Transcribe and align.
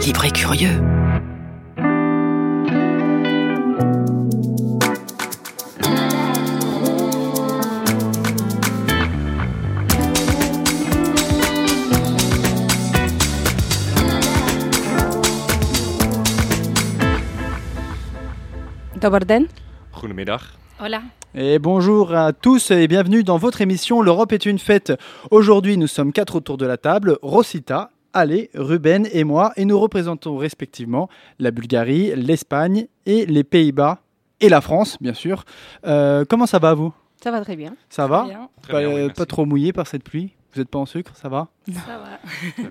Libre 0.00 0.24
et 0.24 0.30
curieux. 0.30 0.68
Dobarden. 19.00 19.46
Hola. 20.80 21.02
Et 21.34 21.58
bonjour 21.58 22.14
à 22.14 22.32
tous 22.32 22.70
et 22.70 22.88
bienvenue 22.88 23.22
dans 23.22 23.36
votre 23.36 23.60
émission 23.60 24.00
L'Europe 24.00 24.32
est 24.32 24.46
une 24.46 24.58
fête. 24.58 24.92
Aujourd'hui, 25.30 25.76
nous 25.76 25.86
sommes 25.86 26.12
quatre 26.12 26.36
autour 26.36 26.56
de 26.56 26.66
la 26.66 26.76
table 26.76 27.18
Rosita, 27.20 27.90
Ale, 28.18 28.48
Ruben 28.54 29.06
et 29.12 29.24
moi, 29.24 29.52
et 29.56 29.64
nous 29.64 29.78
représentons 29.78 30.36
respectivement 30.36 31.08
la 31.38 31.50
Bulgarie, 31.50 32.12
l'Espagne 32.14 32.86
et 33.06 33.26
les 33.26 33.44
Pays-Bas 33.44 34.00
et 34.40 34.48
la 34.48 34.60
France, 34.60 34.98
bien 35.00 35.14
sûr. 35.14 35.44
Euh, 35.86 36.24
comment 36.28 36.46
ça 36.46 36.58
va 36.58 36.74
vous? 36.74 36.92
Ça 37.22 37.30
va 37.30 37.40
très 37.40 37.56
bien. 37.56 37.74
Ça 37.88 38.06
va? 38.06 38.24
Bien. 38.24 38.48
Très 38.62 38.72
pas, 38.72 38.80
bien, 38.80 38.88
oui, 38.88 39.00
euh, 39.00 39.08
pas 39.08 39.26
trop 39.26 39.44
mouillé 39.44 39.72
par 39.72 39.86
cette 39.86 40.04
pluie? 40.04 40.34
Vous 40.52 40.60
n'êtes 40.60 40.68
pas 40.68 40.78
en 40.78 40.86
sucre? 40.86 41.12
Ça 41.14 41.28
va? 41.28 41.48
Ça 41.66 41.98
va. 41.98 42.18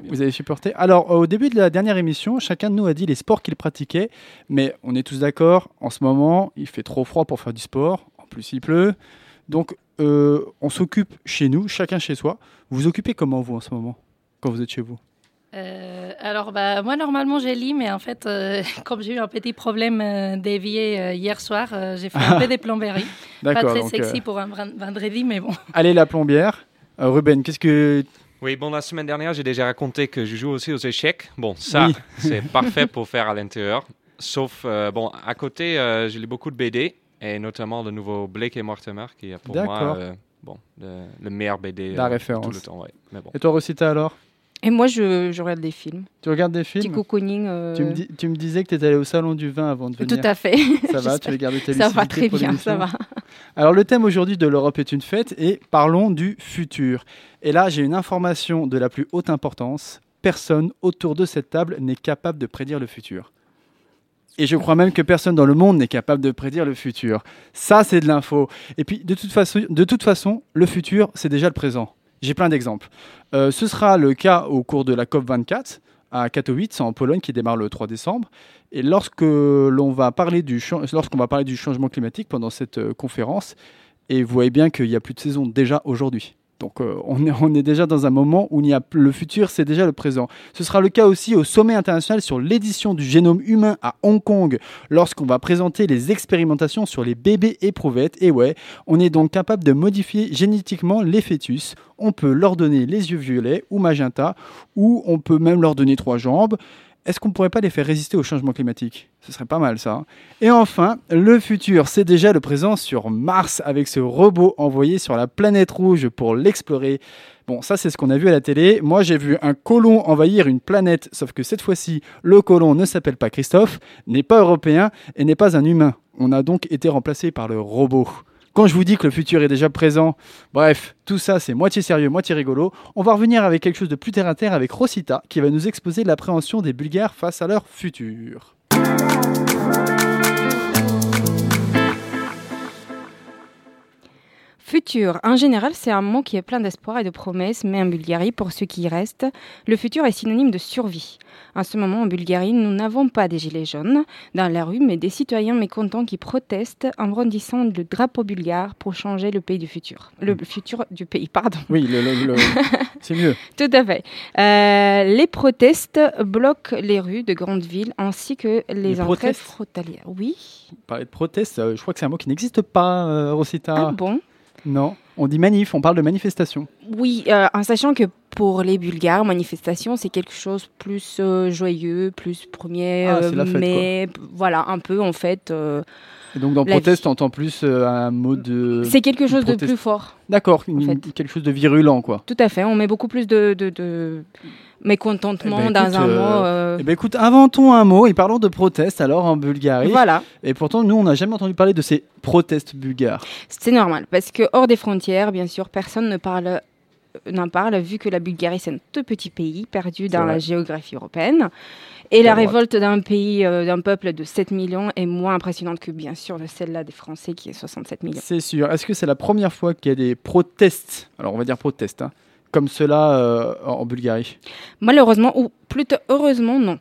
Vous 0.10 0.22
avez 0.22 0.32
supporté? 0.32 0.74
Alors, 0.74 1.12
au 1.12 1.28
début 1.28 1.50
de 1.50 1.56
la 1.58 1.70
dernière 1.70 1.98
émission, 1.98 2.40
chacun 2.40 2.70
de 2.70 2.76
nous 2.76 2.88
a 2.88 2.94
dit 2.94 3.06
les 3.06 3.16
sports 3.16 3.42
qu'il 3.42 3.56
pratiquait, 3.56 4.10
mais 4.50 4.74
on 4.84 4.96
est 4.96 5.04
tous 5.04 5.20
d'accord, 5.20 5.70
en 5.80 5.90
ce 5.90 6.04
moment, 6.04 6.52
il 6.56 6.68
fait 6.68 6.84
trop 6.84 7.04
froid 7.04 7.26
pour 7.26 7.40
faire 7.40 7.54
du 7.54 7.62
sport, 7.62 8.08
en 8.18 8.26
plus 8.26 8.52
il 8.54 8.62
pleut, 8.62 8.96
donc 9.48 9.78
euh, 10.00 10.46
on 10.62 10.70
s'occupe 10.70 11.14
chez 11.26 11.50
nous, 11.50 11.68
chacun 11.68 12.00
chez 12.00 12.16
soi. 12.16 12.38
Vous 12.70 12.80
vous 12.80 12.88
occupez 12.88 13.14
comment, 13.14 13.42
vous, 13.42 13.56
en 13.56 13.62
ce 13.62 13.74
moment, 13.74 13.96
quand 14.42 14.50
vous 14.50 14.62
êtes 14.62 14.72
chez 14.72 14.82
vous? 14.82 14.98
Euh, 15.56 16.12
alors, 16.20 16.52
bah, 16.52 16.82
moi, 16.82 16.98
normalement, 16.98 17.40
j'ai 17.40 17.56
lit, 17.56 17.74
mais 17.74 17.90
en 17.92 18.00
fait, 18.00 18.26
euh, 18.26 18.62
comme 18.84 19.02
j'ai 19.02 19.14
eu 19.14 19.20
un 19.20 19.28
petit 19.28 19.54
problème 19.54 20.02
euh, 20.02 20.36
d'évier 20.36 21.00
euh, 21.00 21.14
hier 21.14 21.40
soir, 21.40 21.70
euh, 21.72 21.96
j'ai 21.98 22.10
fait 22.10 22.20
un 22.20 22.40
peu 22.40 22.48
des 22.54 22.58
plomberies. 22.58 23.06
Pas 23.44 23.56
très 23.64 23.80
donc, 23.80 23.90
sexy 23.90 24.18
euh, 24.18 24.22
pour 24.22 24.38
un 24.40 24.48
vendredi, 24.48 25.24
mais 25.24 25.40
bon. 25.40 25.52
allez 25.74 25.94
la 25.94 26.06
plombière. 26.06 26.66
Euh, 27.00 27.10
Ruben, 27.10 27.44
qu'est-ce 27.44 27.60
que... 27.60 28.04
Oui, 28.42 28.56
bon, 28.56 28.70
la 28.70 28.82
semaine 28.82 29.06
dernière, 29.08 29.34
j'ai 29.34 29.44
déjà 29.44 29.66
raconté 29.66 30.08
que 30.08 30.26
je 30.26 30.36
joue 30.36 30.50
aussi 30.50 30.72
aux 30.72 30.78
échecs. 30.78 31.32
Bon, 31.38 31.56
ça, 31.58 31.88
Oui. 31.88 31.96
c'est 32.20 32.42
parfait 32.42 32.86
pour 32.86 33.08
faire 33.08 33.30
à 33.30 33.34
l'intérieur. 33.34 33.88
Sauf, 34.20 34.62
euh, 34.66 34.92
bon, 34.92 35.08
à 35.26 35.34
côté, 35.34 35.80
euh, 35.80 36.08
j'ai 36.10 36.20
lu 36.20 36.28
beaucoup 36.28 36.52
de 36.52 36.56
BD, 36.56 36.96
et 37.22 37.40
notamment 37.40 37.82
le 37.84 37.90
nouveau 37.92 38.28
Blake 38.28 38.58
et 38.58 38.62
Mortimer, 38.62 39.06
qui 39.18 39.32
est 39.32 39.38
pour 39.40 39.56
moi 39.56 39.96
euh, 39.98 40.14
bon, 40.44 40.58
le, 40.80 41.06
le 41.20 41.30
meilleur 41.32 41.58
BD 41.58 41.96
La 41.96 42.06
euh, 42.06 42.08
de 42.10 42.14
référence. 42.14 42.46
tout 42.46 42.52
le 42.52 42.60
temps. 42.60 42.80
Ouais. 42.80 42.90
Mais 43.12 43.22
bon. 43.22 43.32
Et 43.34 43.40
toi, 43.40 43.52
Rosita, 43.52 43.90
alors? 43.90 44.16
Et 44.64 44.72
moi, 44.72 44.88
je, 44.88 45.32
je 45.32 45.42
regarde 45.44 45.60
des 45.60 45.72
films. 45.72 46.06
Tu 46.22 46.30
regardes 46.30 46.52
des 46.52 46.64
Petit 46.64 46.82
films 46.82 46.94
cocooning. 46.94 47.46
euh, 47.48 47.76
tu 47.76 47.84
me, 47.84 47.92
dis- 47.94 48.08
tu 48.18 48.28
me 48.28 48.36
disais 48.36 48.64
que 48.64 48.70
tu 48.70 48.76
étais 48.76 48.88
allé 48.88 48.96
au 48.96 49.04
salon 49.04 49.36
du 49.36 49.50
vin 49.52 49.70
avant 49.70 49.90
de 49.92 49.96
venir. 49.96 50.18
Tout 50.20 50.28
à 50.28 50.34
fait. 50.34 50.58
Ça 50.92 51.00
va, 51.00 51.20
tu 51.20 51.30
veux 51.30 51.38
garder 51.38 51.60
ta 51.60 51.74
Ça 51.74 51.90
va 51.90 52.06
très 52.08 52.28
bien, 52.28 52.58
ça 52.58 52.76
va. 52.76 52.90
Alors 53.56 53.72
le 53.74 53.86
thème 53.86 54.04
aujourd'hui 54.04 54.36
de 54.38 54.48
l'Europe 54.48 54.80
est 54.80 54.92
une 54.92 55.02
fête 55.02 55.36
et 55.38 55.60
parlons 55.70 56.10
du 56.10 56.36
futur. 56.40 57.06
Et 57.44 57.52
là 57.52 57.70
j'ai 57.70 57.84
une 57.84 57.94
information 57.94 58.66
de 58.68 58.78
la 58.80 58.90
plus 58.90 59.08
haute 59.12 59.30
importance. 59.30 60.02
Personne 60.24 60.72
autour 60.82 61.14
de 61.14 61.26
cette 61.26 61.50
table 61.52 61.78
n'est 61.80 61.96
capable 61.96 62.40
de 62.40 62.48
prédire 62.48 62.80
le 62.80 62.88
futur. 62.88 63.32
Et 64.40 64.48
je 64.48 64.56
crois 64.56 64.76
même 64.76 64.92
que 64.92 65.02
personne 65.02 65.36
dans 65.36 65.46
le 65.46 65.54
monde 65.56 65.78
n'est 65.78 65.88
capable 65.88 66.22
de 66.24 66.32
prédire 66.32 66.66
le 66.66 66.74
futur. 66.74 67.24
Ça 67.54 67.84
c'est 67.84 68.00
de 68.00 68.08
l'info. 68.08 68.50
Et 68.78 68.84
puis 68.84 69.00
de 69.04 69.14
toute 69.14 69.32
façon, 69.32 69.62
de 69.70 69.84
toute 69.84 70.04
façon 70.04 70.42
le 70.54 70.66
futur 70.66 71.10
c'est 71.14 71.30
déjà 71.30 71.48
le 71.48 71.54
présent. 71.54 71.94
J'ai 72.22 72.34
plein 72.34 72.50
d'exemples. 72.50 72.90
Euh, 73.34 73.52
ce 73.52 73.68
sera 73.68 73.98
le 73.98 74.14
cas 74.14 74.46
au 74.46 74.64
cours 74.64 74.86
de 74.86 74.94
la 74.94 75.06
COP24 75.06 75.80
à 76.12 76.30
Katowice 76.30 76.80
en 76.82 76.94
Pologne 76.94 77.20
qui 77.20 77.34
démarre 77.34 77.58
le 77.58 77.70
3 77.70 77.88
décembre. 77.88 78.30
Et 78.72 78.82
lorsque 78.82 79.22
l'on 79.22 79.92
va 79.92 80.12
parler 80.12 80.42
du 80.42 80.64
lorsqu'on 80.92 81.18
va 81.18 81.28
parler 81.28 81.46
du 81.46 81.58
changement 81.58 81.90
climatique 81.90 82.28
pendant 82.30 82.50
cette 82.50 82.78
euh, 82.78 82.94
conférence, 82.94 83.56
et 84.10 84.24
vous 84.24 84.34
voyez 84.34 84.50
bien 84.50 84.70
qu'il 84.70 84.88
n'y 84.88 84.96
a 84.96 85.00
plus 85.00 85.14
de 85.14 85.20
saison 85.20 85.46
déjà 85.46 85.82
aujourd'hui. 85.84 86.36
Donc 86.60 86.82
euh, 86.82 86.96
on, 87.06 87.54
est, 87.54 87.64
déjà 87.64 87.86
dans 87.86 88.06
un 88.06 88.10
moment 88.10 88.48
où 88.50 88.62
il 88.62 88.74
a 88.74 88.82
le 88.92 89.12
futur, 89.12 89.50
c'est 89.50 89.66
déjà 89.66 89.86
le 89.86 89.92
présent. 89.92 90.28
Ce 90.54 90.64
sera 90.64 90.82
le 90.82 90.90
cas 90.90 91.06
aussi 91.06 91.36
au 91.36 91.44
sommet 91.44 91.76
international 91.76 92.22
sur 92.22 92.40
l'édition 92.40 92.94
du 92.94 93.04
génome 93.04 93.42
humain 93.46 93.78
à 93.82 93.96
Hong 94.02 94.24
Kong, 94.24 94.58
lorsqu'on 94.90 95.26
va 95.26 95.40
présenter 95.40 95.88
les 95.88 96.12
expérimentations 96.12 96.86
sur 96.86 97.04
les 97.04 97.16
bébés 97.16 97.58
éprouvettes. 97.62 98.22
Et 98.22 98.32
ouais, 98.32 98.56
on 98.88 99.00
est 99.00 99.10
donc 99.10 99.32
capable 99.32 99.64
de 99.64 99.74
modifier 99.74 100.34
génétiquement 100.34 101.02
les 101.02 101.22
fœtus. 101.22 101.76
On 102.00 102.12
peut 102.12 102.32
leur 102.32 102.56
donner 102.56 102.86
les 102.86 103.12
yeux 103.12 103.18
violets 103.18 103.64
ou 103.70 103.80
magenta, 103.80 104.36
ou 104.76 105.04
on 105.06 105.20
peut 105.20 105.40
même 105.40 105.62
leur 105.62 105.76
donner 105.76 105.96
trois 105.96 106.18
jambes. 106.18 106.58
Est-ce 107.08 107.22
qu'on 107.22 107.30
ne 107.30 107.34
pourrait 107.34 107.50
pas 107.50 107.62
les 107.62 107.70
faire 107.70 107.86
résister 107.86 108.18
au 108.18 108.24
changement 108.24 108.52
climatique? 108.52 109.10
Ce 109.22 109.32
serait 109.32 109.46
pas 109.46 109.60
mal 109.60 109.80
ça. 109.80 110.04
Et 110.42 110.52
enfin, 110.52 110.98
le 111.10 111.40
futur, 111.40 111.88
c'est 111.88 112.04
déjà 112.04 112.34
le 112.34 112.42
présent 112.42 112.76
sur 112.76 113.10
Mars 113.10 113.62
avec 113.64 113.88
ce 113.88 114.02
robot 114.02 114.54
envoyé 114.58 115.00
sur 115.00 115.16
la 115.16 115.26
planète 115.26 115.72
rouge 115.72 116.10
pour 116.10 116.36
l'explorer. 116.36 117.00
Bon, 117.48 117.62
ça 117.62 117.78
c'est 117.78 117.90
ce 117.90 117.96
qu'on 117.96 118.10
a 118.10 118.18
vu 118.18 118.28
à 118.28 118.32
la 118.32 118.42
télé. 118.42 118.82
Moi 118.84 119.04
j'ai 119.04 119.18
vu 119.18 119.38
un 119.42 119.54
colon 119.54 120.02
envahir 120.02 120.48
une 120.48 120.60
planète, 120.60 121.08
sauf 121.14 121.32
que 121.32 121.44
cette 121.44 121.62
fois-ci, 121.62 122.02
le 122.24 122.42
colon 122.42 122.76
ne 122.76 122.84
s'appelle 122.84 123.16
pas 123.16 123.30
Christophe, 123.30 123.80
n'est 124.06 124.22
pas 124.22 124.42
européen 124.42 124.92
et 125.16 125.24
n'est 125.24 125.36
pas 125.36 125.56
un 125.56 125.64
humain. 125.64 125.94
On 126.20 126.34
a 126.34 126.44
donc 126.44 126.70
été 126.70 126.90
remplacé 126.90 127.32
par 127.32 127.48
le 127.48 127.58
robot. 127.58 128.10
Quand 128.58 128.66
je 128.66 128.74
vous 128.74 128.84
dis 128.84 128.98
que 128.98 129.06
le 129.06 129.12
futur 129.12 129.44
est 129.44 129.48
déjà 129.48 129.70
présent, 129.70 130.18
bref, 130.52 130.96
tout 131.06 131.20
ça 131.20 131.40
c'est 131.40 131.54
moitié 131.54 131.84
sérieux, 131.84 132.10
moitié 132.10 132.34
rigolo. 132.34 132.74
On 132.96 133.04
va 133.04 133.14
revenir 133.14 133.44
avec 133.44 133.62
quelque 133.62 133.78
chose 133.78 133.88
de 133.88 133.96
plus 133.96 134.12
terre 134.12 134.26
à 134.26 134.34
terre 134.34 134.52
avec 134.52 134.72
Rosita 134.72 135.22
qui 135.30 135.42
va 135.42 135.52
nous 135.52 135.68
exposer 135.68 136.04
l'appréhension 136.04 136.64
des 136.64 136.74
Bulgares 136.74 137.14
face 137.14 137.44
à 137.44 137.46
leur 137.46 137.68
futur. 137.68 138.56
Futur, 144.72 145.18
en 145.24 145.38
général, 145.38 145.72
c'est 145.76 145.92
un 145.92 146.02
mot 146.02 146.22
qui 146.22 146.36
est 146.36 146.42
plein 146.42 146.60
d'espoir 146.60 146.98
et 147.00 147.06
de 147.06 147.10
promesses, 147.10 147.64
mais 147.64 147.82
en 147.82 147.86
Bulgarie, 147.86 148.34
pour 148.34 148.52
ceux 148.52 148.66
qui 148.66 148.82
y 148.82 148.90
restent, 148.90 149.26
le 149.66 149.78
futur 149.78 150.04
est 150.06 150.12
synonyme 150.12 150.52
de 150.52 150.58
survie. 150.58 151.20
En 151.56 151.64
ce 151.64 151.78
moment, 151.78 152.02
en 152.02 152.06
Bulgarie, 152.06 152.52
nous 152.52 152.72
n'avons 152.74 153.08
pas 153.08 153.30
des 153.30 153.40
gilets 153.40 153.64
jaunes 153.64 154.04
dans 154.36 154.52
la 154.52 154.66
rue, 154.66 154.80
mais 154.82 154.98
des 154.98 155.08
citoyens 155.08 155.54
mécontents 155.54 156.04
qui 156.04 156.18
protestent 156.18 156.90
en 156.98 157.08
brandissant 157.08 157.64
le 157.64 157.86
drapeau 157.86 158.26
bulgare 158.26 158.76
pour 158.76 158.94
changer 158.94 159.32
le 159.32 159.40
pays 159.40 159.58
du 159.58 159.68
futur. 159.68 160.12
Le 160.20 160.36
futur 160.44 160.84
du 160.92 161.06
pays, 161.06 161.30
pardon. 161.30 161.60
Oui, 161.70 161.84
le- 161.84 162.02
le- 162.02 162.26
le- 162.26 162.36
c'est 163.00 163.16
mieux. 163.16 163.38
Tout 163.56 163.70
à 163.72 163.86
fait. 163.86 164.04
Euh, 164.38 165.16
les 165.16 165.28
protestes 165.28 165.98
bloquent 166.26 166.76
les 166.82 167.00
rues 167.00 167.24
de 167.24 167.32
grandes 167.32 167.64
villes 167.64 167.94
ainsi 167.98 168.36
que 168.36 168.66
les, 168.68 168.82
Les 168.82 169.00
entrées 169.00 169.16
protestes 169.16 169.40
frontalières. 169.44 170.04
Oui. 170.08 170.36
Parler 170.88 171.06
de 171.06 171.10
proteste, 171.10 171.58
euh, 171.60 171.78
je 171.78 171.82
crois 171.82 171.94
que 171.94 172.02
c'est 172.02 172.06
un 172.06 172.10
mot 172.10 172.18
qui 172.18 172.28
n'existe 172.28 172.62
pas, 172.62 173.06
euh, 173.06 173.34
Rosita. 173.34 173.76
Ah 173.78 173.92
bon? 173.94 174.20
Non, 174.66 174.96
on 175.18 175.28
dit 175.28 175.40
manif, 175.40 175.74
on 175.76 175.82
parle 175.82 175.96
de 175.96 176.02
manifestation. 176.02 176.68
Oui, 176.98 177.24
euh, 177.28 177.48
en 177.54 177.64
sachant 177.64 177.94
que 177.94 178.04
pour 178.32 178.64
les 178.64 178.78
Bulgares, 178.78 179.24
manifestation, 179.26 179.96
c'est 179.96 180.10
quelque 180.10 180.34
chose 180.34 180.70
plus 180.78 181.18
euh, 181.20 181.50
joyeux, 181.52 182.12
plus 182.16 182.46
premier 182.52 183.08
Ah, 183.08 183.18
euh, 183.24 183.46
mai, 183.46 184.10
voilà, 184.34 184.66
un 184.68 184.80
peu 184.80 185.02
en 185.02 185.14
fait. 185.14 185.52
euh, 185.52 185.84
Et 186.36 186.40
donc 186.40 186.54
dans 186.54 186.66
proteste, 186.66 187.04
vie. 187.04 187.08
on 187.08 187.12
entend 187.12 187.30
plus 187.30 187.64
un 187.64 188.12
mot 188.12 188.36
de... 188.36 188.84
c'est 188.84 189.02
quelque 189.02 189.28
chose 189.28 189.46
de 189.46 189.56
plus 189.56 189.78
fort. 189.78 190.18
D'accord, 190.30 190.64
fait. 190.64 191.14
quelque 191.14 191.30
chose 191.32 191.44
de 191.44 191.52
virulent, 191.52 192.02
quoi. 192.02 192.24
Tout 192.26 192.38
à 192.40 192.50
fait, 192.50 192.64
on 192.64 192.76
met 192.76 192.88
beaucoup 192.88 193.08
plus 193.08 193.26
de, 193.28 193.56
de, 193.58 193.70
de- 193.70 194.24
mécontentement 194.84 195.60
Eh 195.68 195.72
ben, 195.72 195.90
dans 195.90 195.98
un 196.00 196.08
euh, 196.10 196.16
mot. 196.40 196.46
euh, 196.46 196.78
Eh 196.80 196.84
ben, 196.84 196.92
écoute, 196.94 197.16
inventons 197.16 197.74
un 197.74 197.84
mot 197.84 198.08
et 198.08 198.14
parlons 198.14 198.40
de 198.40 198.48
proteste 198.48 199.02
alors 199.02 199.26
en 199.26 199.38
Bulgarie. 199.38 199.90
Voilà, 199.90 200.24
Et 200.44 200.54
pourtant, 200.54 200.84
nous, 200.84 200.96
on 200.96 201.04
n'a 201.04 201.16
jamais 201.16 201.34
entendu 201.34 201.54
parler 201.54 201.74
de 201.74 201.82
ces 201.82 202.04
protestes 202.22 202.76
bulgares. 202.76 203.24
c'est 203.50 203.72
normal 203.72 204.06
parce 204.12 204.32
que 204.32 204.44
hors 204.54 204.68
des 204.68 204.76
frontières, 204.76 205.32
bien 205.32 205.48
sûr, 205.48 205.70
personne 205.70 206.10
ne 206.10 206.18
parle 206.18 206.48
euh, 206.48 206.60
n'en 207.32 207.50
parle 207.50 207.78
vu 207.80 207.98
que 207.98 208.10
la 208.10 208.20
Bulgarie 208.20 208.60
c'est 208.60 208.72
un 208.72 208.78
tout 208.92 209.04
petit 209.04 209.30
pays 209.32 209.66
perdu 209.66 210.08
dans 210.08 210.24
vrai. 210.24 210.34
la 210.34 210.40
géographie 210.40 210.94
européenne 210.96 211.50
et 212.12 212.22
la 212.22 212.34
droite. 212.36 212.48
révolte 212.48 212.76
d'un 212.76 213.00
pays 213.00 213.44
euh, 213.44 213.66
d'un 213.66 213.82
peuple 213.82 214.14
de 214.14 214.24
7 214.24 214.52
millions 214.52 214.92
est 214.96 215.08
moins 215.08 215.34
impressionnante 215.34 215.80
que 215.80 215.90
bien 215.90 216.14
sûr 216.14 216.38
de 216.38 216.46
celle-là 216.46 216.84
des 216.84 216.92
Français 216.92 217.34
qui 217.34 217.50
est 217.50 217.54
67 217.54 218.04
millions. 218.04 218.22
C'est 218.24 218.40
sûr. 218.40 218.72
Est-ce 218.72 218.86
que 218.86 218.94
c'est 218.94 219.08
la 219.08 219.16
première 219.16 219.52
fois 219.52 219.74
qu'il 219.74 219.90
y 219.90 219.94
a 219.94 219.96
des 219.96 220.14
protestes 220.16 221.10
Alors, 221.18 221.34
on 221.34 221.38
va 221.40 221.44
dire 221.44 221.58
protestes, 221.58 222.02
hein, 222.04 222.12
comme 222.52 222.68
cela 222.68 223.18
euh, 223.20 223.56
en 223.66 223.86
Bulgarie. 223.86 224.38
Malheureusement, 224.82 225.38
ou 225.38 225.52
plutôt 225.70 225.98
heureusement, 226.10 226.60
non. 226.60 226.80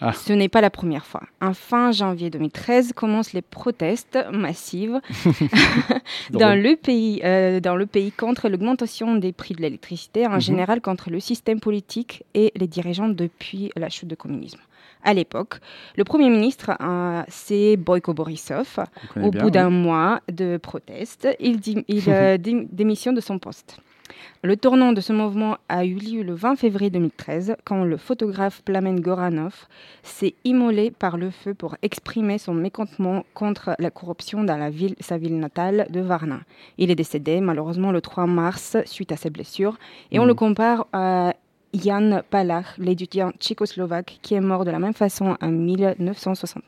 Ah. 0.00 0.12
Ce 0.12 0.32
n'est 0.32 0.48
pas 0.48 0.60
la 0.60 0.70
première 0.70 1.04
fois. 1.04 1.22
En 1.40 1.54
fin 1.54 1.90
janvier 1.90 2.30
2013 2.30 2.92
commencent 2.92 3.32
les 3.32 3.42
protestes 3.42 4.16
massives 4.32 5.00
dans 6.30 6.38
Drôle. 6.50 6.58
le, 6.60 6.76
pays, 6.76 7.20
euh, 7.24 7.58
dans 7.58 7.74
le 7.74 7.84
pays 7.86 8.12
contre 8.12 8.48
l'augmentation 8.48 9.16
des 9.16 9.32
prix 9.32 9.54
de 9.54 9.62
l'électricité, 9.62 10.26
en 10.26 10.34
Mhm. 10.34 10.40
général 10.40 10.80
contre 10.80 11.10
le 11.10 11.18
système 11.18 11.58
politique 11.58 12.22
et 12.34 12.52
les 12.54 12.68
dirigeants 12.68 13.08
depuis 13.08 13.72
la 13.76 13.88
chute 13.88 14.06
du 14.08 14.16
communisme. 14.16 14.60
À 15.02 15.14
l'époque, 15.14 15.56
le 15.96 16.04
Premier 16.04 16.28
ministre, 16.30 16.70
euh, 16.80 17.22
c'est 17.28 17.76
Boyko 17.76 18.14
Borisov. 18.14 18.78
Au 19.20 19.30
bien, 19.30 19.42
bout 19.42 19.50
d'un 19.50 19.70
mois 19.70 20.20
de 20.30 20.58
protestes, 20.58 21.28
il, 21.40 21.58
euh, 22.08 22.36
démissionne 22.38 23.14
de 23.16 23.20
son 23.20 23.38
poste. 23.40 23.78
Le 24.42 24.56
tournant 24.56 24.92
de 24.92 25.00
ce 25.00 25.12
mouvement 25.12 25.56
a 25.68 25.84
eu 25.84 25.94
lieu 25.94 26.22
le 26.22 26.34
20 26.34 26.56
février 26.56 26.90
2013, 26.90 27.56
quand 27.64 27.84
le 27.84 27.96
photographe 27.96 28.62
Plamen 28.64 29.00
Goranov 29.00 29.66
s'est 30.02 30.34
immolé 30.44 30.90
par 30.90 31.16
le 31.16 31.30
feu 31.30 31.54
pour 31.54 31.76
exprimer 31.82 32.38
son 32.38 32.54
mécontentement 32.54 33.24
contre 33.34 33.74
la 33.78 33.90
corruption 33.90 34.44
dans 34.44 34.56
la 34.56 34.70
ville, 34.70 34.94
sa 35.00 35.18
ville 35.18 35.38
natale 35.38 35.86
de 35.90 36.00
Varna. 36.00 36.40
Il 36.78 36.90
est 36.90 36.94
décédé 36.94 37.40
malheureusement 37.40 37.92
le 37.92 38.00
3 38.00 38.26
mars 38.26 38.76
suite 38.86 39.12
à 39.12 39.16
ses 39.16 39.30
blessures, 39.30 39.76
et 40.12 40.18
on 40.18 40.22
Mhm. 40.22 40.28
le 40.28 40.34
compare 40.34 40.86
à 40.92 41.34
Jan 41.74 42.22
Palach, 42.30 42.64
l'étudiant 42.78 43.30
tchécoslovaque, 43.38 44.18
qui 44.22 44.34
est 44.34 44.40
mort 44.40 44.64
de 44.64 44.70
la 44.70 44.78
même 44.78 44.94
façon 44.94 45.36
en 45.40 45.48
1969. 45.48 46.62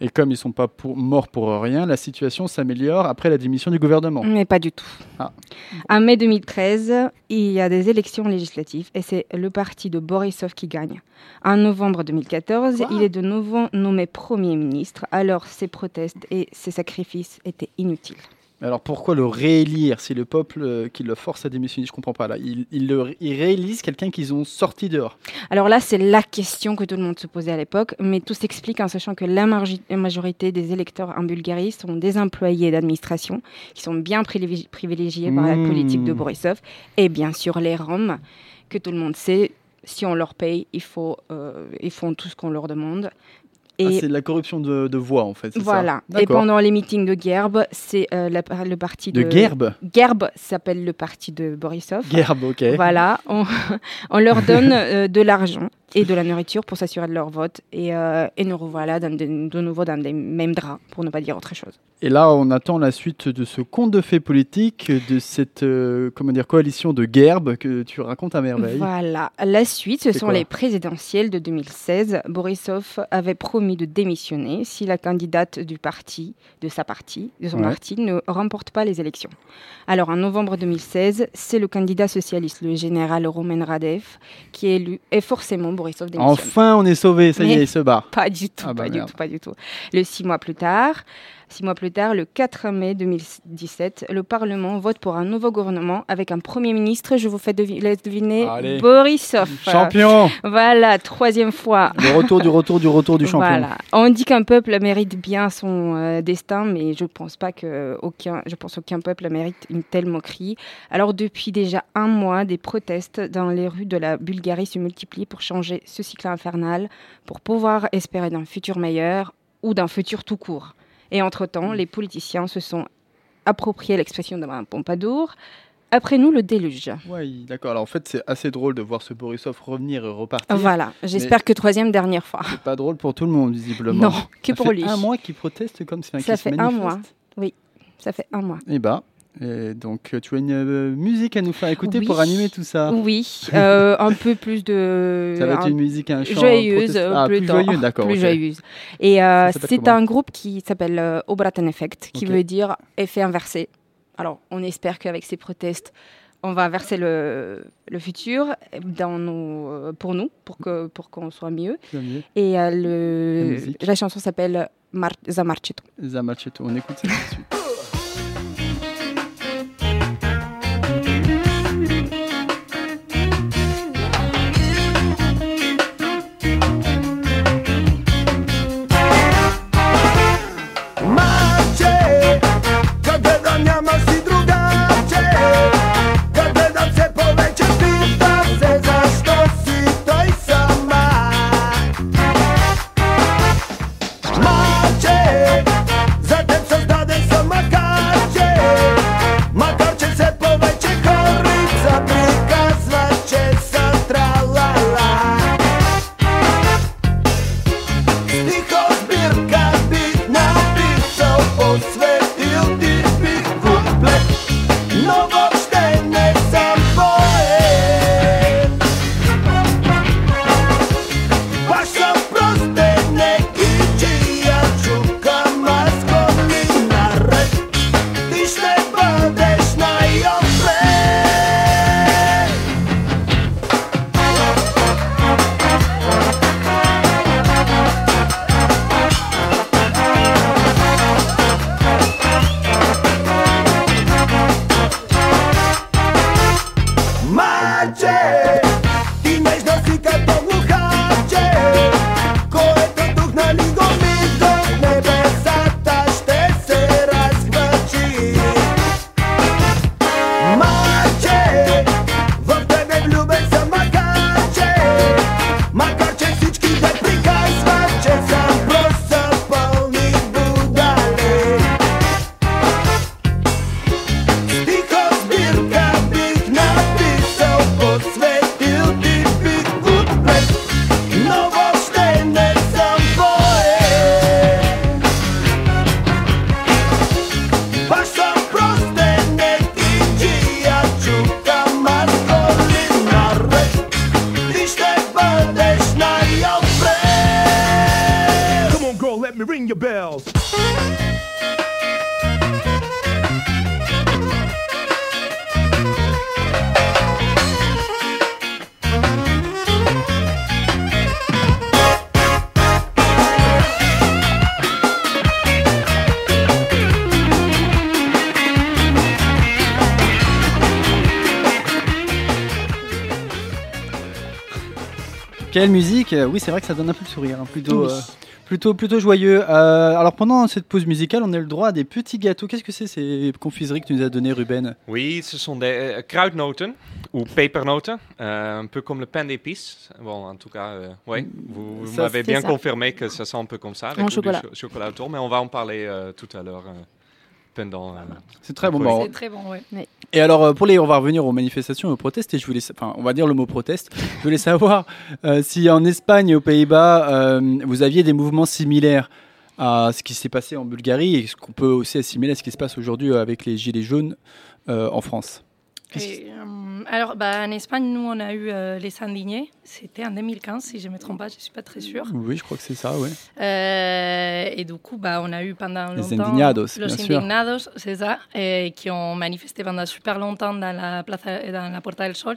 Et 0.00 0.08
comme 0.08 0.30
ils 0.30 0.36
sont 0.36 0.52
pas 0.52 0.66
pour- 0.68 0.96
morts 0.96 1.28
pour 1.28 1.60
rien, 1.60 1.86
la 1.86 1.96
situation 1.96 2.46
s'améliore 2.46 3.06
après 3.06 3.30
la 3.30 3.38
démission 3.38 3.70
du 3.70 3.78
gouvernement. 3.78 4.22
Mais 4.24 4.44
pas 4.44 4.58
du 4.58 4.72
tout. 4.72 4.84
Ah. 5.18 5.32
En 5.88 6.00
mai 6.00 6.16
2013, 6.16 7.10
il 7.28 7.52
y 7.52 7.60
a 7.60 7.68
des 7.68 7.88
élections 7.90 8.24
législatives 8.24 8.90
et 8.94 9.02
c'est 9.02 9.26
le 9.32 9.50
parti 9.50 9.90
de 9.90 9.98
Borisov 9.98 10.54
qui 10.54 10.66
gagne. 10.66 11.00
En 11.44 11.56
novembre 11.56 12.02
2014, 12.02 12.78
Quoi? 12.78 12.88
il 12.90 13.02
est 13.02 13.08
de 13.08 13.20
nouveau 13.20 13.66
nommé 13.72 14.06
Premier 14.06 14.56
ministre, 14.56 15.06
alors 15.12 15.46
ses 15.46 15.68
protestes 15.68 16.26
et 16.30 16.48
ses 16.52 16.70
sacrifices 16.70 17.38
étaient 17.44 17.68
inutiles. 17.78 18.16
Alors 18.62 18.80
pourquoi 18.80 19.14
le 19.14 19.24
réélire? 19.24 20.00
Si 20.00 20.12
le 20.12 20.26
peuple 20.26 20.60
euh, 20.62 20.88
qui 20.88 21.02
le 21.02 21.14
force 21.14 21.46
à 21.46 21.48
démissionner 21.48 21.86
Je 21.86 21.92
comprends 21.92 22.12
pas 22.12 22.28
là. 22.28 22.36
Ils 22.36 22.66
il 22.70 22.86
le- 22.88 23.14
ils 23.20 23.34
réélisent 23.34 23.80
quelqu'un 23.80 24.10
qu'ils 24.10 24.34
ont 24.34 24.44
sorti 24.44 24.90
dehors. 24.90 25.18
Alors 25.48 25.68
là, 25.70 25.80
c'est 25.80 25.96
la 25.96 26.22
question 26.22 26.76
que 26.76 26.84
tout 26.84 26.96
le 26.96 27.02
monde 27.02 27.18
se 27.18 27.26
posait 27.26 27.52
à 27.52 27.56
l'époque, 27.56 27.94
mais 27.98 28.20
tout 28.20 28.34
s'explique 28.34 28.80
en 28.80 28.88
sachant 28.88 29.14
que 29.14 29.24
la 29.24 29.46
majorité 29.96 30.52
des 30.52 30.72
électeurs 30.72 31.14
en 31.16 31.22
Bulgarie 31.22 31.72
sont 31.72 31.96
des 31.96 32.18
employés 32.18 32.70
d'administration 32.70 33.40
qui 33.74 33.82
sont 33.82 33.94
bien 33.94 34.22
privilégi- 34.22 34.68
privilégiés 34.68 35.32
par 35.32 35.46
la 35.46 35.56
Mmh. 35.56 35.66
politique 35.66 36.04
de 36.04 36.12
Borisov, 36.12 36.60
et 36.98 37.08
bien 37.08 37.32
sûr 37.32 37.60
les 37.60 37.76
Roms, 37.76 38.18
que 38.68 38.76
tout 38.78 38.90
le 38.90 38.98
monde 38.98 39.16
sait, 39.16 39.52
si 39.84 40.04
on 40.04 40.14
leur 40.14 40.34
paye, 40.34 40.66
il 40.74 40.82
faut, 40.82 41.16
euh, 41.32 41.66
ils 41.80 41.90
font 41.90 42.12
tout 42.14 42.28
ce 42.28 42.36
qu'on 42.36 42.50
leur 42.50 42.68
demande. 42.68 43.10
Ah, 43.86 43.90
c'est 44.00 44.08
de 44.08 44.12
la 44.12 44.22
corruption 44.22 44.60
de, 44.60 44.88
de 44.88 44.98
voix 44.98 45.24
en 45.24 45.34
fait. 45.34 45.52
ça 45.52 45.60
voilà. 45.60 46.02
Et 46.18 46.26
pendant 46.26 46.58
les 46.58 46.70
meetings 46.70 47.06
de 47.06 47.20
Gerb, 47.20 47.64
c'est 47.70 48.06
euh, 48.12 48.28
le 48.28 48.76
parti 48.76 49.12
De 49.12 49.22
de... 49.22 49.30
Gerb 49.30 49.72
Gerb 49.94 50.30
s'appelle 50.34 50.84
le 50.84 50.92
parti 50.92 51.32
de 51.32 51.54
Borisov. 51.54 52.04
Gerb, 52.10 52.42
ok. 52.44 52.64
Voilà, 52.76 53.20
on, 53.26 53.44
on 54.10 54.18
leur 54.18 54.42
donne 54.42 54.70
euh, 54.72 55.08
de 55.08 55.20
l'argent 55.20 55.68
et 55.94 56.04
de 56.04 56.14
la 56.14 56.24
nourriture 56.24 56.64
pour 56.64 56.76
s'assurer 56.78 57.06
de 57.08 57.12
leur 57.12 57.30
vote. 57.30 57.60
Et, 57.72 57.94
euh, 57.94 58.26
et 58.36 58.44
nous 58.44 58.56
revoilà 58.56 59.00
dans 59.00 59.14
des- 59.14 59.26
de 59.26 59.60
nouveau 59.60 59.84
dans 59.84 60.00
des 60.00 60.12
mêmes 60.12 60.54
draps, 60.54 60.80
pour 60.90 61.04
ne 61.04 61.10
pas 61.10 61.20
dire 61.20 61.36
autre 61.36 61.54
chose. 61.54 61.78
Et 62.02 62.08
là, 62.08 62.32
on 62.32 62.50
attend 62.50 62.78
la 62.78 62.90
suite 62.92 63.28
de 63.28 63.44
ce 63.44 63.60
conte 63.60 63.90
de 63.90 64.00
fées 64.00 64.20
politique, 64.20 64.90
de 65.10 65.18
cette 65.18 65.62
euh, 65.62 66.10
comment 66.14 66.32
dire, 66.32 66.46
coalition 66.46 66.92
de 66.94 67.06
Gerb 67.12 67.56
que 67.56 67.82
tu 67.82 68.00
racontes 68.00 68.34
à 68.34 68.40
merveille. 68.40 68.78
Voilà, 68.78 69.32
la 69.44 69.64
suite, 69.66 70.02
ce 70.02 70.12
sont 70.12 70.30
les 70.30 70.46
présidentielles 70.46 71.28
de 71.28 71.38
2016. 71.38 72.20
Borisov 72.26 73.00
avait 73.10 73.34
promis 73.34 73.76
de 73.76 73.84
démissionner 73.84 74.64
si 74.64 74.86
la 74.86 74.96
candidate 74.96 75.58
du 75.58 75.76
parti, 75.78 76.34
de 76.62 76.68
sa 76.68 76.84
partie, 76.84 77.30
de 77.40 77.48
son 77.48 77.58
Ouais. 77.58 77.64
parti, 77.64 77.96
ne 78.00 78.20
remporte 78.26 78.70
pas 78.70 78.84
les 78.86 79.00
élections. 79.00 79.30
Alors 79.86 80.08
en 80.08 80.16
novembre 80.16 80.56
2016, 80.56 81.26
c'est 81.34 81.58
le 81.58 81.68
candidat 81.68 82.08
socialiste, 82.08 82.62
le 82.62 82.76
général 82.76 83.26
Roman 83.26 83.62
Radev, 83.64 84.04
qui 84.52 84.68
est 84.68 84.76
élu, 84.76 85.00
et 85.12 85.20
forcément 85.20 85.72
Borisov 85.80 86.10
démissionne. 86.10 86.32
Enfin, 86.32 86.76
on 86.76 86.84
est 86.84 86.94
sauvé, 86.94 87.32
ça 87.32 87.42
y 87.44 87.52
est, 87.54 87.62
il 87.62 87.68
se 87.68 87.78
barre. 87.78 88.02
Pas 88.10 88.28
du 88.28 88.50
tout, 88.50 88.66
Ah 88.68 88.74
bah 88.74 88.84
pas 88.84 88.88
du 88.90 89.00
tout, 89.00 89.16
pas 89.16 89.26
du 89.28 89.40
tout. 89.40 89.54
Le 89.92 90.04
six 90.04 90.24
mois 90.24 90.38
plus 90.38 90.54
tard, 90.54 90.94
six 91.50 91.62
mois 91.64 91.74
plus 91.74 91.90
tard, 91.90 92.14
le 92.14 92.24
4 92.24 92.70
mai 92.70 92.94
2017, 92.94 94.06
le 94.10 94.22
Parlement 94.22 94.78
vote 94.78 94.98
pour 94.98 95.16
un 95.16 95.24
nouveau 95.24 95.50
gouvernement 95.50 96.04
avec 96.08 96.30
un 96.30 96.38
premier 96.38 96.72
ministre. 96.72 97.16
Je 97.16 97.28
vous 97.28 97.38
fais 97.38 97.52
devi- 97.52 97.80
laisse 97.80 98.02
deviner 98.02 98.46
Allez. 98.48 98.78
Borisov. 98.80 99.48
Champion 99.64 100.30
Voilà, 100.44 100.98
troisième 100.98 101.52
fois. 101.52 101.92
Le 101.98 102.16
retour 102.16 102.40
du 102.40 102.48
retour 102.48 102.80
du 102.80 102.86
retour 102.88 103.18
du 103.18 103.26
champion. 103.26 103.48
Voilà. 103.48 103.78
On 103.92 104.08
dit 104.10 104.24
qu'un 104.24 104.42
peuple 104.42 104.78
mérite 104.80 105.20
bien 105.20 105.50
son 105.50 105.94
euh, 105.96 106.22
destin, 106.22 106.64
mais 106.64 106.94
je 106.94 107.04
pense 107.04 107.36
pas 107.36 107.52
que 107.52 107.98
aucun, 108.02 108.42
je 108.46 108.54
pense 108.54 108.78
aucun 108.78 109.00
peuple 109.00 109.28
mérite 109.30 109.66
une 109.70 109.82
telle 109.82 110.06
moquerie. 110.06 110.56
Alors 110.90 111.14
depuis 111.14 111.52
déjà 111.52 111.84
un 111.94 112.06
mois, 112.06 112.44
des 112.44 112.58
protestes 112.58 113.20
dans 113.20 113.50
les 113.50 113.68
rues 113.68 113.86
de 113.86 113.96
la 113.96 114.16
Bulgarie 114.16 114.66
se 114.66 114.78
multiplient 114.78 115.26
pour 115.26 115.40
changer 115.40 115.82
ce 115.84 116.02
cycle 116.02 116.28
infernal, 116.28 116.88
pour 117.26 117.40
pouvoir 117.40 117.88
espérer 117.92 118.30
d'un 118.30 118.44
futur 118.44 118.78
meilleur 118.78 119.32
ou 119.62 119.74
d'un 119.74 119.88
futur 119.88 120.24
tout 120.24 120.36
court. 120.36 120.74
Et 121.10 121.22
entre-temps, 121.22 121.72
les 121.72 121.86
politiciens 121.86 122.46
se 122.46 122.60
sont 122.60 122.86
appropriés 123.46 123.96
l'expression 123.96 124.38
de 124.38 124.46
Mme 124.46 124.66
Pompadour. 124.66 125.34
Après 125.92 126.18
nous, 126.18 126.30
le 126.30 126.42
déluge. 126.44 126.90
Oui, 127.08 127.44
d'accord. 127.48 127.72
Alors 127.72 127.82
en 127.82 127.86
fait, 127.86 128.06
c'est 128.06 128.22
assez 128.28 128.52
drôle 128.52 128.74
de 128.74 128.82
voir 128.82 129.02
ce 129.02 129.12
Borisov 129.12 129.60
revenir 129.60 130.04
et 130.04 130.08
repartir. 130.08 130.56
Voilà, 130.56 130.92
j'espère 131.02 131.42
que 131.42 131.52
troisième 131.52 131.90
dernière 131.90 132.24
fois. 132.24 132.42
C'est 132.48 132.60
pas 132.60 132.76
drôle 132.76 132.96
pour 132.96 133.12
tout 133.12 133.24
le 133.26 133.32
monde, 133.32 133.54
visiblement. 133.54 134.10
Non, 134.10 134.12
que 134.40 134.52
Ça 134.52 134.54
pour 134.54 134.66
fait 134.66 134.74
lui. 134.74 134.84
un 134.84 134.96
mois 134.96 135.16
qu'il 135.16 135.34
proteste 135.34 135.84
comme 135.84 136.04
c'est 136.04 136.14
un 136.16 136.20
Ça 136.20 136.36
fait 136.36 136.58
un 136.58 136.70
mois. 136.70 137.00
Ça 137.98 138.12
fait 138.12 138.26
un 138.32 138.40
mois. 138.40 138.58
Eh 138.66 138.78
ben, 138.78 139.02
et 139.40 139.74
donc 139.74 140.12
euh, 140.12 140.20
tu 140.20 140.34
as 140.34 140.38
une 140.38 140.50
euh, 140.50 140.90
musique 140.94 141.36
à 141.36 141.42
nous 141.42 141.52
faire 141.52 141.68
écouter 141.68 141.98
Oui. 142.00 142.06
pour 142.06 142.18
animer 142.20 142.48
tout 142.48 142.64
ça. 142.64 142.92
Oui, 142.92 143.42
euh, 143.54 143.96
un 143.98 144.12
peu 144.12 144.34
plus 144.34 144.64
de. 144.64 145.34
Ça 145.38 145.46
va 145.46 145.54
être 145.54 145.66
un- 145.66 145.68
une 145.70 145.76
musique, 145.76 146.10
un 146.10 146.24
chant 146.24 146.40
joyeuse, 146.40 146.96
ah, 146.96 147.26
plus 147.26 147.38
plutôt. 147.38 147.52
joyeux, 147.62 147.78
d'accord. 147.80 148.06
plus 148.06 148.18
joyeuse. 148.18 148.60
Et 148.98 149.22
euh, 149.22 149.50
c'est 149.68 149.86
un 149.88 150.04
groupe 150.04 150.30
qui 150.32 150.62
s'appelle 150.66 151.22
Obraten 151.28 151.68
Effect, 151.68 152.10
qui 152.12 152.24
veut 152.26 152.42
dire 152.44 152.76
effet 152.96 153.22
inversé. 153.22 153.68
Alors, 154.18 154.40
on 154.50 154.62
espère 154.62 154.98
qu'avec 154.98 155.24
ces 155.24 155.36
protestes, 155.36 155.92
on 156.42 156.52
va 156.52 156.64
inverser 156.64 156.96
le, 156.96 157.64
le 157.88 157.98
futur 157.98 158.46
dans 158.84 159.18
nos, 159.18 159.92
pour 159.98 160.14
nous, 160.14 160.30
pour 160.44 161.10
qu'on 161.10 161.30
soit 161.30 161.50
mieux. 161.50 161.78
Et 162.34 162.52
La 162.54 163.94
chanson 163.94 164.18
s'appelle 164.20 164.68
Mar 164.92 165.12
Zamarchito. 165.28 165.84
Zamachetto, 166.02 166.64
on 166.64 166.74
écoute 166.74 166.96
ça 166.96 167.02
tout 167.02 167.08
de 167.08 167.12
suite. 167.12 167.59
Quelle 325.52 325.70
musique 325.70 326.12
Euh, 326.12 326.26
Oui, 326.26 326.38
c'est 326.40 326.50
vrai 326.50 326.60
que 326.60 326.66
ça 326.66 326.74
donne 326.74 326.90
un 326.90 326.94
peu 326.94 327.04
le 327.04 327.10
sourire, 327.10 327.38
hein, 327.40 327.46
plutôt, 327.50 327.86
Oui. 327.86 327.90
euh, 327.92 328.00
plutôt, 328.46 328.72
plutôt 328.74 329.00
joyeux. 329.00 329.42
Euh, 329.42 329.96
alors 329.96 330.14
pendant 330.14 330.46
cette 330.46 330.64
pause 330.66 330.86
musicale, 330.86 331.22
on 331.24 331.32
a 331.32 331.38
le 331.38 331.44
droit 331.46 331.68
à 331.68 331.72
des 331.72 331.82
petits 331.84 332.18
gâteaux. 332.18 332.46
Qu'est-ce 332.46 332.62
que 332.62 332.70
c'est 332.72 332.86
ces 332.86 333.32
confiseries 333.40 333.80
que 333.80 333.86
tu 333.88 333.94
nous 333.94 334.02
as 334.02 334.08
donné, 334.10 334.32
Ruben? 334.32 334.76
Oui, 334.86 335.22
ce 335.24 335.36
sont 335.38 335.56
des 335.56 335.66
euh, 335.66 336.02
kruidnoten 336.02 336.72
ou 337.12 337.24
pepernoten, 337.24 337.98
euh, 338.20 338.60
un 338.60 338.66
peu 338.66 338.80
comme 338.80 339.00
le 339.00 339.06
pain 339.06 339.24
d'épices. 339.24 339.88
Bon, 340.00 340.26
en 340.26 340.36
tout 340.36 340.48
cas, 340.50 340.66
euh, 340.68 340.88
ouais, 341.08 341.26
vous, 341.48 341.80
vous 341.84 341.94
Ça, 341.96 342.02
m'avez 342.02 342.22
bien 342.22 342.40
ça. 342.40 342.46
confirmé 342.48 342.92
que 342.92 343.08
ça 343.08 343.24
sent 343.24 343.36
un 343.36 343.44
peu 343.44 343.58
comme 343.58 343.74
ça, 343.74 343.88
avec 343.90 344.04
En 344.04 344.06
du 344.08 344.14
chocolat. 344.14 344.42
cho- 344.42 344.54
chocolat 344.54 344.88
autour, 344.88 345.10
mais 345.10 345.18
on 345.18 345.28
va 345.28 345.40
en 345.40 345.48
parler 345.48 345.84
euh, 345.88 346.12
tout 346.12 346.28
à 346.36 346.42
l'heure. 346.44 346.62
Euh, 347.58 347.62
pendant, 347.62 347.94
euh, 347.94 348.00
C'est 348.42 348.54
très 348.54 348.70
bon. 348.70 348.78
Oui. 348.78 348.84
Bon, 348.84 349.02
C'est 349.04 349.12
très 349.12 349.28
bon, 349.28 349.38
ouais. 349.50 349.62
Et 350.12 350.20
alors, 350.20 350.44
euh, 350.44 350.52
pour 350.52 350.66
les, 350.66 350.78
on 350.78 350.86
va 350.86 350.96
revenir 350.96 351.24
aux 351.24 351.32
manifestations 351.32 351.88
et 351.88 351.92
aux 351.92 351.96
protestes. 351.96 352.34
Et 352.34 352.38
je 352.38 352.46
voulais, 352.46 352.60
enfin, 352.70 352.94
on 352.96 353.02
va 353.02 353.12
dire 353.12 353.26
le 353.26 353.34
mot 353.34 353.46
proteste. 353.46 353.90
Je 354.18 354.22
voulais 354.22 354.38
savoir 354.38 354.86
euh, 355.24 355.42
si 355.42 355.68
en 355.70 355.84
Espagne 355.84 356.30
et 356.30 356.34
aux 356.34 356.40
Pays-Bas, 356.40 357.08
euh, 357.10 357.58
vous 357.64 357.82
aviez 357.82 358.02
des 358.02 358.12
mouvements 358.12 358.46
similaires 358.46 359.10
à 359.58 359.90
ce 359.92 360.02
qui 360.02 360.14
s'est 360.14 360.30
passé 360.30 360.56
en 360.56 360.64
Bulgarie 360.64 361.16
et 361.16 361.26
ce 361.26 361.36
qu'on 361.36 361.52
peut 361.52 361.66
aussi 361.66 361.98
assimiler 361.98 362.32
à 362.32 362.34
ce 362.34 362.42
qui 362.42 362.50
se 362.50 362.56
passe 362.56 362.78
aujourd'hui 362.78 363.14
avec 363.14 363.44
les 363.44 363.58
gilets 363.58 363.82
jaunes 363.82 364.16
euh, 364.68 364.88
en 364.90 365.02
France. 365.02 365.44
Et, 365.96 366.26
euh, 366.30 366.44
alors, 366.88 367.16
bah, 367.16 367.42
en 367.46 367.50
Espagne, 367.50 367.84
nous, 367.92 368.00
on 368.00 368.18
a 368.20 368.32
eu 368.32 368.50
euh, 368.50 368.78
les 368.78 369.02
indignés. 369.02 369.50
C'était 369.64 370.04
en 370.06 370.10
2015, 370.10 370.62
si 370.64 370.78
je 370.80 370.88
ne 370.88 370.92
me 370.94 370.98
trompe 370.98 371.18
pas, 371.18 371.28
je 371.28 371.36
ne 371.36 371.40
suis 371.40 371.50
pas 371.52 371.62
très 371.62 371.80
sûre. 371.80 372.04
Oui, 372.14 372.36
je 372.36 372.42
crois 372.44 372.56
que 372.56 372.62
c'est 372.62 372.74
ça, 372.74 372.96
ouais. 372.98 373.10
Euh, 373.40 374.50
et 374.56 374.64
du 374.64 374.74
coup, 374.74 374.96
bah, 374.96 375.20
on 375.24 375.32
a 375.32 375.42
eu 375.44 375.54
pendant 375.54 375.92
Les 375.92 376.02
longtemps... 376.02 376.24
indignados, 376.24 376.76
Los 376.78 376.86
bien 376.96 377.16
indignados, 377.16 377.68
c'est 377.76 377.96
ça, 377.96 378.18
et 378.34 378.72
qui 378.76 378.90
ont 378.90 379.14
manifesté 379.14 379.64
pendant 379.64 379.86
super 379.86 380.18
longtemps 380.18 380.54
dans 380.54 380.72
la, 380.76 381.02
plaza, 381.02 381.50
dans 381.50 381.72
la 381.72 381.80
Porta 381.80 382.06
del 382.06 382.16
Sol. 382.16 382.36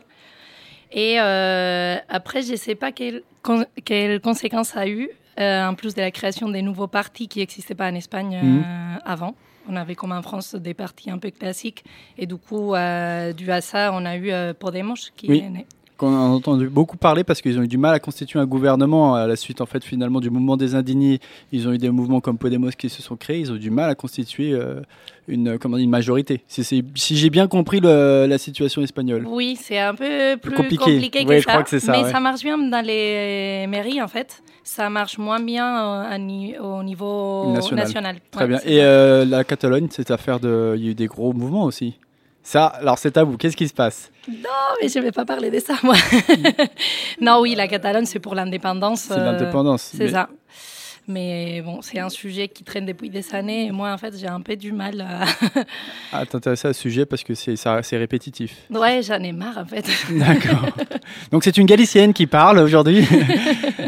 Et 0.91 1.19
euh, 1.19 1.95
après, 2.09 2.41
je 2.43 2.51
ne 2.51 2.57
sais 2.57 2.75
pas 2.75 2.91
quelles 2.91 3.23
con- 3.41 3.65
quelles 3.83 4.19
conséquences 4.21 4.69
ça 4.69 4.81
a 4.81 4.87
eu, 4.87 5.09
en 5.39 5.73
plus 5.75 5.95
de 5.95 6.01
la 6.01 6.11
création 6.11 6.49
des 6.49 6.61
nouveaux 6.61 6.87
partis 6.87 7.27
qui 7.27 7.39
n'existaient 7.39 7.75
pas 7.75 7.89
en 7.89 7.95
Espagne 7.95 8.39
Mhm. 8.41 8.63
avant. 9.05 9.35
On 9.69 9.75
avait 9.75 9.95
comme 9.95 10.11
en 10.11 10.21
France 10.21 10.55
des 10.55 10.73
partis 10.73 11.09
un 11.09 11.17
peu 11.17 11.31
classiques. 11.31 11.83
Et 12.17 12.25
du 12.25 12.35
coup, 12.35 12.75
euh, 12.75 13.31
dû 13.33 13.51
à 13.51 13.61
ça, 13.61 13.91
on 13.93 14.05
a 14.05 14.15
eu 14.15 14.31
euh, 14.31 14.53
Podemos 14.53 14.95
qui 15.15 15.29
Oui. 15.29 15.39
est 15.39 15.49
né. 15.49 15.65
Qu'on 15.97 16.13
a 16.15 16.19
entendu 16.19 16.67
beaucoup 16.69 16.97
parler 16.97 17.23
parce 17.23 17.41
qu'ils 17.41 17.57
ont 17.59 17.63
eu 17.63 17.67
du 17.67 17.77
mal 17.77 17.93
à 17.93 17.99
constituer 17.99 18.39
un 18.39 18.45
gouvernement 18.45 19.15
à 19.15 19.27
la 19.27 19.35
suite 19.35 19.61
en 19.61 19.65
fait 19.65 19.83
finalement 19.83 20.19
du 20.19 20.29
mouvement 20.29 20.57
des 20.57 20.75
indignés. 20.75 21.19
Ils 21.51 21.67
ont 21.67 21.73
eu 21.73 21.77
des 21.77 21.89
mouvements 21.89 22.19
comme 22.21 22.37
Podemos 22.37 22.71
qui 22.77 22.89
se 22.89 23.01
sont 23.01 23.15
créés. 23.15 23.39
Ils 23.39 23.51
ont 23.51 23.55
eu 23.55 23.59
du 23.59 23.71
mal 23.71 23.89
à 23.89 23.95
constituer 23.95 24.53
euh, 24.53 24.81
une 25.27 25.57
comment 25.59 25.77
dire, 25.77 25.83
une 25.85 25.89
majorité. 25.89 26.41
Si, 26.47 26.83
j'ai 26.95 27.29
bien 27.29 27.47
compris 27.47 27.79
le- 27.79 28.25
la 28.27 28.37
situation 28.37 28.81
espagnole. 28.81 29.25
Oui, 29.27 29.57
c'est 29.61 29.79
un 29.79 29.95
peu 29.95 30.35
plus 30.41 30.51
compliqué. 30.51 30.77
compliqué, 30.95 31.23
que 31.25 31.29
Oui, 31.29 31.39
je 31.39 31.43
ça. 31.43 31.51
crois 31.51 31.63
que 31.63 31.69
c'est 31.69 31.79
ça, 31.79 31.91
mais 31.93 32.03
ouais. 32.03 32.11
ça 32.11 32.19
marche 32.19 32.41
bien 32.43 32.57
dans 32.57 32.85
les 32.85 33.65
mairies, 33.67 34.01
en 34.01 34.07
fait. 34.07 34.41
Ça 34.65 34.89
marche 34.89 35.17
moins 35.17 35.41
bien 35.41 36.17
au 36.61 36.83
niveau 36.83 37.51
National. 37.53 37.85
national. 37.85 38.15
Très 38.31 38.43
Ouais, 38.45 38.47
bien. 38.49 38.59
Et 38.65 38.81
euh, 38.81 39.25
la 39.25 39.43
Catalogne, 39.43 39.87
cette 39.91 40.09
affaire 40.11 40.39
de, 40.39 40.73
il 40.77 40.85
y 40.85 40.87
a 40.87 40.91
eu 40.91 40.95
des 40.95 41.07
gros 41.07 41.33
mouvements 41.33 41.65
aussi. 41.65 41.97
Ça, 42.43 42.65
alors 42.67 42.97
c'est 42.97 43.15
à 43.17 43.23
vous. 43.23 43.37
Qu'est-ce 43.37 43.55
qui 43.55 43.67
se 43.67 43.73
passe 43.73 44.11
Non, 44.27 44.35
mais 44.81 44.89
je 44.89 44.99
ne 44.99 45.03
vais 45.05 45.11
pas 45.11 45.23
parler 45.25 45.49
de 45.49 45.59
ça, 45.59 45.75
moi. 45.81 45.95
non, 47.21 47.39
oui, 47.41 47.55
la 47.55 47.67
Catalogne, 47.67 48.05
c'est 48.05 48.19
pour 48.19 48.35
l'indépendance. 48.35 49.01
C'est 49.07 49.13
euh, 49.17 49.31
l'indépendance. 49.31 49.91
C'est 49.95 50.05
Mais- 50.05 50.11
ça. 50.11 50.29
Mais 51.05 51.61
bon, 51.61 51.81
c'est 51.81 51.99
un 51.99 52.07
sujet 52.07 52.47
qui 52.47 52.63
traîne 52.63 52.85
depuis 52.85 53.09
des 53.09 53.35
années. 53.35 53.65
Et 53.65 53.71
moi, 53.71 53.91
en 53.91 53.97
fait, 53.97 54.17
j'ai 54.17 54.27
un 54.27 54.39
peu 54.39 54.55
du 54.55 54.71
mal 54.71 55.01
à... 55.01 55.25
Ah, 56.13 56.25
t'intéresser 56.25 56.69
à 56.69 56.73
ce 56.73 56.79
sujet 56.79 57.05
parce 57.05 57.23
que 57.23 57.33
c'est 57.33 57.57
ça, 57.57 57.83
c'est 57.83 57.97
répétitif. 57.97 58.55
ouais, 58.69 59.01
j'en 59.03 59.21
ai 59.21 59.33
marre, 59.33 59.57
en 59.57 59.65
fait. 59.65 59.85
D'accord. 60.11 60.65
donc 61.31 61.43
c'est 61.43 61.57
une 61.57 61.65
Galicienne 61.65 62.13
qui 62.13 62.25
parle 62.25 62.59
aujourd'hui. 62.59 63.05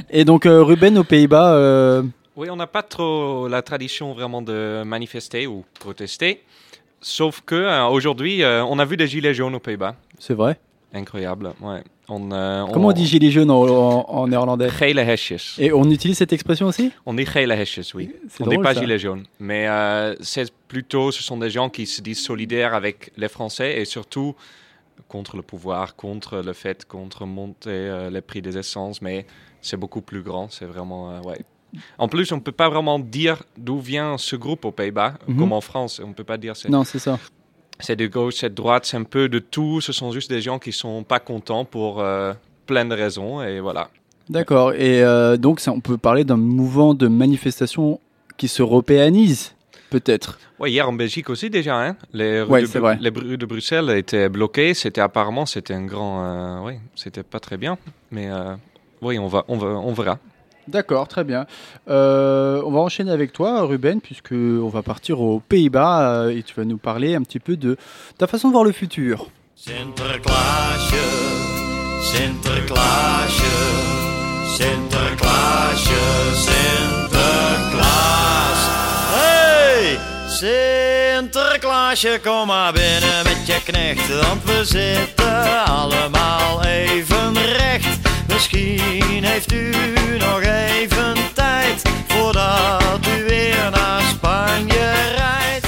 Et 0.09 0.25
donc 0.25 0.45
euh, 0.45 0.61
Ruben 0.61 0.97
aux 0.97 1.03
Pays-Bas. 1.05 1.53
euh, 1.53 2.03
Oui, 2.35 2.49
on 2.49 2.57
n'a 2.57 2.67
pas 2.67 2.83
trop 2.83 3.47
la 3.47 3.61
tradition 3.61 4.13
vraiment 4.13 4.41
de 4.41 4.83
manifester 4.85 5.47
ou 5.47 5.63
protester. 5.79 6.43
Sauf 7.07 7.41
que 7.45 7.53
euh, 7.53 7.85
aujourd'hui, 7.85 8.41
euh, 8.41 8.65
on 8.65 8.79
a 8.79 8.85
vu 8.85 8.97
des 8.97 9.05
gilets 9.05 9.35
jaunes 9.35 9.53
aux 9.53 9.59
Pays-Bas. 9.59 9.95
c'est 10.17 10.33
vrai. 10.33 10.57
Incroyable. 10.91 11.53
Ouais. 11.61 11.83
On, 12.09 12.31
euh, 12.31 12.65
Comment 12.73 12.87
on 12.87 12.91
dit 12.93 13.05
gilet 13.05 13.29
jaune 13.29 13.51
en, 13.51 13.61
en- 13.61 14.05
en 14.09 14.27
néerlandais? 14.27 14.69
Gele 14.69 14.97
hesjes. 14.97 15.59
Et 15.59 15.71
on 15.71 15.83
utilise 15.91 16.17
cette 16.17 16.33
expression 16.33 16.65
aussi? 16.65 16.91
On 17.05 17.13
dit 17.13 17.25
gele 17.25 17.51
hesjes, 17.51 17.93
oui. 17.93 18.09
On 18.39 18.45
dit 18.45 18.49
drôle, 18.55 18.63
pas 18.63 18.73
ça. 18.73 18.79
gilet 18.81 18.97
jaune. 18.97 19.23
Mais 19.39 19.67
c'est 20.21 20.51
plutôt, 20.67 21.11
ce 21.11 21.21
sont 21.21 21.37
des 21.37 21.51
gens 21.51 21.69
qui 21.69 21.85
se 21.85 22.01
disent 22.01 22.23
solidaires 22.23 22.73
avec 22.73 23.11
les 23.17 23.27
Français 23.27 23.79
et 23.79 23.85
surtout 23.85 24.33
contre 25.07 25.35
le 25.35 25.43
pouvoir, 25.43 25.95
contre 25.95 26.37
le 26.43 26.53
fait, 26.53 26.85
contre 26.85 27.25
monter 27.27 28.07
les 28.11 28.21
prix 28.21 28.41
des 28.41 28.57
essences. 28.57 28.99
Mais 29.03 29.27
c'est 29.61 29.77
beaucoup 29.77 30.01
plus 30.01 30.23
grand. 30.23 30.49
C'est 30.49 30.65
vraiment, 30.65 31.19
ouais. 31.21 31.37
En 31.97 32.07
plus, 32.07 32.31
on 32.31 32.35
ne 32.37 32.41
peut 32.41 32.51
pas 32.51 32.69
vraiment 32.69 32.99
dire 32.99 33.43
d'où 33.57 33.79
vient 33.79 34.17
ce 34.17 34.35
groupe 34.35 34.65
aux 34.65 34.71
Pays-Bas, 34.71 35.13
Mhm. 35.27 35.37
comme 35.37 35.51
en 35.53 35.61
France. 35.61 36.01
On 36.03 36.07
ne 36.09 36.13
peut 36.13 36.23
pas 36.23 36.37
dire 36.37 36.55
c'est 36.55 36.69
Non, 36.69 36.83
c'est 36.83 36.99
ça. 36.99 37.17
c'est 37.79 37.95
de 37.95 38.07
gauche, 38.07 38.35
c'est 38.35 38.49
de 38.49 38.55
droite, 38.55 38.85
c'est 38.85 38.97
un 38.97 39.03
peu 39.03 39.27
de 39.29 39.39
tout. 39.39 39.81
Ce 39.81 39.91
sont 39.93 40.11
juste 40.11 40.29
des 40.29 40.41
gens 40.41 40.59
qui 40.59 40.71
sont 40.71 41.03
pas 41.03 41.19
contents 41.19 41.65
pour 41.65 41.99
euh, 41.99 42.33
plein 42.65 42.85
de 42.85 42.93
raisons 42.95 43.41
et 43.43 43.59
voilà. 43.59 43.89
D'accord. 44.29 44.73
Et 44.73 45.03
euh, 45.03 45.37
donc 45.37 45.59
ça, 45.59 45.71
on 45.71 45.79
peut 45.79 45.97
parler 45.97 46.23
d'un 46.23 46.37
mouvement 46.37 46.93
de 46.95 47.07
manifestation 47.07 47.99
qui 48.37 48.47
s'européanise, 48.47 49.53
peut-être. 49.89 50.39
Ouais, 50.59 50.71
hier 50.71 50.87
en 50.89 50.93
Belgique 50.93 51.29
aussi 51.29 51.49
déjà, 51.49 51.75
hein. 51.79 51.95
Les 52.13 52.41
rues, 52.41 52.49
Ouais, 52.51 52.61
de, 52.61 52.65
c'est 52.65 52.79
vrai. 52.79 52.97
les 53.01 53.09
rues 53.09 53.37
de 53.37 53.45
Bruxelles 53.45 53.89
étaient 53.91 54.29
bloquées. 54.29 54.73
C'était 54.73 55.01
apparemment, 55.01 55.45
c'était 55.45 55.73
un 55.73 55.85
grand, 55.85 56.23
euh, 56.23 56.59
oui, 56.65 56.73
c'était 56.95 57.23
pas 57.23 57.39
très 57.39 57.57
bien, 57.57 57.77
mais 58.09 58.29
euh, 58.31 58.55
oui, 59.01 59.19
on 59.19 59.27
va, 59.27 59.43
on 59.47 59.57
va, 59.57 59.67
on 59.67 59.93
verra. 59.93 60.17
D'accord, 60.67 61.07
très 61.07 61.23
bien. 61.23 61.45
Euh, 61.89 62.61
on 62.65 62.71
va 62.71 62.79
enchaîner 62.79 63.11
avec 63.11 63.31
toi, 63.33 63.61
Ruben, 63.61 64.01
puisque 64.01 64.31
on 64.31 64.69
va 64.69 64.81
partir 64.81 65.21
aux 65.21 65.39
Pays-Bas 65.39 66.23
euh, 66.23 66.35
et 66.35 66.41
tu 66.43 66.55
vas 66.55 66.65
nous 66.65 66.77
parler 66.77 67.15
un 67.15 67.21
petit 67.21 67.39
peu 67.39 67.55
de 67.55 67.77
ta 68.17 68.25
façon 68.27 68.47
de 68.47 68.53
voir 68.53 68.63
le 68.63 68.71
futur. 68.71 69.27
Sinterklaasje, 69.55 71.03
Sinterklaasje, 72.03 73.53
Sinterklaasje, 74.57 76.01
Sinterklaas. 76.33 77.81
Hey, 79.15 79.99
Sinterklaasje, 80.27 82.19
kom 82.23 82.47
maar 82.47 82.73
binnen 82.73 83.23
met 83.23 83.47
je 83.47 83.61
knecht, 83.63 84.21
want 84.21 84.43
we 84.43 84.65
zitten 84.65 85.65
allemaal 85.65 86.63
even 86.63 87.33
recht. 87.33 87.84
Misschien 88.35 89.23
heeft 89.23 89.53
u 89.53 89.71
nog 90.19 90.41
even 90.41 91.13
tijd 91.33 91.81
voordat 92.07 93.07
u 93.17 93.23
weer 93.23 93.69
naar 93.71 94.01
Spanje 94.01 94.93
rijdt. 95.15 95.67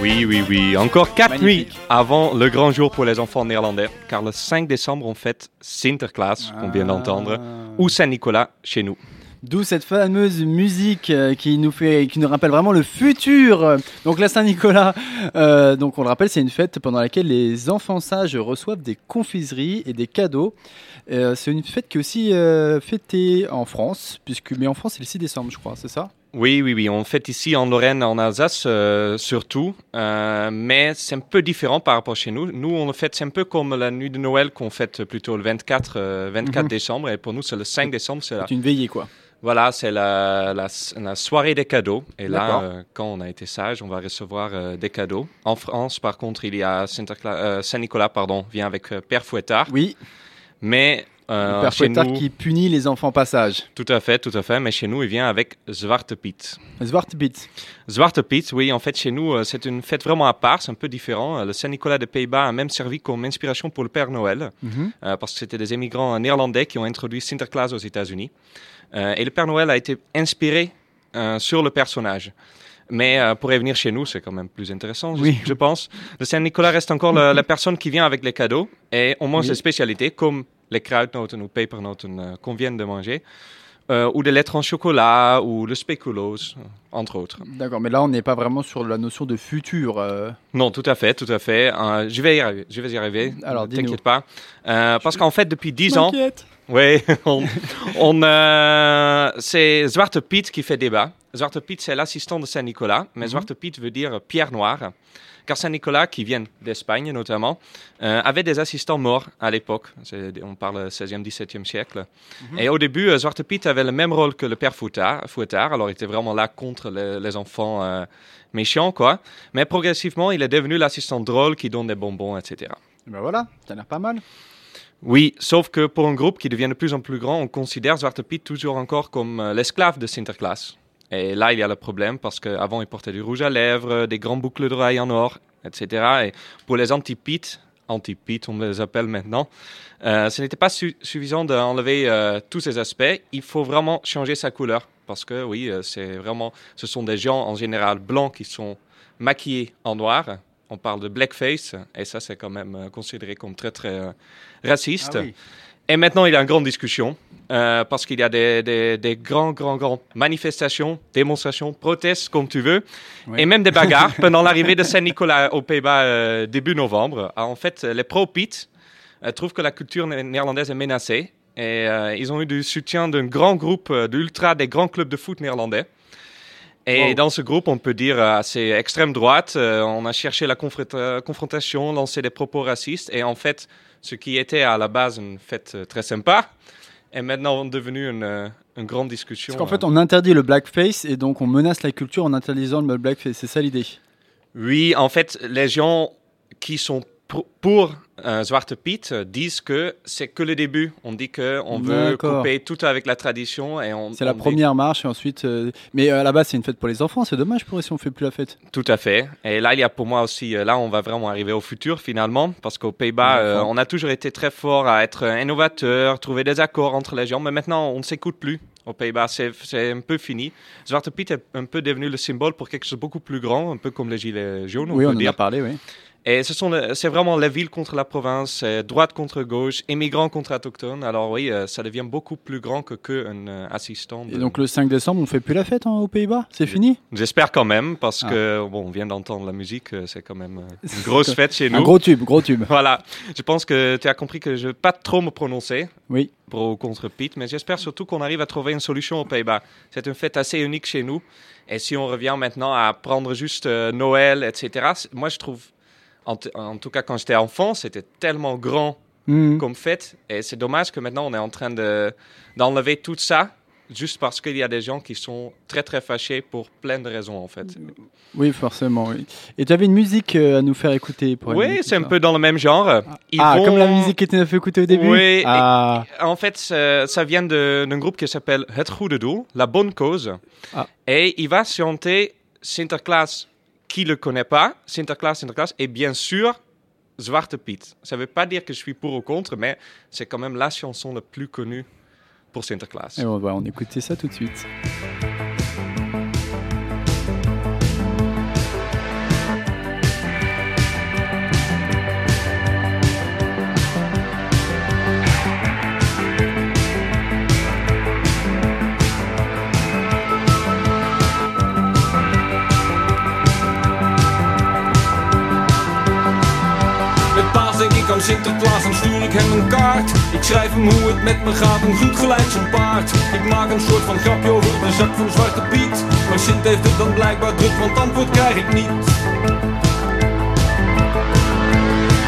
Oui, 0.00 0.26
oui, 0.26 0.44
oui. 0.48 0.76
Encore 0.76 1.12
quatre 1.14 1.42
nuits 1.42 1.76
avant 1.88 2.38
le 2.38 2.50
grand 2.50 2.74
jour 2.74 2.90
pour 2.90 3.04
les 3.04 3.18
enfants 3.18 3.46
néerlandais, 3.46 3.90
car 4.08 4.22
le 4.22 4.32
5 4.32 4.68
décembre 4.68 5.06
on 5.06 5.14
fête 5.14 5.48
Sinterklaas, 5.60 6.52
qu'on 6.60 6.70
vient 6.70 6.86
d'entendre, 6.86 7.38
ou 7.78 7.88
Saint-Nicolas 7.88 8.50
chez 8.62 8.82
nous. 8.82 8.96
D'où 9.42 9.62
cette 9.62 9.84
fameuse 9.84 10.42
musique 10.44 11.10
euh, 11.10 11.34
qui 11.34 11.58
nous 11.58 11.70
fait, 11.70 12.06
qui 12.10 12.18
nous 12.18 12.26
rappelle 12.28 12.50
vraiment 12.50 12.72
le 12.72 12.82
futur. 12.82 13.76
Donc 14.04 14.18
la 14.18 14.28
Saint-Nicolas, 14.28 14.94
euh, 15.36 15.76
donc 15.76 15.98
on 15.98 16.02
le 16.02 16.08
rappelle, 16.08 16.28
c'est 16.28 16.40
une 16.40 16.50
fête 16.50 16.78
pendant 16.80 16.98
laquelle 17.00 17.26
les 17.28 17.70
enfants 17.70 18.00
sages 18.00 18.36
reçoivent 18.36 18.82
des 18.82 18.96
confiseries 19.06 19.82
et 19.86 19.92
des 19.92 20.06
cadeaux. 20.06 20.54
Euh, 21.12 21.34
c'est 21.36 21.52
une 21.52 21.62
fête 21.62 21.86
qui 21.88 21.98
est 21.98 22.00
aussi 22.00 22.32
euh, 22.32 22.80
fêtée 22.80 23.46
en 23.50 23.64
France, 23.66 24.18
puisque 24.24 24.52
mais 24.56 24.66
en 24.66 24.74
France 24.74 24.94
c'est 24.94 25.00
le 25.00 25.06
6 25.06 25.18
décembre, 25.18 25.50
je 25.52 25.58
crois, 25.58 25.74
c'est 25.76 25.88
ça? 25.88 26.08
Oui, 26.34 26.60
oui, 26.60 26.74
oui. 26.74 26.88
On 26.90 27.02
fête 27.04 27.28
ici 27.28 27.56
en 27.56 27.64
Lorraine, 27.66 28.02
en 28.02 28.18
Alsace 28.18 28.64
euh, 28.66 29.16
surtout, 29.16 29.74
euh, 29.94 30.50
mais 30.52 30.92
c'est 30.94 31.14
un 31.14 31.20
peu 31.20 31.40
différent 31.40 31.80
par 31.80 31.94
rapport 31.94 32.14
chez 32.16 32.30
nous. 32.30 32.50
Nous, 32.52 32.68
on 32.68 32.86
le 32.86 32.92
fête, 32.92 33.14
c'est 33.14 33.24
un 33.24 33.30
peu 33.30 33.44
comme 33.44 33.74
la 33.74 33.90
nuit 33.90 34.10
de 34.10 34.18
Noël 34.18 34.50
qu'on 34.50 34.68
fête 34.68 35.04
plutôt 35.04 35.36
le 35.36 35.42
24, 35.44 35.94
euh, 35.96 36.30
24 36.34 36.64
Mhm. 36.64 36.68
décembre, 36.68 37.08
et 37.10 37.16
pour 37.16 37.32
nous, 37.32 37.42
c'est 37.42 37.56
le 37.56 37.64
5 37.64 37.90
décembre. 37.90 38.22
C'est 38.22 38.36
la, 38.36 38.46
C'est 38.46 38.54
une 38.54 38.60
veillée 38.60 38.88
quoi. 38.88 39.08
Voilà, 39.42 39.70
c'est 39.72 39.90
la, 39.90 40.52
la, 40.54 40.66
la 40.96 41.14
soirée 41.14 41.54
des 41.54 41.64
cadeaux. 41.64 42.04
Et 42.18 42.28
là, 42.28 42.60
euh, 42.62 42.82
quand 42.94 43.04
on 43.06 43.20
a 43.20 43.28
été 43.28 43.46
sage, 43.46 43.82
on 43.82 43.88
va 43.88 44.00
recevoir 44.00 44.50
euh, 44.52 44.76
des 44.76 44.90
cadeaux. 44.90 45.28
En 45.44 45.56
France, 45.56 45.98
par 46.00 46.16
contre, 46.18 46.44
il 46.44 46.54
y 46.54 46.62
a 46.62 46.84
euh, 47.26 47.62
Saint-Nicolas, 47.62 48.08
pardon, 48.08 48.44
vient 48.50 48.66
avec 48.66 48.88
Père 49.08 49.24
Fouettard. 49.24 49.68
Oui, 49.72 49.96
Mais 50.60 51.06
euh, 51.30 51.60
père 51.62 51.72
chez 51.72 51.86
Fouettard 51.86 52.06
nous, 52.06 52.12
qui 52.14 52.30
punit 52.30 52.68
les 52.68 52.86
enfants 52.86 53.10
passage. 53.12 53.64
tout 53.74 53.84
à 53.88 53.98
fait, 54.00 54.18
tout 54.18 54.30
à 54.32 54.42
fait. 54.42 54.58
Mais 54.60 54.70
chez 54.70 54.86
nous, 54.86 55.02
il 55.02 55.08
vient 55.08 55.28
avec 55.28 55.58
Zwarte 55.70 56.14
Piet. 56.14 56.36
Zwarte 56.82 57.16
Piet. 57.16 57.32
Zwarte 57.90 58.22
Piet, 58.22 58.44
oui, 58.52 58.72
en 58.72 58.78
fait, 58.78 58.96
chez 58.96 59.10
nous, 59.10 59.42
c'est 59.44 59.64
une 59.64 59.82
fête 59.82 60.02
vraiment 60.04 60.26
à 60.26 60.34
part, 60.34 60.62
c'est 60.62 60.70
un 60.70 60.74
peu 60.74 60.88
différent. 60.88 61.44
Le 61.44 61.52
Saint-Nicolas 61.52 61.98
des 61.98 62.06
Pays-Bas 62.06 62.46
a 62.46 62.52
même 62.52 62.70
servi 62.70 63.00
comme 63.00 63.24
inspiration 63.24 63.70
pour 63.70 63.82
le 63.84 63.90
Père 63.90 64.10
Noël, 64.10 64.50
Mhm. 64.62 64.92
euh, 65.04 65.16
parce 65.16 65.32
que 65.34 65.38
c'était 65.40 65.58
des 65.58 65.74
émigrants 65.74 66.18
néerlandais 66.18 66.64
qui 66.66 66.78
ont 66.78 66.84
introduit 66.84 67.20
Sinterklaas 67.20 67.72
aux 67.72 67.78
États-Unis. 67.78 68.30
Euh, 68.96 69.14
et 69.16 69.24
le 69.24 69.30
Père 69.30 69.46
Noël 69.46 69.68
a 69.70 69.76
été 69.76 69.96
inspiré 70.14 70.70
euh, 71.14 71.38
sur 71.38 71.62
le 71.62 71.70
personnage. 71.70 72.32
Mais 72.88 73.18
euh, 73.18 73.34
pour 73.34 73.50
revenir 73.50 73.74
chez 73.76 73.90
nous, 73.90 74.06
c'est 74.06 74.20
quand 74.20 74.32
même 74.32 74.48
plus 74.48 74.70
intéressant, 74.70 75.16
je, 75.16 75.22
Oui. 75.22 75.38
je 75.44 75.52
pense. 75.54 75.88
Le 76.20 76.24
Saint-Nicolas 76.24 76.70
reste 76.70 76.90
encore 76.90 77.12
la, 77.12 77.34
la 77.34 77.42
personne 77.42 77.76
qui 77.76 77.90
vient 77.90 78.06
avec 78.06 78.24
les 78.24 78.32
cadeaux 78.32 78.68
et 78.92 79.16
on 79.20 79.26
mange 79.28 79.44
Oui. 79.44 79.48
des 79.50 79.54
spécialités 79.56 80.10
comme 80.12 80.44
les 80.70 80.80
kruidnoten 80.80 81.42
ou 81.42 81.48
pepernoten 81.48 82.20
euh, 82.20 82.36
qu'on 82.40 82.54
vient 82.54 82.70
de 82.72 82.84
manger, 82.84 83.22
euh, 83.90 84.10
ou 84.14 84.22
des 84.22 84.30
lettres 84.32 84.56
en 84.56 84.62
chocolat 84.62 85.40
ou 85.42 85.66
le 85.66 85.74
spéculoos, 85.74 86.54
entre 86.92 87.16
autres. 87.16 87.38
D'accord, 87.46 87.80
mais 87.80 87.90
là, 87.90 88.02
on 88.02 88.08
n'est 88.08 88.22
pas 88.22 88.34
vraiment 88.34 88.62
sur 88.62 88.84
la 88.84 88.98
notion 88.98 89.26
de 89.26 89.36
futur. 89.36 90.04
Non, 90.54 90.70
tout 90.72 90.82
à 90.86 90.94
fait, 90.96 91.14
tout 91.14 91.30
à 91.32 91.38
fait. 91.38 91.72
Je 92.08 92.20
vais 92.22 92.36
y 92.36 92.40
arriver. 92.40 92.66
Je 92.68 92.80
vais 92.80 92.90
y 92.90 92.96
arriver. 92.98 93.34
Alors. 93.44 93.68
T'inquiète 93.68 94.00
pas. 94.00 94.24
Parce 94.64 95.16
qu'en 95.16 95.30
fait, 95.30 95.44
depuis 95.46 95.72
10 95.72 95.98
ans, 95.98 96.06
M'inquiète. 96.10 96.46
Oui, 96.68 97.02
on, 97.24 97.44
on, 97.98 98.22
euh, 98.22 99.30
c'est 99.38 99.86
Zwarte 99.88 100.20
Piet 100.20 100.42
qui 100.42 100.62
fait 100.62 100.76
débat. 100.76 101.12
Zwarte 101.34 101.60
Piet, 101.60 101.76
c'est 101.80 101.94
l'assistant 101.94 102.38
de 102.40 102.46
Saint-Nicolas, 102.46 103.06
mais 103.14 103.26
Mhm. 103.26 103.30
Zwarte 103.30 103.54
Piet 103.54 103.72
veut 103.80 103.90
dire 103.90 104.20
pierre 104.20 104.52
noire. 104.52 104.92
Car 105.44 105.56
Saint-Nicolas, 105.56 106.08
qui 106.08 106.24
vient 106.24 106.42
d'Espagne 106.60 107.12
notamment, 107.12 107.60
euh, 108.02 108.20
avait 108.24 108.42
des 108.42 108.58
assistants 108.58 108.98
morts 108.98 109.26
à 109.38 109.48
l'époque. 109.52 109.86
On 110.42 110.56
parle 110.56 110.88
16e, 110.90 111.22
17e 111.22 111.64
siècle. 111.64 112.04
Mhm. 112.50 112.58
Et 112.58 112.68
au 112.68 112.78
début, 112.78 113.10
euh, 113.10 113.18
Zwarte 113.18 113.44
Piet 113.44 113.64
avait 113.68 113.84
le 113.84 113.92
même 113.92 114.12
rôle 114.12 114.34
que 114.34 114.44
le 114.44 114.56
père 114.56 114.74
Fouettard. 114.74 115.22
Fouettard. 115.28 115.72
Alors, 115.72 115.88
il 115.88 115.92
était 115.92 116.06
vraiment 116.06 116.34
là 116.34 116.48
contre 116.48 116.90
les, 116.90 117.20
les 117.20 117.36
enfants 117.36 117.80
euh, 117.84 118.04
méchants, 118.52 118.90
quoi. 118.90 119.20
Mais 119.52 119.64
progressivement, 119.66 120.32
il 120.32 120.42
est 120.42 120.48
devenu 120.48 120.78
l'assistant 120.78 121.20
drôle 121.20 121.54
qui 121.54 121.70
donne 121.70 121.86
des 121.86 121.94
bonbons, 121.94 122.36
etc. 122.36 122.72
Ben 123.06 123.20
voilà, 123.20 123.46
ça 123.68 123.74
a 123.74 123.76
l'air 123.76 123.84
pas 123.86 124.00
mal. 124.00 124.16
Oui, 125.02 125.34
sauf 125.38 125.68
que 125.68 125.86
pour 125.86 126.06
un 126.08 126.14
groupe 126.14 126.38
qui 126.38 126.48
devient 126.48 126.68
de 126.68 126.74
plus 126.74 126.94
en 126.94 127.00
plus 127.00 127.18
grand, 127.18 127.40
on 127.40 127.48
considère 127.48 127.96
Zwarte 127.98 128.22
Piet 128.22 128.38
toujours 128.38 128.76
encore 128.76 129.10
comme 129.10 129.40
euh, 129.40 129.54
l'esclave 129.54 129.98
de 129.98 130.06
Sinterklaas. 130.06 130.76
Et 131.12 131.34
là, 131.34 131.52
il 131.52 131.58
y 131.58 131.62
a 131.62 131.68
le 131.68 131.76
problème 131.76 132.18
parce 132.18 132.40
qu'avant, 132.40 132.80
il 132.80 132.86
portait 132.86 133.12
du 133.12 133.22
rouge 133.22 133.42
à 133.42 133.50
lèvres, 133.50 134.06
des 134.06 134.18
grands 134.18 134.36
boucles 134.36 134.68
d'oreilles 134.68 134.98
en 134.98 135.10
or, 135.10 135.38
etc. 135.64 136.04
Et 136.26 136.32
pour 136.66 136.76
les 136.76 136.90
anti-Piet, 136.90 137.60
anti-Piet, 137.88 138.40
on 138.48 138.58
les 138.58 138.80
appelle 138.80 139.06
maintenant, 139.06 139.48
euh, 140.04 140.28
ce 140.30 140.42
n'était 140.42 140.56
pas 140.56 140.68
su- 140.70 140.96
suffisant 141.02 141.44
d'enlever 141.44 142.08
euh, 142.08 142.40
tous 142.50 142.60
ces 142.60 142.78
aspects. 142.78 143.22
Il 143.30 143.42
faut 143.42 143.62
vraiment 143.62 144.00
changer 144.02 144.34
sa 144.34 144.50
couleur 144.50 144.88
parce 145.06 145.24
que 145.24 145.44
oui, 145.44 145.70
euh, 145.70 145.82
c'est 145.82 146.16
vraiment, 146.16 146.52
ce 146.74 146.88
sont 146.88 147.04
des 147.04 147.16
gens 147.18 147.38
en 147.46 147.54
général 147.54 148.00
blancs 148.00 148.34
qui 148.34 148.44
sont 148.44 148.76
maquillés 149.20 149.72
en 149.84 149.94
noir. 149.94 150.38
On 150.70 150.76
parle 150.76 151.00
de 151.00 151.08
blackface 151.08 151.74
et 151.96 152.04
ça, 152.04 152.18
c'est 152.20 152.36
quand 152.36 152.50
même 152.50 152.74
euh, 152.74 152.88
considéré 152.90 153.34
comme 153.36 153.54
très 153.54 153.70
très 153.70 153.88
euh, 154.00 154.10
raciste. 154.64 155.16
Ah 155.16 155.20
oui. 155.22 155.34
Et 155.88 155.96
maintenant, 155.96 156.26
il 156.26 156.32
y 156.32 156.36
a 156.36 156.40
une 156.40 156.46
grande 156.46 156.64
discussion 156.64 157.16
euh, 157.52 157.84
parce 157.84 158.04
qu'il 158.04 158.18
y 158.18 158.22
a 158.24 158.28
des, 158.28 158.64
des, 158.64 158.98
des 158.98 159.14
grands, 159.16 159.52
grands, 159.52 159.76
grands 159.76 160.02
manifestations, 160.16 160.98
démonstrations, 161.14 161.72
protestes, 161.72 162.28
comme 162.28 162.48
tu 162.48 162.60
veux, 162.60 162.82
Oui. 163.28 163.40
et 163.40 163.46
même 163.46 163.62
des 163.62 163.70
bagarres 163.70 164.12
pendant 164.20 164.42
l'arrivée 164.42 164.74
de 164.74 164.82
Saint-Nicolas 164.82 165.54
aux 165.54 165.62
Pays-Bas 165.62 166.02
euh, 166.02 166.46
début 166.46 166.74
novembre. 166.74 167.32
Alors, 167.36 167.50
en 167.50 167.54
fait, 167.54 167.84
les 167.84 168.02
pro-Piet 168.02 168.48
euh, 169.24 169.30
trouvent 169.30 169.52
que 169.52 169.62
la 169.62 169.70
culture 169.70 170.08
né- 170.08 170.24
néerlandaise 170.24 170.70
est 170.72 170.74
menacée 170.74 171.32
et 171.56 171.86
ils 172.18 172.30
ont 172.34 172.42
eu 172.42 172.46
du 172.46 172.62
soutien 172.62 173.08
d'un 173.08 173.24
grand 173.24 173.54
groupe 173.54 173.90
d'ultra 174.08 174.54
des 174.54 174.68
grands 174.68 174.88
clubs 174.88 175.08
de 175.08 175.16
foot 175.16 175.40
néerlandais. 175.40 175.86
Et 176.88 177.08
Wow. 177.08 177.14
dans 177.14 177.30
ce 177.30 177.42
groupe, 177.42 177.66
on 177.68 177.78
peut 177.78 177.94
dire 177.94 178.18
euh, 178.18 178.38
assez 178.38 178.70
extrême 178.70 179.12
droite. 179.12 179.54
euh, 179.56 179.82
on 179.82 180.06
a 180.06 180.12
cherché 180.12 180.46
la 180.46 180.54
confronta- 180.54 181.20
confrontation, 181.20 181.92
lancé 181.92 182.22
des 182.22 182.30
propos 182.30 182.62
racistes. 182.62 183.10
Et 183.12 183.22
en 183.24 183.34
fait, 183.34 183.66
ce 184.02 184.14
qui 184.14 184.38
était 184.38 184.62
à 184.62 184.78
la 184.78 184.86
base 184.88 185.18
une 185.18 185.38
fête 185.38 185.72
euh, 185.74 185.84
très 185.84 186.02
sympa 186.02 186.48
est 187.12 187.22
maintenant 187.22 187.64
devenu 187.64 188.08
une, 188.08 188.22
euh, 188.22 188.48
une 188.76 188.86
grande 188.86 189.08
discussion. 189.08 189.52
Parce 189.52 189.58
qu'en 189.58 189.66
fait, 189.66 189.82
euh. 189.84 189.88
on 189.90 189.96
interdit 189.96 190.32
le 190.32 190.42
blackface 190.42 191.04
et 191.04 191.16
donc 191.16 191.40
on 191.40 191.46
menace 191.48 191.82
la 191.82 191.90
culture 191.90 192.24
en 192.24 192.32
interdisant 192.32 192.82
le 192.82 192.96
blackface. 192.98 193.36
C'est 193.38 193.46
ça 193.48 193.60
l'idée? 193.60 193.86
Oui, 194.54 194.94
en 194.96 195.08
fait, 195.08 195.38
les 195.48 195.68
gens 195.68 196.10
qui 196.60 196.78
sont 196.78 197.02
pour, 197.28 197.46
pour 197.60 197.94
euh, 198.24 198.44
Zwarte 198.44 198.74
Piet 198.76 199.00
euh, 199.12 199.24
disent 199.24 199.60
que 199.60 199.96
c'est 200.04 200.28
que 200.28 200.42
le 200.42 200.54
début. 200.54 200.92
On 201.04 201.12
dit 201.12 201.28
qu'on 201.28 201.80
veut 201.80 202.16
couper 202.16 202.60
tout 202.60 202.78
avec 202.82 203.04
la 203.06 203.16
tradition. 203.16 203.80
et 203.82 203.92
on 203.92 204.12
C'est 204.12 204.24
la 204.24 204.30
on 204.30 204.34
dit- 204.34 204.40
première 204.40 204.74
marche 204.74 205.04
et 205.04 205.08
ensuite. 205.08 205.44
euh, 205.44 205.70
Mais 205.92 206.08
à 206.10 206.22
la 206.22 206.30
base, 206.32 206.48
c'est 206.48 206.56
une 206.56 206.62
fête 206.62 206.78
pour 206.78 206.88
les 206.88 207.02
enfants. 207.02 207.24
C'est 207.24 207.36
dommage 207.36 207.64
pour 207.64 207.78
eux 207.78 207.82
si 207.82 207.92
on 207.92 207.98
fait 207.98 208.10
plus 208.12 208.24
la 208.24 208.30
fête. 208.30 208.58
Tout 208.72 208.84
à 208.86 208.96
fait. 208.96 209.28
Et 209.44 209.60
là, 209.60 209.74
il 209.74 209.80
y 209.80 209.82
a 209.82 209.88
pour 209.88 210.06
moi 210.06 210.22
aussi, 210.22 210.52
là, 210.52 210.78
on 210.78 210.88
va 210.88 211.00
vraiment 211.00 211.28
arriver 211.28 211.52
au 211.52 211.60
futur 211.60 212.00
finalement, 212.00 212.54
parce 212.62 212.78
qu'aux 212.78 212.92
Pays-Bas, 212.92 213.64
on 213.66 213.76
a 213.76 213.84
toujours 213.86 214.10
été 214.10 214.30
très 214.30 214.50
fort 214.52 214.86
à 214.86 215.02
être 215.02 215.24
innovateur, 215.40 216.20
trouver 216.20 216.44
des 216.44 216.60
accords 216.60 216.94
entre 216.94 217.16
les 217.16 217.26
gens, 217.26 217.40
mais 217.40 217.50
maintenant, 217.50 217.90
on 217.90 217.98
ne 217.98 218.02
s'écoute 218.04 218.36
plus. 218.38 218.60
Aux 218.86 218.92
Pays-Bas, 218.92 219.26
c'est 219.26 219.50
c'est 219.64 219.90
un 219.90 219.98
peu 220.00 220.16
fini. 220.16 220.52
Zwarte 220.86 221.10
Piet 221.10 221.26
est 221.32 221.42
un 221.54 221.64
peu 221.64 221.82
devenu 221.82 222.08
le 222.08 222.16
symbole 222.16 222.52
pour 222.52 222.68
quelque 222.68 222.84
chose 222.84 222.92
de 222.92 223.00
beaucoup 223.00 223.18
plus 223.18 223.40
grand, 223.40 223.72
un 223.72 223.78
peu 223.78 223.90
comme 223.90 224.08
les 224.10 224.18
gilets 224.18 224.68
jaunes, 224.68 224.92
on 224.92 224.94
oui, 224.94 225.04
peut 225.04 225.10
on 225.10 225.26
en 225.26 225.30
a 225.30 225.32
parlé, 225.32 225.60
oui. 225.60 225.76
Et 226.28 226.42
ce 226.42 226.52
sont, 226.54 226.72
c'est 226.94 227.06
vraiment 227.06 227.36
la 227.36 227.48
ville 227.48 227.70
contre 227.70 227.94
la 227.94 228.04
province, 228.04 228.50
c'est 228.50 228.82
droite 228.82 229.12
contre 229.12 229.44
gauche, 229.44 229.82
immigrants 229.88 230.28
contre 230.28 230.52
autochtones. 230.56 231.04
Alors 231.04 231.30
oui, 231.30 231.52
euh, 231.52 231.68
ça 231.68 231.84
devient 231.84 232.02
beaucoup 232.04 232.34
plus 232.34 232.58
grand 232.58 232.82
que 232.82 232.94
qu'un 232.94 233.46
euh, 233.46 233.68
assistant. 233.70 234.24
de- 234.24 234.34
Et 234.34 234.38
donc 234.38 234.58
le 234.58 234.66
5 234.66 234.88
décembre, 234.88 235.20
on 235.22 235.26
fait 235.26 235.38
plus 235.38 235.54
la 235.54 235.62
fête 235.64 235.86
hein, 235.86 235.92
aux 235.92 236.08
Pays-Bas? 236.08 236.48
C'est 236.50 236.66
fini? 236.66 236.98
J'espère 237.12 237.52
quand 237.52 237.64
même, 237.64 237.96
parce 237.96 238.24
Ah. 238.24 238.28
que 238.30 238.66
bon, 238.68 238.86
on 238.86 238.90
vient 238.90 239.06
d'entendre 239.06 239.46
la 239.46 239.52
musique, 239.52 239.94
euh, 239.94 240.06
c'est 240.08 240.20
quand 240.22 240.34
même 240.34 240.58
euh, 240.58 240.62
une 240.96 241.02
grosse 241.04 241.32
fête 241.32 241.54
chez 241.54 241.70
nous. 241.70 241.78
Un 241.78 241.82
gros 241.82 242.00
tube, 242.00 242.24
gros 242.24 242.42
tube. 242.42 242.64
Voilà, 242.68 243.02
je 243.36 243.42
pense 243.42 243.64
que 243.64 243.96
tu 243.96 244.08
as 244.08 244.14
compris 244.14 244.40
que 244.40 244.56
je 244.56 244.62
ne 244.66 244.72
vais 244.72 244.74
pas 244.74 244.90
trop 244.92 245.20
me 245.20 245.30
prononcer 245.30 245.88
Oui. 246.10 246.32
pro 246.50 246.72
ou 246.72 246.76
contre 246.76 247.06
Pete, 247.08 247.36
mais 247.36 247.46
j'espère 247.46 247.78
surtout 247.78 248.04
qu'on 248.04 248.20
arrive 248.20 248.40
à 248.40 248.46
trouver 248.46 248.72
une 248.72 248.80
solution 248.80 249.20
aux 249.20 249.24
Pays-Bas. 249.24 249.62
C'est 249.92 250.04
une 250.08 250.14
fête 250.14 250.36
assez 250.36 250.58
unique 250.58 250.86
chez 250.86 251.04
nous. 251.04 251.22
Et 251.68 251.78
si 251.78 251.96
on 251.96 252.08
revient 252.08 252.34
maintenant 252.36 252.72
à 252.74 252.92
prendre 252.94 253.32
juste 253.32 253.66
euh, 253.66 253.92
Noël, 253.92 254.42
etc., 254.42 254.86
moi 255.12 255.28
je 255.28 255.36
trouve, 255.38 255.60
en, 256.26 256.76
tout 256.78 256.90
cas 256.90 257.02
quand 257.02 257.16
j'étais 257.16 257.36
enfant, 257.36 257.74
c'était 257.74 258.02
tellement 258.20 258.56
grand 258.56 258.96
Mhm. 259.28 259.58
comme 259.58 259.74
fête. 259.74 260.16
Et 260.28 260.42
c'est 260.42 260.56
dommage 260.56 260.90
que 260.92 261.00
maintenant 261.00 261.26
on 261.26 261.34
est 261.34 261.38
en 261.38 261.48
train 261.48 261.70
de- 261.70 262.12
d'enlever 262.56 262.96
tout 262.96 263.16
ça 263.18 263.50
juste 263.90 264.18
parce 264.18 264.40
qu'il 264.40 264.56
y 264.56 264.62
a 264.62 264.68
des 264.68 264.80
gens 264.80 264.98
qui 265.00 265.14
sont 265.16 265.52
très 265.68 265.82
très 265.82 266.00
fâchés 266.00 266.42
pour 266.42 266.70
plein 266.70 266.98
de 267.00 267.08
raisons 267.08 267.36
en 267.38 267.48
fait. 267.48 267.66
Oui, 268.36 268.52
forcément, 268.52 269.04
oui. 269.08 269.24
Et 269.58 269.64
tu 269.64 269.72
avais 269.72 269.84
une 269.86 269.92
musique 269.94 270.36
euh, 270.36 270.58
à 270.58 270.62
nous 270.62 270.74
faire 270.74 270.92
écouter 270.92 271.36
pour 271.36 271.54
Oui, 271.56 271.78
c'est 271.82 271.96
un 271.96 272.02
peu 272.02 272.20
dans 272.20 272.32
le 272.32 272.38
même 272.38 272.58
genre. 272.58 272.88
Ah, 272.88 273.56
vont- 273.56 273.64
comme 273.64 273.78
la 273.78 273.86
musique 273.88 274.18
qui 274.18 274.24
était 274.24 274.44
fait 274.46 274.56
écouter 274.56 274.82
au 274.82 274.86
début 274.86 275.08
Oui, 275.08 275.42
Ah, 275.44 276.04
En 276.20 276.36
fait, 276.36 276.56
ça, 276.56 277.06
ça 277.08 277.24
vient 277.24 277.42
d'un 277.42 277.98
groupe 277.98 278.16
qui 278.16 278.28
s'appelle 278.28 278.64
Het 278.76 278.84
Goede 278.96 279.14
Doel, 279.18 279.42
La 279.56 279.66
Bonne 279.66 279.92
Cause. 279.94 280.32
Ah. 280.74 280.86
Et 281.06 281.40
il 281.42 281.48
va 281.48 281.62
chanter 281.64 282.34
Sinterklaas, 282.62 283.46
qui 283.96 284.04
le 284.04 284.16
connaît 284.16 284.44
pas, 284.44 284.74
Sinterklaas, 284.84 285.36
Sinterklaas, 285.36 285.72
et 285.78 285.86
bien 285.86 286.12
sûr 286.12 286.60
Zwarte 287.18 287.56
Piet. 287.56 287.78
Ça 288.02 288.14
veut 288.18 288.26
pas 288.26 288.44
dire 288.44 288.62
que 288.62 288.74
je 288.74 288.78
suis 288.78 288.92
pour 288.92 289.14
ou 289.14 289.22
contre, 289.22 289.56
mais 289.56 289.78
c'est 290.10 290.26
quand 290.26 290.36
même 290.36 290.54
la 290.54 290.68
chanson 290.68 291.14
la 291.14 291.22
plus 291.22 291.48
connue 291.48 291.86
pour 292.52 292.62
Sinterklaas. 292.62 293.16
et 293.16 293.24
on 293.24 293.38
va 293.38 293.54
en 293.54 293.64
écouter 293.64 294.02
ça 294.02 294.14
tout 294.14 294.28
de 294.28 294.34
suite. 294.34 294.66
Sinterklaas 318.46 318.84
en 318.84 318.94
stuur 318.94 319.22
ik 319.22 319.32
hem 319.32 319.52
een 319.52 319.68
kaart. 319.68 320.10
Ik 320.32 320.42
schrijf 320.42 320.70
hem 320.72 320.88
hoe 320.90 321.08
het 321.10 321.22
met 321.22 321.44
me 321.44 321.52
gaat 321.52 321.80
en 321.80 321.96
goed 321.96 322.16
gelijk 322.16 322.48
zijn 322.50 322.70
paard. 322.70 323.10
Ik 323.32 323.44
maak 323.48 323.70
een 323.70 323.80
soort 323.80 324.02
van 324.02 324.18
grapje 324.18 324.50
over 324.50 324.70
de 324.80 324.92
zak 324.92 325.14
van 325.16 325.30
Zwarte 325.30 325.62
Piet. 325.70 325.96
Maar 326.28 326.38
Sint 326.38 326.64
heeft 326.64 326.84
het 326.88 326.98
dan 326.98 327.14
blijkbaar 327.14 327.54
druk, 327.54 327.76
want 327.78 327.98
antwoord 327.98 328.30
krijg 328.30 328.56
ik 328.56 328.72
niet. 328.72 328.90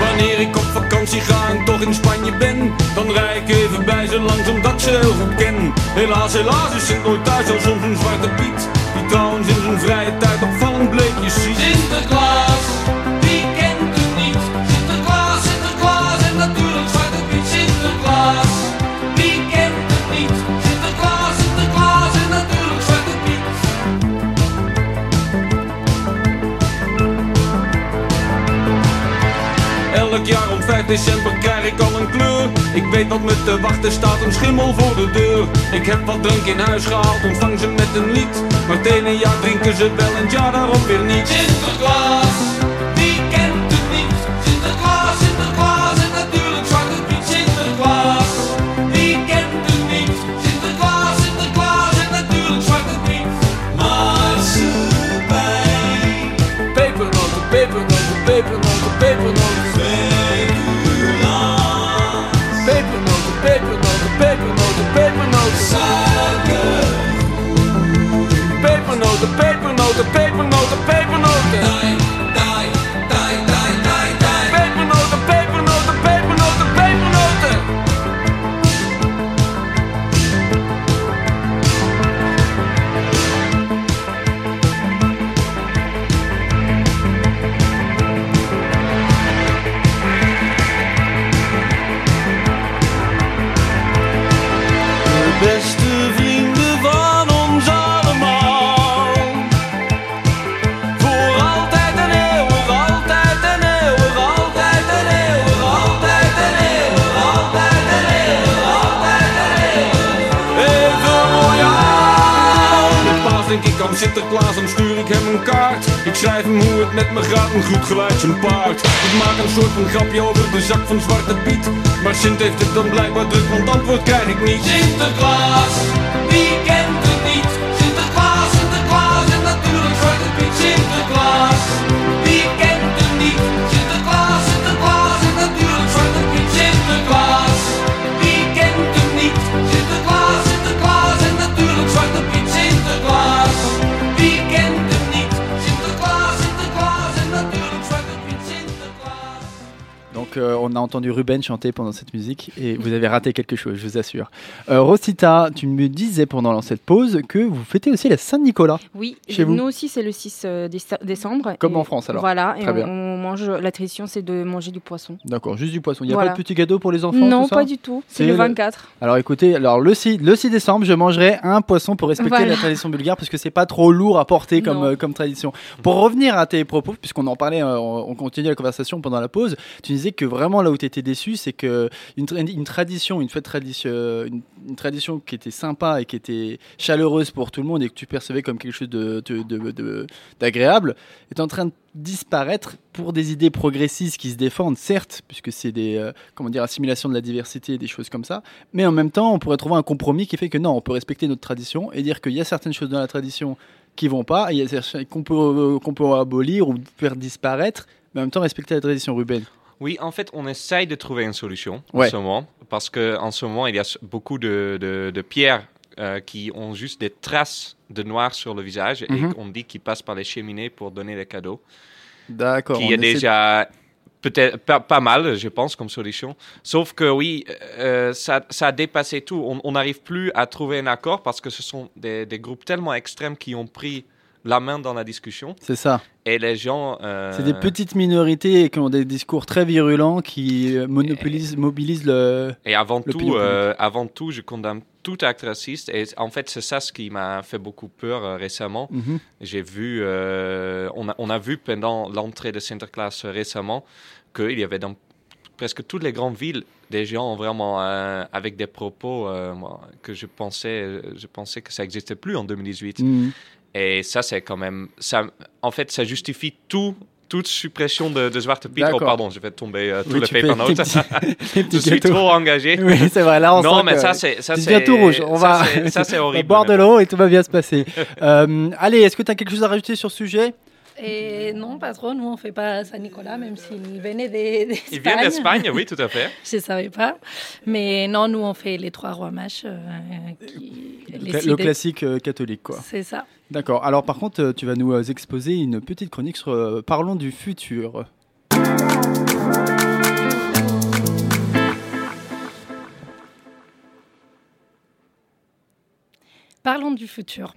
Wanneer 0.00 0.38
ik 0.40 0.57
op 0.57 0.68
vakantie 0.81 1.20
ga 1.20 1.48
en 1.48 1.64
toch 1.64 1.81
in 1.81 1.94
Spanje 1.94 2.33
ben 2.37 2.72
Dan 2.94 3.11
rij 3.11 3.37
ik 3.37 3.48
even 3.48 3.85
bij 3.85 4.07
ze 4.07 4.20
langs 4.20 4.48
omdat 4.48 4.83
ze 4.83 4.90
heel 4.90 5.14
goed 5.20 5.35
ken. 5.35 5.72
Helaas, 6.00 6.33
helaas 6.33 6.74
is 6.74 6.87
Sint 6.87 7.04
nooit 7.04 7.24
thuis 7.24 7.50
als 7.50 7.62
soms 7.62 7.83
een 7.83 7.96
Zwarte 7.96 8.28
Piet 8.28 8.61
Die 8.94 9.07
trouwens 9.07 9.48
in 9.48 9.62
zijn 9.62 9.81
vrije 9.81 10.16
tijd 10.16 10.42
opvallend 10.42 10.90
bleekjes 10.90 11.35
ziet. 11.42 11.59
Sinterklaas, 11.59 12.78
volgend 29.99 30.27
jaar 30.27 30.51
om 30.51 30.63
5 30.63 30.87
december 30.87 31.33
krijg 31.39 31.65
ik 31.73 31.81
al 31.81 32.01
een 32.01 32.11
kleur. 32.11 32.49
Ik 32.75 32.87
weet 32.87 33.09
wat 33.09 33.23
me 33.23 33.45
te 33.45 33.61
wachten 33.61 33.93
staat, 33.93 34.21
een 34.25 34.33
schimmel 34.33 34.75
voor 34.75 34.95
de 34.97 35.11
deur. 35.11 35.45
Ik 35.73 35.87
heb 35.87 36.07
wat 36.07 36.23
drank 36.23 36.47
in 36.47 36.59
huis 36.59 36.85
gehaald, 36.87 37.25
ontvang 37.25 37.59
ze 37.59 37.69
met 37.69 37.89
een 37.95 38.11
lied. 38.13 38.35
Maar 38.67 38.77
het 38.77 38.87
ene 38.87 39.19
jaar 39.19 39.39
drinken 39.41 39.77
ze 39.77 39.91
wel 39.97 40.15
en 40.17 40.23
het 40.23 40.33
jaar 40.33 40.53
daarop 40.53 40.87
weer 40.87 41.05
niet. 41.05 41.29
Sinterklaas, 41.29 42.37
wie 42.95 43.19
kent 43.35 43.73
het 43.75 43.87
niet? 43.97 44.19
Sinterklaas, 44.47 45.19
Sinterklaas 45.23 45.99
en 46.07 46.13
natuurlijk 46.21 46.67
Zwarte 46.67 46.99
Piet 47.09 47.25
Sinterklaas. 47.33 48.33
Wie 48.95 49.15
kent 49.31 49.63
het 49.69 49.85
niet? 49.95 50.17
Sinterklaas, 50.45 51.17
Sinterklaas 51.23 51.97
en 52.05 52.11
natuurlijk 52.21 52.63
Zwarte 52.69 52.97
Piet. 53.07 53.31
Pepernoten, 56.75 57.43
pepernoten, 57.51 58.17
pepernoten, 58.25 58.25
pepernoten. 58.25 58.97
Pepernoten, 58.99 59.38
pepernoten, 69.99 70.11
pepernoten, 70.13 70.79
pepernoten. 70.87 70.87
Pepernoten, 70.87 71.28
Sinterklaas, 113.99 114.55
dan 114.55 114.69
stuur 114.69 114.99
ik 114.99 115.09
hem 115.09 115.27
een 115.27 115.43
kaart. 115.43 115.87
Ik 116.05 116.15
schrijf 116.15 116.43
hem 116.43 116.61
hoe 116.61 116.81
het 116.85 116.93
met 116.93 117.11
me 117.11 117.23
gaat, 117.23 117.51
een 117.55 117.63
goed 117.63 117.85
geluid 117.85 118.19
zijn 118.21 118.39
paard. 118.41 118.81
Ik 119.09 119.15
maak 119.23 119.37
een 119.43 119.55
soort 119.57 119.73
van 119.79 119.89
grapje 119.89 120.21
over 120.21 120.51
de 120.51 120.61
zak 120.61 120.83
van 120.87 121.01
Zwarte 121.01 121.35
Piet. 121.45 121.65
Maar 122.03 122.15
Sint 122.15 122.41
heeft 122.43 122.61
het 122.65 122.75
dan 122.75 122.89
blijkbaar 122.91 123.27
druk, 123.27 123.49
want 123.49 123.69
antwoord 123.69 124.03
krijg 124.03 124.27
ik 124.35 124.41
niet. 124.45 124.63
Sinterklaas, 124.65 125.75
wie 126.31 126.53
kent 126.69 127.01
het 127.09 127.23
niet? 127.33 127.51
Sinterklaas, 127.81 128.51
Sinterklaas 128.59 129.29
en 129.37 129.43
natuurlijk 129.53 129.97
Zwarte 130.01 130.29
Piet. 130.37 130.55
Sinterklaas, 130.63 131.61
euh, 150.38 150.57
on 150.61 150.74
a 150.74 150.79
entendu 150.81 151.11
Ruben 151.11 151.42
chanter 151.42 151.72
pendant 151.72 151.92
cette 151.92 152.14
musique 152.14 152.51
et 152.61 152.77
vous 152.77 152.92
avez 152.92 153.07
raté 153.09 153.33
quelque 153.33 153.57
chose, 153.57 153.77
je 153.77 153.87
vous 153.87 153.98
assure. 153.98 154.31
Euh, 154.70 154.81
Rosita, 154.81 155.51
tu 155.55 155.66
me 155.66 155.88
disais 155.88 156.27
pendant 156.27 156.61
cette 156.62 156.83
pause 156.83 157.20
que 157.29 157.38
vous 157.40 157.64
fêtez 157.64 157.90
aussi 157.90 158.09
la 158.09 158.16
Saint-Nicolas. 158.16 158.79
Oui, 158.94 159.16
Chez 159.29 159.44
vous 159.44 159.55
nous 159.55 159.64
aussi 159.64 159.88
c'est 159.88 160.03
le 160.03 160.12
6 160.12 160.42
euh, 160.44 160.68
déce- 160.68 160.98
décembre. 161.05 161.55
Comme 161.59 161.74
Et 161.74 161.77
en 161.77 161.85
France, 161.85 162.09
alors. 162.11 162.20
Voilà, 162.22 162.55
et 162.59 162.62
Très 162.62 162.70
on, 162.70 162.74
bien. 162.74 162.87
on 162.88 163.16
mange, 163.18 163.48
la 163.48 163.72
tradition 163.72 164.07
c'est 164.07 164.22
de 164.22 164.42
manger 164.44 164.70
du 164.70 164.81
poisson. 164.81 165.18
D'accord, 165.24 165.57
juste 165.57 165.72
du 165.72 165.81
poisson. 165.81 166.05
Il 166.05 166.09
n'y 166.09 166.12
a 166.12 166.16
Voilà. 166.16 166.31
pas 166.31 166.37
de 166.37 166.42
petits 166.42 166.55
cadeaux 166.55 166.79
pour 166.79 166.92
les 166.92 167.05
enfants 167.05 167.18
non, 167.18 167.42
tout 167.42 167.48
ça 167.48 167.57
pas 167.57 167.64
du 167.64 167.79
tout, 167.79 168.03
c'est 168.09 168.24
le 168.24 168.31
le- 168.33 168.37
24. 168.37 168.88
Alors 169.01 169.16
écoutez, 169.16 169.55
alors 169.57 169.81
le 169.81 169.94
6, 169.94 170.18
le 170.18 170.37
6 170.37 170.51
décembre, 170.51 170.85
je 170.85 170.92
mangerai 170.92 171.38
un 171.42 171.61
poisson 171.61 171.96
pour 171.96 172.09
respecter 172.09 172.29
Voilà. 172.31 172.46
la 172.53 172.57
tradition 172.57 172.88
bulgare 172.88 173.16
parce 173.16 173.29
que 173.29 173.37
c'est 173.37 173.51
pas 173.51 173.66
trop 173.66 173.92
lourd 173.92 174.18
à 174.18 174.24
porter 174.27 174.62
comme, 174.62 174.83
euh, 174.85 174.96
comme 174.96 175.14
tradition. 175.14 175.53
Pour 175.83 175.96
revenir 175.96 176.37
à 176.38 176.46
tes 176.46 176.64
propos, 176.64 176.94
puisqu'on 177.01 177.27
en 177.27 177.37
parlait, 177.37 177.62
on 177.62 178.09
on 178.09 178.14
continue 178.14 178.48
la 178.48 178.55
conversation 178.55 179.01
pendant 179.01 179.20
la 179.20 179.29
pause, 179.29 179.57
tu 179.83 179.92
disais 179.92 180.12
que 180.12 180.24
vraiment 180.29 180.62
là 180.62 180.71
où 180.71 180.77
tu 180.77 180.87
étais 180.87 181.03
déçu, 181.03 181.37
c'est 181.37 181.53
que 181.53 181.91
une, 182.17 182.27
tra- 182.27 182.51
une 182.51 182.64
tradition, 182.64 183.21
une 183.21 183.29
fête 183.29 183.45
tradition, 183.45 183.91
une, 184.25 184.43
une 184.69 184.77
tradition 184.77 185.19
qui 185.19 185.35
était 185.35 185.51
sympa 185.51 186.01
et 186.01 186.05
qui 186.05 186.17
était 186.17 186.59
chaleureuse 186.79 187.31
pour 187.31 187.51
tout 187.51 187.62
le 187.62 187.67
monde 187.67 187.83
et 187.83 187.88
que 187.88 187.95
tu 187.95 188.07
percevais 188.07 188.43
comme 188.43 188.59
quelque 188.59 188.73
chose 188.73 188.88
d'agréable 190.38 190.95
est 191.31 191.41
en 191.41 191.47
train 191.47 191.67
de 191.67 191.73
disparaître 191.95 192.77
pour 192.93 193.12
des 193.12 193.33
idées 193.33 193.51
progressistes 193.51 194.19
qui 194.19 194.31
se 194.31 194.37
défendent, 194.37 194.77
certes, 194.77 195.23
puisque 195.27 195.51
c'est 195.51 195.73
des 195.73 195.97
euh, 195.97 196.12
comment 196.35 196.51
dire 196.51 196.62
assimilation 196.62 197.09
de 197.09 197.14
la 197.14 197.21
diversité 197.21 197.75
et 197.75 197.79
des 197.79 197.87
choses 197.87 198.09
comme 198.09 198.25
ça, 198.25 198.43
mais 198.73 198.87
en 198.87 198.93
même 198.93 199.11
temps, 199.11 199.33
on 199.33 199.38
pourrait 199.38 199.57
trouver 199.57 199.77
un 199.77 199.83
compromis 199.83 200.27
qui 200.27 200.37
fait 200.37 200.49
que 200.49 200.59
non, 200.59 200.77
on 200.77 200.81
peut 200.81 200.93
respecter 200.93 201.27
notre 201.27 201.41
tradition 201.41 201.91
et 201.93 202.03
dire 202.03 202.21
qu'il 202.21 202.33
y 202.33 202.41
a 202.41 202.45
certaines 202.45 202.73
choses 202.73 202.88
dans 202.88 203.01
la 203.01 203.09
tradition 203.09 203.57
qui 203.97 204.07
vont 204.07 204.23
pas, 204.23 204.51
qu'on 205.11 205.23
peut 205.25 205.35
euh, 205.35 205.79
qu'on 205.81 205.95
peut 205.95 206.12
abolir 206.12 206.69
ou 206.69 206.77
faire 206.99 207.17
disparaître, 207.17 207.87
mais 208.14 208.21
en 208.21 208.25
même 208.25 208.31
temps 208.31 208.43
respecter 208.43 208.75
la 208.75 208.81
tradition 208.81 209.17
Ruben. 209.17 209.43
Oui, 209.81 209.97
en 210.01 210.11
fait, 210.11 210.29
on 210.33 210.47
essaye 210.49 210.87
de 210.87 210.95
trouver 210.97 211.25
une 211.25 211.33
solution 211.33 211.83
en 211.93 212.03
ce 212.11 212.17
moment, 212.17 212.47
parce 212.69 212.91
qu'en 212.91 213.31
ce 213.31 213.45
moment, 213.47 213.67
il 213.67 213.77
y 213.77 213.79
a 213.79 213.99
beaucoup 214.03 214.38
de, 214.38 214.77
de- 214.81 215.11
de 215.14 215.23
pierres 215.23 215.67
euh, 215.99 216.21
qui 216.21 216.51
ont 216.55 216.75
juste 216.75 217.01
des 217.01 217.11
traces 217.11 217.77
de 217.91 218.03
noir 218.03 218.35
sur 218.35 218.55
le 218.55 218.62
visage 218.62 219.05
Mhm. 219.09 219.17
et 219.17 219.35
on 219.37 219.47
dit 219.49 219.64
qu'ils 219.64 219.81
passent 219.81 220.03
par 220.03 220.14
les 220.14 220.25
cheminées 220.25 220.71
pour 220.71 220.91
donner 220.91 221.17
les 221.17 221.27
cadeaux. 221.27 221.61
D'accord. 222.29 222.79
Qui 222.79 222.93
est 222.93 222.97
déjà 222.99 223.69
peut-être 224.21 224.57
pas, 224.59 224.81
pas 224.81 225.01
mal, 225.01 225.37
je 225.37 225.49
pense, 225.49 225.75
comme 225.77 225.88
solution. 225.88 226.37
Sauf 226.62 226.93
que 226.93 227.09
oui, 227.09 227.45
euh, 227.79 228.12
ça, 228.12 228.45
ça 228.51 228.69
a 228.69 228.73
dépassé 228.73 229.21
tout. 229.23 229.43
On 229.47 229.61
on 229.64 229.73
n'arrive 229.73 230.03
plus 230.03 230.31
à 230.35 230.47
trouver 230.47 230.79
un 230.81 230.87
accord 230.87 231.23
parce 231.23 231.41
que 231.41 231.51
ce 231.51 231.62
sont 231.62 231.88
des, 231.97 232.27
des 232.27 232.38
groupes 232.38 232.64
tellement 232.64 232.95
extrêmes 232.95 233.37
qui 233.37 233.55
ont 233.55 233.67
pris 233.67 234.05
la 234.44 234.61
main 234.61 234.79
dans 234.79 234.94
la 234.94 235.05
discussion 235.05 235.55
C'est 235.61 235.77
ça. 235.77 236.01
et 236.24 236.38
les 236.38 236.57
gens. 236.57 236.98
euh, 237.03 237.33
C'est 237.37 237.42
des 237.42 237.55
petites 237.55 237.94
minorités 237.94 238.70
qui 238.70 238.79
ont 238.79 238.88
des 238.90 239.05
discours 239.05 239.46
très 239.46 239.64
virulents 239.64 240.20
qui 240.20 240.77
euh, 240.77 240.87
monopolisent, 240.87 241.57
mobilisent 241.57 242.05
le. 242.07 242.55
Et 242.64 242.74
avant 242.74 243.01
tout, 243.03 243.35
euh, 243.35 243.74
avant 243.79 244.07
tout, 244.07 244.31
je 244.31 244.40
condamne 244.40 244.81
tout 245.03 245.18
acte 245.22 245.42
raciste. 245.42 245.88
Et 245.90 246.05
en 246.16 246.31
fait, 246.31 246.48
c'est 246.51 246.61
ça 246.61 246.81
ce 246.81 246.92
qui 246.92 247.11
m'a 247.11 247.42
fait 247.42 247.59
beaucoup 247.59 247.88
peur 247.88 248.24
euh, 248.24 248.37
récemment. 248.37 248.88
Mhm. 248.90 249.18
J'ai 249.40 249.62
vu, 249.62 250.03
on, 250.05 251.09
a, 251.09 251.14
on 251.18 251.31
a 251.31 251.38
vu 251.38 251.59
pendant 251.59 252.09
l'entrée 252.09 252.53
de 252.53 252.61
Sinterklaas 252.61 253.22
récemment 253.24 253.85
qu'il 254.35 254.59
y 254.59 254.64
avait 254.64 254.79
dans 254.79 254.94
presque 255.57 255.85
toutes 255.88 256.05
les 256.05 256.12
grandes 256.12 256.37
villes 256.37 256.62
des 256.90 257.05
gens 257.05 257.35
vraiment 257.35 257.83
euh, 257.83 258.24
avec 258.33 258.57
des 258.57 258.68
propos 258.68 259.29
euh, 259.29 259.53
que 260.03 260.14
je 260.14 260.24
pensais, 260.27 261.01
je 261.16 261.27
pensais 261.27 261.61
que 261.62 261.72
ça 261.72 261.83
n'existait 261.83 262.14
plus 262.14 262.37
en 262.37 262.44
2018. 262.44 263.01
Mhm. 263.01 263.33
Et 263.74 264.02
ça, 264.02 264.22
c'est 264.22 264.40
quand 264.40 264.57
même, 264.57 264.88
ça, 264.98 265.24
en 265.62 265.70
fait, 265.70 265.90
ça 265.90 266.04
justifie 266.04 266.54
tout. 266.68 266.94
Toute 267.28 267.46
suppression 267.46 268.09
de, 268.09 268.31
de 268.31 268.40
Zwarte 268.40 268.68
Piet. 268.68 268.87
Oh, 268.90 268.98
pardon, 268.98 269.28
je 269.28 269.38
vais 269.38 269.50
tomber 269.50 269.90
euh, 269.90 270.02
tous 270.02 270.14
Oui, 270.14 270.26
fais 270.26 270.40
paper 270.40 270.74
tes 271.52 271.64
je 271.72 271.76
suis 271.78 272.00
trop 272.00 272.31
engagé. 272.31 272.78
Oui, 272.83 272.96
c'est 273.12 273.20
vrai. 273.20 273.38
Là, 273.38 273.54
on 273.54 273.61
non, 273.61 273.76
sent 273.76 273.83
mais 273.85 273.92
que 273.92 274.00
ça, 274.00 274.14
c'est. 274.14 274.40
Ça, 274.40 274.57
c'est 274.57 274.83
tout 274.83 274.96
rouge. 274.96 275.20
On 275.20 275.37
ça, 275.37 275.62
va, 275.85 276.04
Ça, 276.04 276.24
horrible. 276.24 276.48
boire 276.48 276.64
de 276.64 276.72
l'eau 276.72 277.00
et 277.00 277.04
tout 277.04 277.16
va 277.16 277.26
bien 277.26 277.42
se 277.42 277.50
passer. 277.50 277.85
Euh, 278.22 278.70
allez, 278.78 279.00
est-ce 279.00 279.14
que 279.14 279.22
tu 279.22 279.31
as 279.31 279.35
quelque 279.35 279.50
chose 279.50 279.62
à 279.62 279.68
rajouter 279.68 279.94
sur 279.94 280.11
ce 280.11 280.16
sujet? 280.16 280.54
Et 281.01 281.53
non, 281.53 281.79
pas 281.79 281.93
trop. 281.95 282.13
Nous, 282.15 282.27
on 282.27 282.37
fait 282.37 282.53
pas 282.53 282.85
Saint-Nicolas, 282.85 283.37
même 283.39 283.57
s'il 283.57 284.01
venait 284.01 284.29
d'Espagne. 284.29 284.79
Il 284.93 285.01
vient 285.01 285.21
d'Espagne, 285.23 285.71
oui, 285.73 285.87
tout 285.87 285.97
à 285.99 286.09
fait. 286.09 286.29
Je 286.45 286.57
ne 286.57 286.61
savais 286.61 286.91
pas. 286.91 287.17
Mais 287.67 288.09
non, 288.09 288.27
nous, 288.29 288.41
on 288.41 288.55
fait 288.55 288.77
les 288.77 288.91
trois 288.91 289.13
rois 289.13 289.31
mages. 289.31 289.63
euh, 289.65 289.79
qui- 290.47 291.05
Le 291.09 291.55
classique 291.57 292.03
euh, 292.03 292.19
catholique, 292.19 292.63
quoi. 292.63 292.79
C'est 292.83 293.03
ça. 293.03 293.27
D'accord. 293.51 293.85
Alors, 293.85 294.03
par 294.05 294.19
contre, 294.19 294.43
euh, 294.43 294.53
tu 294.53 294.67
vas 294.67 294.75
nous 294.75 294.93
euh, 294.93 295.03
exposer 295.03 295.55
une 295.55 295.81
petite 295.81 296.11
chronique 296.11 296.37
sur 296.37 296.53
euh, 296.53 296.83
Parlons 296.83 297.15
du 297.17 297.31
futur. 297.33 298.05
Parlons 306.63 306.91
du 306.93 307.07
futur. 307.07 307.55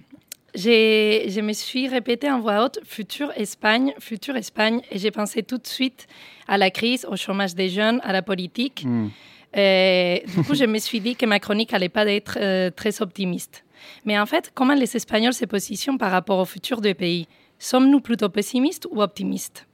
Je 0.54 1.40
me 1.40 1.52
suis 1.52 1.88
répété 1.88 2.30
en 2.30 2.40
voix 2.40 2.64
haute 2.64 2.78
futur 2.84 3.32
Espagne, 3.36 3.94
futur 3.98 4.36
Espagne, 4.36 4.82
et 4.90 4.98
j'ai 4.98 5.10
pensé 5.10 5.42
tout 5.42 5.58
de 5.58 5.66
suite 5.66 6.06
à 6.46 6.58
la 6.58 6.70
crise, 6.70 7.06
au 7.10 7.16
chômage 7.16 7.54
des 7.54 7.68
jeunes, 7.68 8.00
à 8.02 8.12
la 8.12 8.22
politique. 8.22 8.84
Hmm. 8.84 9.08
Et 9.54 10.24
du 10.34 10.42
coup, 10.44 10.54
je 10.54 10.64
me 10.64 10.78
suis 10.78 11.00
dit 11.00 11.16
que 11.16 11.26
ma 11.26 11.38
chronique 11.38 11.74
allait 11.74 11.88
pas 11.88 12.06
être 12.06 12.38
euh, 12.40 12.70
très 12.70 13.02
optimiste. 13.02 13.64
Mais 14.04 14.18
en 14.18 14.26
fait, 14.26 14.50
comment 14.54 14.74
les 14.74 14.96
Espagnols 14.96 15.34
se 15.34 15.44
positionnent 15.44 15.98
par 15.98 16.10
rapport 16.10 16.38
au 16.38 16.44
futur 16.44 16.80
du 16.80 16.94
pays? 16.94 17.26
Sommes-nous 17.58 18.00
plutôt 18.00 18.28
pessimistes 18.28 18.86
ou 18.90 19.02
optimistes? 19.02 19.66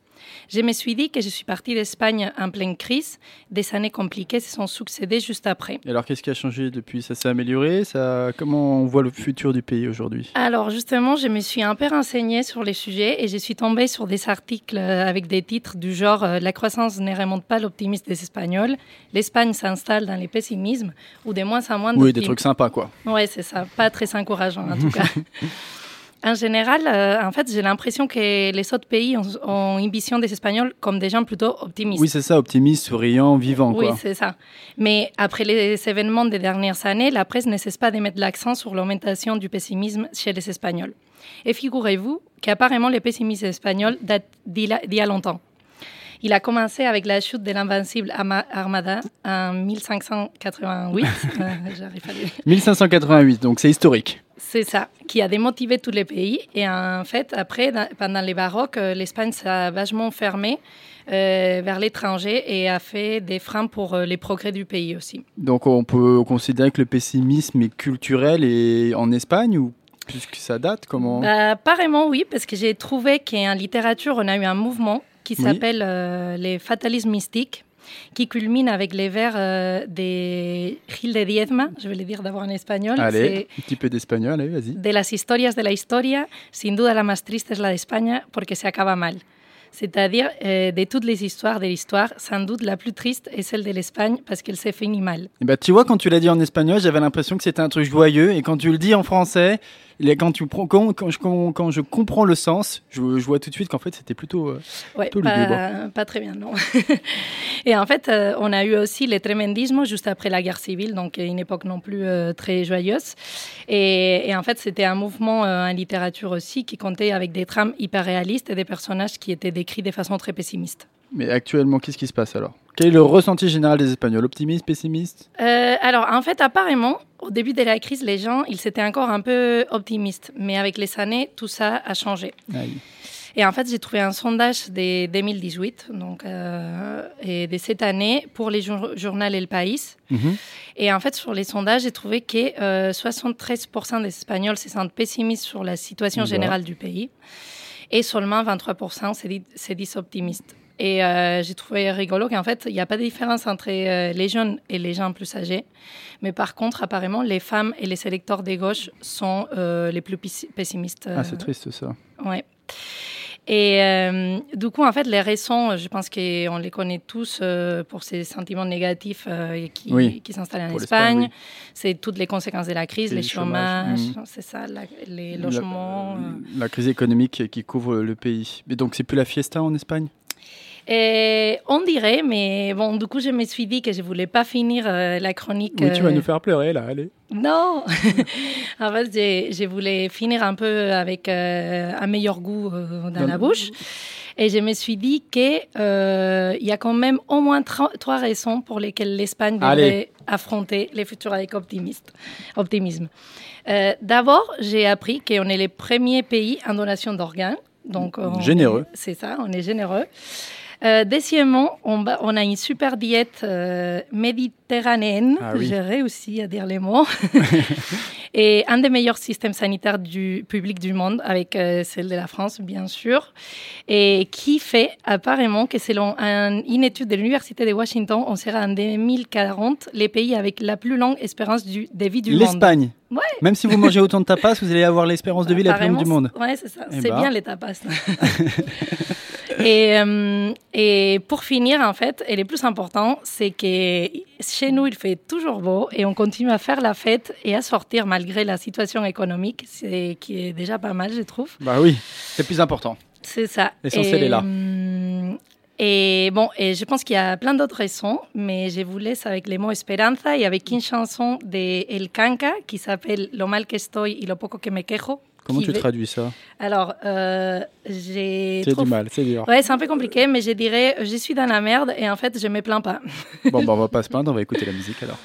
Je 0.48 0.60
me 0.60 0.72
suis 0.72 0.94
dit 0.94 1.10
que 1.10 1.20
je 1.20 1.28
suis 1.28 1.44
partie 1.44 1.74
d'Espagne 1.74 2.32
en 2.38 2.50
pleine 2.50 2.76
crise. 2.76 3.18
Des 3.50 3.74
années 3.74 3.90
compliquées 3.90 4.40
se 4.40 4.50
sont 4.54 4.66
succédées 4.66 5.20
juste 5.20 5.46
après. 5.46 5.80
Et 5.84 5.90
alors, 5.90 6.04
qu'est-ce 6.04 6.22
qui 6.22 6.30
a 6.30 6.34
changé 6.34 6.70
depuis? 6.70 7.02
Ça 7.02 7.14
s'est 7.14 7.28
amélioré? 7.28 7.84
Ça... 7.84 8.30
Comment 8.36 8.82
on 8.82 8.86
voit 8.86 9.02
le 9.02 9.10
futur 9.10 9.52
du 9.52 9.62
pays 9.62 9.88
aujourd'hui? 9.88 10.30
Alors, 10.34 10.70
justement, 10.70 11.16
je 11.16 11.28
me 11.28 11.40
suis 11.40 11.62
un 11.62 11.74
peu 11.74 11.86
renseignée 11.88 12.42
sur 12.42 12.62
les 12.62 12.72
sujets 12.72 13.22
et 13.22 13.28
je 13.28 13.36
suis 13.36 13.54
tombée 13.56 13.86
sur 13.86 14.06
des 14.06 14.28
articles 14.28 14.76
euh, 14.76 15.06
avec 15.06 15.26
des 15.26 15.42
titres 15.42 15.76
du 15.76 15.94
genre 15.94 16.24
euh, 16.24 16.38
La 16.40 16.52
croissance 16.52 16.98
ne 16.98 17.14
remonte 17.14 17.44
pas 17.44 17.58
l'optimisme 17.58 18.04
des 18.06 18.22
Espagnols, 18.22 18.76
l'Espagne 19.12 19.52
s'installe 19.52 20.06
dans 20.06 20.16
les 20.16 20.28
pessimismes, 20.28 20.92
ou 21.24 21.32
de 21.32 21.42
moins 21.42 21.60
en 21.70 21.78
moins 21.78 21.94
Oui, 21.96 22.12
des 22.12 22.22
trucs 22.22 22.40
sympas, 22.40 22.70
quoi. 22.70 22.90
Oui, 23.06 23.22
c'est 23.28 23.42
ça. 23.42 23.66
Pas 23.76 23.90
très 23.90 24.14
encourageant, 24.14 24.68
en 24.70 24.76
tout 24.76 24.90
cas. 24.98 25.04
En 26.24 26.34
général, 26.34 26.82
euh, 26.86 27.22
en 27.24 27.30
fait, 27.30 27.50
j'ai 27.50 27.62
l'impression 27.62 28.08
que 28.08 28.50
les 28.52 28.74
autres 28.74 28.88
pays 28.88 29.16
ont, 29.16 29.22
ont 29.44 29.78
une 29.78 29.90
vision 29.90 30.18
des 30.18 30.32
Espagnols 30.32 30.74
comme 30.80 30.98
des 30.98 31.10
gens 31.10 31.22
plutôt 31.22 31.54
optimistes. 31.60 32.00
Oui, 32.00 32.08
c'est 32.08 32.22
ça, 32.22 32.38
optimiste, 32.38 32.86
souriant, 32.86 33.36
vivant. 33.36 33.72
Oui, 33.72 33.86
c'est 34.00 34.14
ça. 34.14 34.34
Mais 34.76 35.12
après 35.16 35.44
les 35.44 35.88
événements 35.88 36.24
des 36.24 36.40
dernières 36.40 36.84
années, 36.86 37.10
la 37.10 37.24
presse 37.24 37.46
ne 37.46 37.56
cesse 37.56 37.76
pas 37.76 37.90
de 37.90 37.98
mettre 37.98 38.18
l'accent 38.18 38.54
sur 38.56 38.74
l'augmentation 38.74 39.36
du 39.36 39.48
pessimisme 39.48 40.08
chez 40.12 40.32
les 40.32 40.50
Espagnols. 40.50 40.92
Et 41.44 41.52
figurez-vous 41.52 42.20
qu'apparemment, 42.40 42.88
le 42.88 43.00
pessimisme 43.00 43.46
espagnol 43.46 43.96
date 44.02 44.26
d'il 44.44 44.76
y 44.90 45.00
a 45.00 45.06
longtemps. 45.06 45.40
Il 46.22 46.32
a 46.32 46.40
commencé 46.40 46.84
avec 46.84 47.06
la 47.06 47.20
chute 47.20 47.42
de 47.42 47.52
l'invincible 47.52 48.12
Armada 48.52 49.00
en 49.24 49.52
1588. 49.52 51.06
Euh, 51.40 51.44
J'arrive 51.78 52.02
à 52.08 52.12
le- 52.12 52.28
1588, 52.46 53.42
donc 53.42 53.60
c'est 53.60 53.70
historique. 53.70 54.20
C'est 54.36 54.64
ça, 54.64 54.88
qui 55.06 55.20
a 55.22 55.28
démotivé 55.28 55.78
tous 55.78 55.90
les 55.90 56.04
pays. 56.04 56.40
Et 56.54 56.68
en 56.68 57.02
fait, 57.04 57.32
après, 57.36 57.72
pendant 57.98 58.20
les 58.20 58.34
baroques, 58.34 58.76
euh, 58.76 58.94
l'Espagne 58.94 59.30
s'est 59.32 59.70
vachement 59.70 60.10
fermée 60.10 60.58
euh, 61.12 61.60
vers 61.64 61.78
l'étranger 61.78 62.42
et 62.46 62.68
a 62.68 62.78
fait 62.78 63.20
des 63.20 63.38
freins 63.38 63.66
pour 63.66 63.94
euh, 63.94 64.04
les 64.04 64.16
progrès 64.16 64.52
du 64.52 64.64
pays 64.64 64.96
aussi. 64.96 65.24
Donc 65.36 65.66
on 65.66 65.84
peut 65.84 66.22
considérer 66.24 66.70
que 66.70 66.80
le 66.80 66.86
pessimisme 66.86 67.62
est 67.62 67.74
culturel 67.76 68.42
et 68.44 68.94
en 68.94 69.10
Espagne 69.12 69.58
ou 69.58 69.72
puisque 70.06 70.36
ça 70.36 70.58
date 70.58 70.86
comment? 70.86 71.20
Bah, 71.20 71.50
apparemment, 71.52 72.06
oui, 72.08 72.24
parce 72.30 72.46
que 72.46 72.56
j'ai 72.56 72.74
trouvé 72.74 73.18
qu'en 73.20 73.54
littérature, 73.54 74.14
on 74.16 74.26
a 74.28 74.36
eu 74.36 74.44
un 74.44 74.54
mouvement 74.54 75.02
qui 75.28 75.42
Oui. 75.42 75.44
s'appelle 75.44 75.82
euh, 75.84 76.36
les 76.38 76.58
fatalismes 76.58 77.10
mystiques, 77.10 77.64
qui 78.14 78.28
culmine 78.28 78.68
avec 78.68 78.94
les 78.94 79.08
vers 79.10 79.34
euh, 79.36 79.84
des 79.86 80.78
Gil 80.88 81.12
de 81.12 81.24
Diezma, 81.24 81.68
je 81.82 81.88
vais 81.88 81.94
le 81.94 82.04
dire 82.04 82.22
d'abord 82.22 82.42
en 82.42 82.48
espagnol. 82.48 82.98
Allez, 82.98 83.46
un 83.58 83.62
petit 83.62 83.76
peu 83.76 83.88
d'espagnol, 83.90 84.40
allez, 84.40 84.48
vas-y. 84.48 84.74
De 84.74 84.90
las 84.90 85.12
historias 85.12 85.54
de 85.54 85.62
la 85.62 85.70
historia, 85.72 86.26
sin 86.50 86.76
duda 86.76 86.94
la 86.94 87.02
más 87.02 87.24
triste 87.24 87.52
es 87.52 87.58
la 87.58 87.68
de 87.68 87.74
España 87.74 88.24
porque 88.32 88.54
se 88.56 88.66
acaba 88.66 88.94
mal. 88.96 89.16
C'est-à-dire, 89.70 90.30
euh, 90.44 90.72
de 90.72 90.84
toutes 90.84 91.04
les 91.04 91.24
histoires 91.24 91.60
de 91.60 91.66
l'histoire, 91.66 92.10
sans 92.16 92.40
doute 92.40 92.62
la 92.62 92.76
plus 92.78 92.94
triste 92.94 93.28
est 93.34 93.42
celle 93.42 93.64
de 93.64 93.70
l'Espagne 93.70 94.16
parce 94.26 94.40
qu'elle 94.42 94.56
s'est 94.56 94.72
finie 94.72 95.02
mal. 95.02 95.28
Et 95.42 95.44
bah, 95.44 95.58
tu 95.58 95.72
vois, 95.72 95.84
quand 95.84 95.98
tu 95.98 96.08
l'as 96.08 96.20
dit 96.20 96.30
en 96.30 96.40
espagnol, 96.40 96.80
j'avais 96.80 97.00
l'impression 97.00 97.36
que 97.36 97.42
c'était 97.42 97.60
un 97.60 97.68
truc 97.68 97.84
joyeux. 97.84 98.32
Et 98.32 98.40
quand 98.40 98.56
tu 98.56 98.70
le 98.70 98.78
dis 98.78 98.94
en 98.94 99.02
français, 99.02 99.60
quand, 100.16 100.32
tu, 100.32 100.46
quand, 100.46 100.92
quand 100.92 101.10
je, 101.10 101.18
quand, 101.18 101.52
quand 101.52 101.70
je 101.70 101.80
comprends 101.80 102.24
le 102.24 102.34
sens, 102.34 102.82
je, 102.90 103.18
je 103.18 103.24
vois 103.26 103.38
tout 103.40 103.50
de 103.50 103.54
suite 103.54 103.68
qu'en 103.68 103.78
fait, 103.78 103.94
c'était 103.94 104.14
plutôt. 104.14 104.48
euh, 104.48 104.60
Ouais, 104.96 105.08
plutôt 105.10 105.26
pas, 105.28 105.88
pas 105.92 106.04
très 106.04 106.20
bien, 106.20 106.34
non. 106.34 106.52
et 107.66 107.76
en 107.76 107.84
fait, 107.86 108.08
euh, 108.08 108.34
on 108.38 108.52
a 108.52 108.64
eu 108.64 108.76
aussi 108.76 109.06
le 109.06 109.18
tremendisme 109.20 109.84
juste 109.84 110.06
après 110.06 110.30
la 110.30 110.40
guerre 110.42 110.58
civile, 110.58 110.94
donc 110.94 111.16
une 111.16 111.38
époque 111.38 111.64
non 111.64 111.80
plus 111.80 112.04
euh, 112.04 112.32
très 112.32 112.64
joyeuse. 112.64 113.14
Et, 113.68 114.28
et 114.28 114.36
en 114.36 114.42
fait, 114.42 114.58
c'était 114.58 114.84
un 114.84 114.94
mouvement 114.94 115.44
euh, 115.44 115.68
en 115.68 115.72
littérature 115.72 116.30
aussi 116.30 116.64
qui 116.64 116.76
comptait 116.76 117.12
avec 117.12 117.32
des 117.32 117.44
trames 117.46 117.74
hyper 117.78 118.04
réalistes 118.04 118.50
et 118.50 118.54
des 118.54 118.64
personnages 118.64 119.18
qui 119.18 119.32
étaient 119.32 119.50
décrits 119.52 119.82
de 119.82 119.90
façon 119.90 120.16
très 120.16 120.32
pessimiste. 120.32 120.88
Mais 121.12 121.30
actuellement, 121.30 121.78
qu'est-ce 121.78 121.98
qui 121.98 122.06
se 122.06 122.12
passe 122.12 122.36
alors? 122.36 122.54
Quel 122.76 122.88
est 122.88 122.90
le 122.90 123.02
ressenti 123.02 123.48
général 123.48 123.78
des 123.78 123.90
Espagnols? 123.90 124.24
Optimiste, 124.24 124.64
pessimiste? 124.64 125.30
Euh, 125.40 125.74
alors, 125.80 126.06
en 126.10 126.22
fait, 126.22 126.40
apparemment, 126.40 126.98
au 127.20 127.30
début 127.30 127.52
de 127.52 127.62
la 127.62 127.78
crise, 127.80 128.02
les 128.04 128.18
gens, 128.18 128.44
ils 128.44 128.66
étaient 128.68 128.82
encore 128.84 129.08
un 129.10 129.20
peu 129.20 129.64
optimistes. 129.70 130.32
Mais 130.36 130.56
avec 130.58 130.78
les 130.78 130.98
années, 131.00 131.30
tout 131.34 131.48
ça 131.48 131.82
a 131.84 131.94
changé. 131.94 132.32
Aïe. 132.54 132.74
Et 133.36 133.44
en 133.44 133.52
fait, 133.52 133.68
j'ai 133.68 133.78
trouvé 133.78 134.00
un 134.00 134.12
sondage 134.12 134.70
de 134.70 135.06
2018, 135.06 135.88
donc, 135.92 136.24
euh, 136.24 137.06
et 137.22 137.46
de 137.46 137.58
cette 137.58 137.82
année, 137.82 138.26
pour 138.34 138.50
les 138.50 138.60
jour- 138.62 138.90
journaux 138.96 139.24
El 139.26 139.48
País. 139.48 139.96
Mhm. 140.10 140.36
Et 140.76 140.92
en 140.92 140.98
fait, 141.00 141.14
sur 141.14 141.34
les 141.34 141.44
sondages, 141.44 141.82
j'ai 141.82 141.92
trouvé 141.92 142.20
que 142.20 142.60
euh, 142.60 142.92
73% 142.92 144.00
des 144.00 144.08
Espagnols 144.08 144.56
se 144.58 144.68
sentent 144.68 144.92
pessimistes 144.92 145.44
sur 145.44 145.62
la 145.64 145.76
situation 145.76 146.24
générale 146.24 146.62
du 146.64 146.74
pays. 146.74 147.10
Et 147.90 148.02
seulement 148.02 148.42
23% 148.44 149.14
se 149.14 149.26
disent, 149.28 149.42
se 149.54 149.72
disent 149.72 149.96
optimistes. 149.96 150.54
Et 150.80 151.02
euh, 151.04 151.42
j'ai 151.42 151.54
trouvé 151.54 151.90
rigolo 151.90 152.28
qu'en 152.28 152.44
fait, 152.44 152.64
il 152.68 152.72
n'y 152.72 152.80
a 152.80 152.86
pas 152.86 152.96
de 152.96 153.02
différence 153.02 153.46
entre 153.46 153.68
euh, 153.70 154.12
les 154.12 154.28
jeunes 154.28 154.60
et 154.68 154.78
les 154.78 154.94
gens 154.94 155.12
plus 155.12 155.34
âgés. 155.34 155.64
Mais 156.22 156.32
par 156.32 156.54
contre, 156.54 156.82
apparemment, 156.84 157.22
les 157.22 157.40
femmes 157.40 157.74
et 157.78 157.86
les 157.86 158.06
électeurs 158.06 158.42
des 158.42 158.56
gauches 158.56 158.90
sont 159.00 159.46
euh, 159.56 159.90
les 159.90 160.00
plus 160.00 160.16
pessi- 160.16 160.48
pessimistes. 160.52 161.08
Ah, 161.14 161.24
c'est 161.24 161.36
triste 161.36 161.70
ça. 161.70 161.94
Ouais. 162.24 162.44
Et 163.50 163.82
euh, 163.82 164.38
du 164.54 164.68
coup, 164.68 164.84
en 164.84 164.92
fait, 164.92 165.04
les 165.06 165.22
raisons, 165.22 165.74
je 165.78 165.88
pense 165.88 166.10
qu'on 166.10 166.58
les 166.58 166.70
connaît 166.70 167.00
tous 167.04 167.38
euh, 167.40 167.82
pour 167.82 168.02
ces 168.02 168.22
sentiments 168.22 168.66
négatifs 168.66 169.24
euh, 169.26 169.66
qui, 169.72 169.90
Oui. 169.92 170.20
qui 170.20 170.34
s'installent 170.34 170.66
en 170.68 170.68
Pour 170.72 170.82
Espagne. 170.82 171.20
oui. 171.22 171.28
C'est 171.72 171.94
toutes 171.94 172.18
les 172.18 172.26
conséquences 172.26 172.66
de 172.66 172.74
la 172.74 172.86
crise, 172.86 173.10
les 173.10 173.22
le 173.22 173.26
chômage, 173.26 173.98
chômages, 174.00 174.16
mhm. 174.16 174.22
c'est 174.26 174.42
ça, 174.42 174.66
la- 174.66 174.82
les 175.06 175.38
logements. 175.38 176.18
La, 176.58 176.68
crise 176.68 176.88
économique 176.88 177.48
qui 177.50 177.64
couvre 177.64 177.96
le 177.96 178.14
pays. 178.14 178.62
Mais 178.66 178.76
donc, 178.76 178.94
c'est 178.94 179.02
plus 179.04 179.16
la 179.16 179.24
fiesta 179.24 179.62
en 179.62 179.74
Espagne? 179.74 180.08
Et 180.90 181.58
on 181.68 181.82
dirait, 181.82 182.22
mais 182.24 182.72
bon, 182.74 182.96
du 182.96 183.06
coup, 183.06 183.20
je 183.20 183.28
me 183.28 183.44
suis 183.44 183.66
dit 183.66 183.82
que 183.82 183.92
je 183.92 184.00
voulais 184.00 184.26
pas 184.26 184.44
finir 184.44 184.84
euh, 184.86 185.18
la 185.18 185.34
chronique. 185.34 185.74
Oui, 185.80 185.92
tu 185.92 186.00
vas 186.02 186.08
euh, 186.08 186.12
nous 186.12 186.22
faire 186.22 186.40
pleurer 186.40 186.72
là, 186.72 186.84
allez. 186.88 187.10
Non 187.30 187.84
En 188.80 188.90
fait, 188.92 189.10
j'ai- 189.12 189.52
je 189.52 189.64
voulais 189.64 190.08
finir 190.08 190.42
un 190.42 190.54
peu 190.54 190.90
avec 190.92 191.28
euh, 191.28 191.92
un 192.00 192.06
meilleur 192.06 192.40
goût 192.40 192.70
euh, 192.72 193.10
dans 193.10 193.20
Non, 193.20 193.26
la 193.26 193.36
bouche. 193.36 193.68
Et 194.38 194.48
je 194.48 194.58
me 194.60 194.72
suis 194.72 194.96
dit 194.96 195.24
qu'il 195.30 195.60
y 195.74 196.72
a 196.72 196.76
quand 196.78 196.94
même 196.94 197.18
au 197.28 197.40
moins 197.40 197.60
tro- 197.62 197.90
trois 197.98 198.16
raisons 198.18 198.60
pour 198.62 198.80
lesquelles 198.80 199.14
l'Espagne 199.16 199.58
devrait 199.58 200.10
affronter 200.26 200.88
les 200.94 201.04
futurs 201.04 201.32
avec 201.34 201.52
optimisme. 201.54 203.08
Euh, 203.68 203.92
D'abord, 204.00 204.54
j'ai 204.60 204.86
appris 204.86 205.20
qu'on 205.20 205.48
est 205.48 205.56
les 205.56 205.68
premiers 205.68 206.22
pays 206.22 206.58
en 206.66 206.72
donation 206.74 207.12
d'organes. 207.12 207.56
Donc, 207.84 208.16
Généreux. 208.40 208.82
est- 208.92 208.96
C'est 208.96 209.14
ça, 209.14 209.36
on 209.40 209.50
est 209.52 209.62
généreux. 209.62 210.04
Euh, 210.84 211.04
deuxièmement, 211.04 211.78
on, 211.84 212.06
a 212.06 212.42
une 212.44 212.56
super 212.56 212.96
diète 212.96 213.40
euh, 213.42 214.00
méditerranéenne. 214.12 215.36
Ah 215.40 215.52
oui. 215.56 215.66
J'ai 215.66 215.80
réussi 215.80 216.40
à 216.40 216.46
dire 216.46 216.66
les 216.66 216.78
mots. 216.78 217.06
Et 218.34 218.62
un 218.68 218.78
des 218.78 218.90
meilleurs 218.90 219.16
systèmes 219.16 219.54
sanitaires 219.54 219.98
du 219.98 220.44
public 220.46 220.78
du 220.78 220.92
monde, 220.92 221.22
avec 221.24 221.56
euh, 221.56 221.82
celle 221.82 222.08
de 222.08 222.14
la 222.14 222.26
France, 222.26 222.60
bien 222.60 222.86
sûr. 222.86 223.32
Et 223.88 224.28
qui 224.30 224.58
fait 224.58 224.90
apparemment 225.04 225.66
que 225.66 225.78
selon 225.78 226.14
un- 226.18 226.60
une 226.62 226.84
étude 226.84 227.08
de 227.08 227.16
l'Université 227.16 227.64
de 227.64 227.72
Washington, 227.72 228.22
on 228.26 228.36
sera 228.36 228.60
en 228.60 228.68
2040 228.68 229.88
les 229.94 230.08
pays 230.08 230.34
avec 230.34 230.60
la 230.60 230.76
plus 230.76 230.96
longue 230.98 231.16
espérance 231.20 231.64
du, 231.64 231.88
de 231.92 232.08
vie 232.08 232.22
du 232.22 232.32
monde. 232.32 232.40
L'Espagne. 232.40 232.90
Ouais. 233.10 233.18
Même 233.40 233.54
si 233.54 233.66
vous 233.66 233.78
mangez 233.78 234.00
autant 234.00 234.20
de 234.20 234.26
tapas, 234.26 234.54
vous 234.62 234.70
allez 234.70 234.84
avoir 234.84 235.06
l'espérance 235.06 235.46
de 235.46 235.54
vie 235.54 235.62
la 235.62 235.74
plus 235.74 235.88
longue 235.88 235.98
du 235.98 236.04
monde. 236.04 236.30
Ouais, 236.38 236.54
c'est 236.56 236.68
ça. 236.68 236.82
Eh 236.92 237.00
c'est 237.00 237.08
ben. 237.08 237.20
bien 237.20 237.30
les 237.30 237.42
tapas. 237.42 237.72
et, 239.58 239.98
euh, 239.98 240.52
et 240.72 241.20
pour 241.28 241.42
finir, 241.44 241.80
en 241.80 241.92
fait, 241.92 242.24
et 242.26 242.36
le 242.36 242.44
plus 242.44 242.64
important, 242.64 243.18
c'est 243.22 243.50
que 243.50 244.08
chez 244.40 244.70
nous, 244.72 244.86
il 244.86 244.94
fait 244.94 245.16
toujours 245.16 245.60
beau 245.60 245.88
et 245.92 246.04
on 246.04 246.14
continue 246.14 246.50
à 246.50 246.58
faire 246.58 246.80
la 246.80 246.94
fête 246.94 247.34
et 247.44 247.54
à 247.54 247.62
sortir 247.62 248.06
malgré 248.06 248.44
la 248.44 248.56
situation 248.56 249.04
économique, 249.04 249.64
c'est 249.66 250.16
qui 250.20 250.46
est 250.48 250.52
déjà 250.52 250.78
pas 250.78 250.94
mal, 250.94 251.12
je 251.12 251.22
trouve. 251.22 251.50
Bah 251.60 251.80
oui, 251.80 251.96
c'est 252.34 252.46
plus 252.46 252.60
important. 252.60 252.96
C'est 253.22 253.46
ça. 253.46 253.72
L'essentiel 253.82 254.22
est 254.22 254.28
là. 254.28 254.38
hum, 254.38 255.38
Et 255.80 256.30
bon, 256.32 256.48
et 256.56 256.74
je 256.74 256.84
pense 256.84 257.04
qu'il 257.04 257.14
y 257.14 257.18
a 257.18 257.36
plein 257.36 257.54
d'autres 257.54 257.76
raisons, 257.76 258.20
mais 258.34 258.68
je 258.70 258.80
vous 258.82 258.98
laisse 258.98 259.26
avec 259.26 259.46
les 259.46 259.58
mots 259.58 259.70
Esperanza 259.70 260.36
et 260.36 260.44
avec 260.44 260.70
une 260.70 260.80
chanson 260.80 261.38
de 261.44 261.84
El 261.94 262.08
Canca 262.10 262.52
qui 262.66 262.78
s'appelle 262.78 263.28
Lo 263.32 263.46
mal 263.46 263.66
que 263.66 263.76
estoy 263.76 264.12
y 264.20 264.26
lo 264.26 264.36
poco 264.36 264.58
que 264.58 264.70
me 264.70 264.82
quejo. 264.84 265.20
Comment 265.48 265.60
tu 265.60 265.72
va- 265.72 265.78
traduis 265.80 266.06
ça? 266.06 266.30
Alors, 266.60 266.94
euh, 267.04 267.60
j'ai. 267.88 268.62
C'est 268.64 268.72
trop- 268.72 268.84
du 268.84 268.90
mal, 268.90 269.08
c'est 269.10 269.24
dur. 269.24 269.44
Ouais, 269.48 269.62
c'est 269.62 269.72
un 269.72 269.78
peu 269.78 269.86
compliqué, 269.88 270.26
mais 270.28 270.40
je 270.42 270.50
dirais, 270.52 270.96
je 271.00 271.16
suis 271.16 271.34
dans 271.34 271.46
la 271.46 271.60
merde 271.60 271.92
et 271.98 272.08
en 272.08 272.16
fait, 272.16 272.38
je 272.40 272.46
me 272.48 272.60
plains 272.62 272.80
pas. 272.80 273.00
Bon, 273.52 273.64
bah 273.64 273.72
on 273.72 273.76
va 273.76 273.88
pas 273.88 274.02
se 274.02 274.08
plaindre, 274.08 274.30
on 274.30 274.34
va 274.34 274.42
écouter 274.42 274.66
la 274.66 274.72
musique 274.72 275.02
alors. 275.02 275.18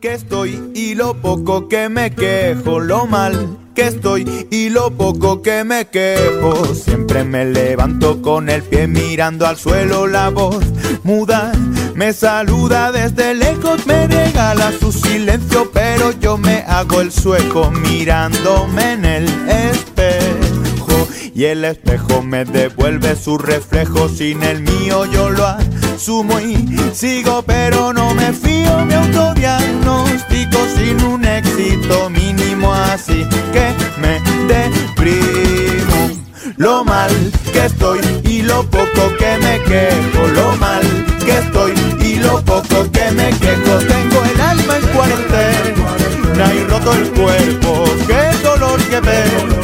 que 0.00 0.08
estoy 0.08 0.58
y 0.74 0.94
lo 0.94 1.14
poco 1.14 1.66
que 1.68 1.88
me 1.88 2.10
quejo, 2.10 2.78
lo 2.80 3.06
mal 3.06 3.34
que 3.74 3.82
estoy 3.88 4.24
y 4.50 4.68
lo 4.68 4.90
poco 4.90 5.40
que 5.42 5.64
me 5.64 5.86
quejo. 5.86 6.74
Siempre 6.74 7.24
me 7.24 7.44
levanto 7.46 8.20
con 8.22 8.48
el 8.48 8.62
pie 8.62 8.86
mirando 8.86 9.46
al 9.46 9.56
suelo, 9.56 10.06
la 10.06 10.30
voz 10.30 10.62
muda 11.04 11.52
me 11.96 12.12
saluda 12.12 12.92
desde 12.92 13.34
lejos, 13.34 13.86
me 13.86 14.06
regala 14.06 14.70
su 14.78 14.92
silencio, 14.92 15.70
pero 15.72 16.12
yo 16.20 16.36
me 16.36 16.62
hago 16.68 17.00
el 17.00 17.10
sueco 17.10 17.70
mirándome 17.70 18.92
en 18.92 19.04
el 19.04 19.24
espejo. 19.48 21.08
y 21.34 21.44
el 21.44 21.64
espejo 21.64 22.22
me 22.22 22.44
devuelve 22.44 23.16
su 23.16 23.38
reflejo. 23.38 24.08
Sin 24.08 24.42
el 24.42 24.62
mío 24.62 25.04
yo 25.06 25.30
lo 25.30 25.46
asumo 25.46 26.38
y 26.38 26.56
sigo, 26.94 27.42
pero 27.42 27.92
no 27.92 28.14
me 28.14 28.32
fío. 28.32 28.84
Me 28.84 28.94
autodiagnostico 28.94 30.58
sin 30.76 31.02
un 31.02 31.24
éxito 31.24 32.10
mínimo, 32.10 32.72
así 32.72 33.26
que 33.52 33.74
me 34.00 34.20
deprimo. 34.46 36.10
Lo 36.56 36.84
mal 36.84 37.10
que 37.52 37.66
estoy 37.66 38.00
y 38.24 38.42
lo 38.42 38.62
poco 38.64 39.14
que 39.18 39.38
me 39.38 39.62
quejo, 39.64 40.26
lo 40.28 40.56
mal 40.56 41.15
que 41.26 41.38
estoy 41.38 41.72
y 42.00 42.16
lo 42.16 42.40
poco 42.42 42.90
que 42.92 43.10
me 43.10 43.30
quejo. 43.30 43.78
Tengo 43.78 44.24
el 44.24 44.40
alma 44.40 44.76
en 44.78 44.86
cuarentena 44.94 46.54
y 46.54 46.64
roto 46.70 46.92
el 46.92 47.10
cuerpo. 47.10 47.84
Qué 48.06 48.36
dolor 48.42 48.80
que 48.84 49.00
veo. 49.00 49.55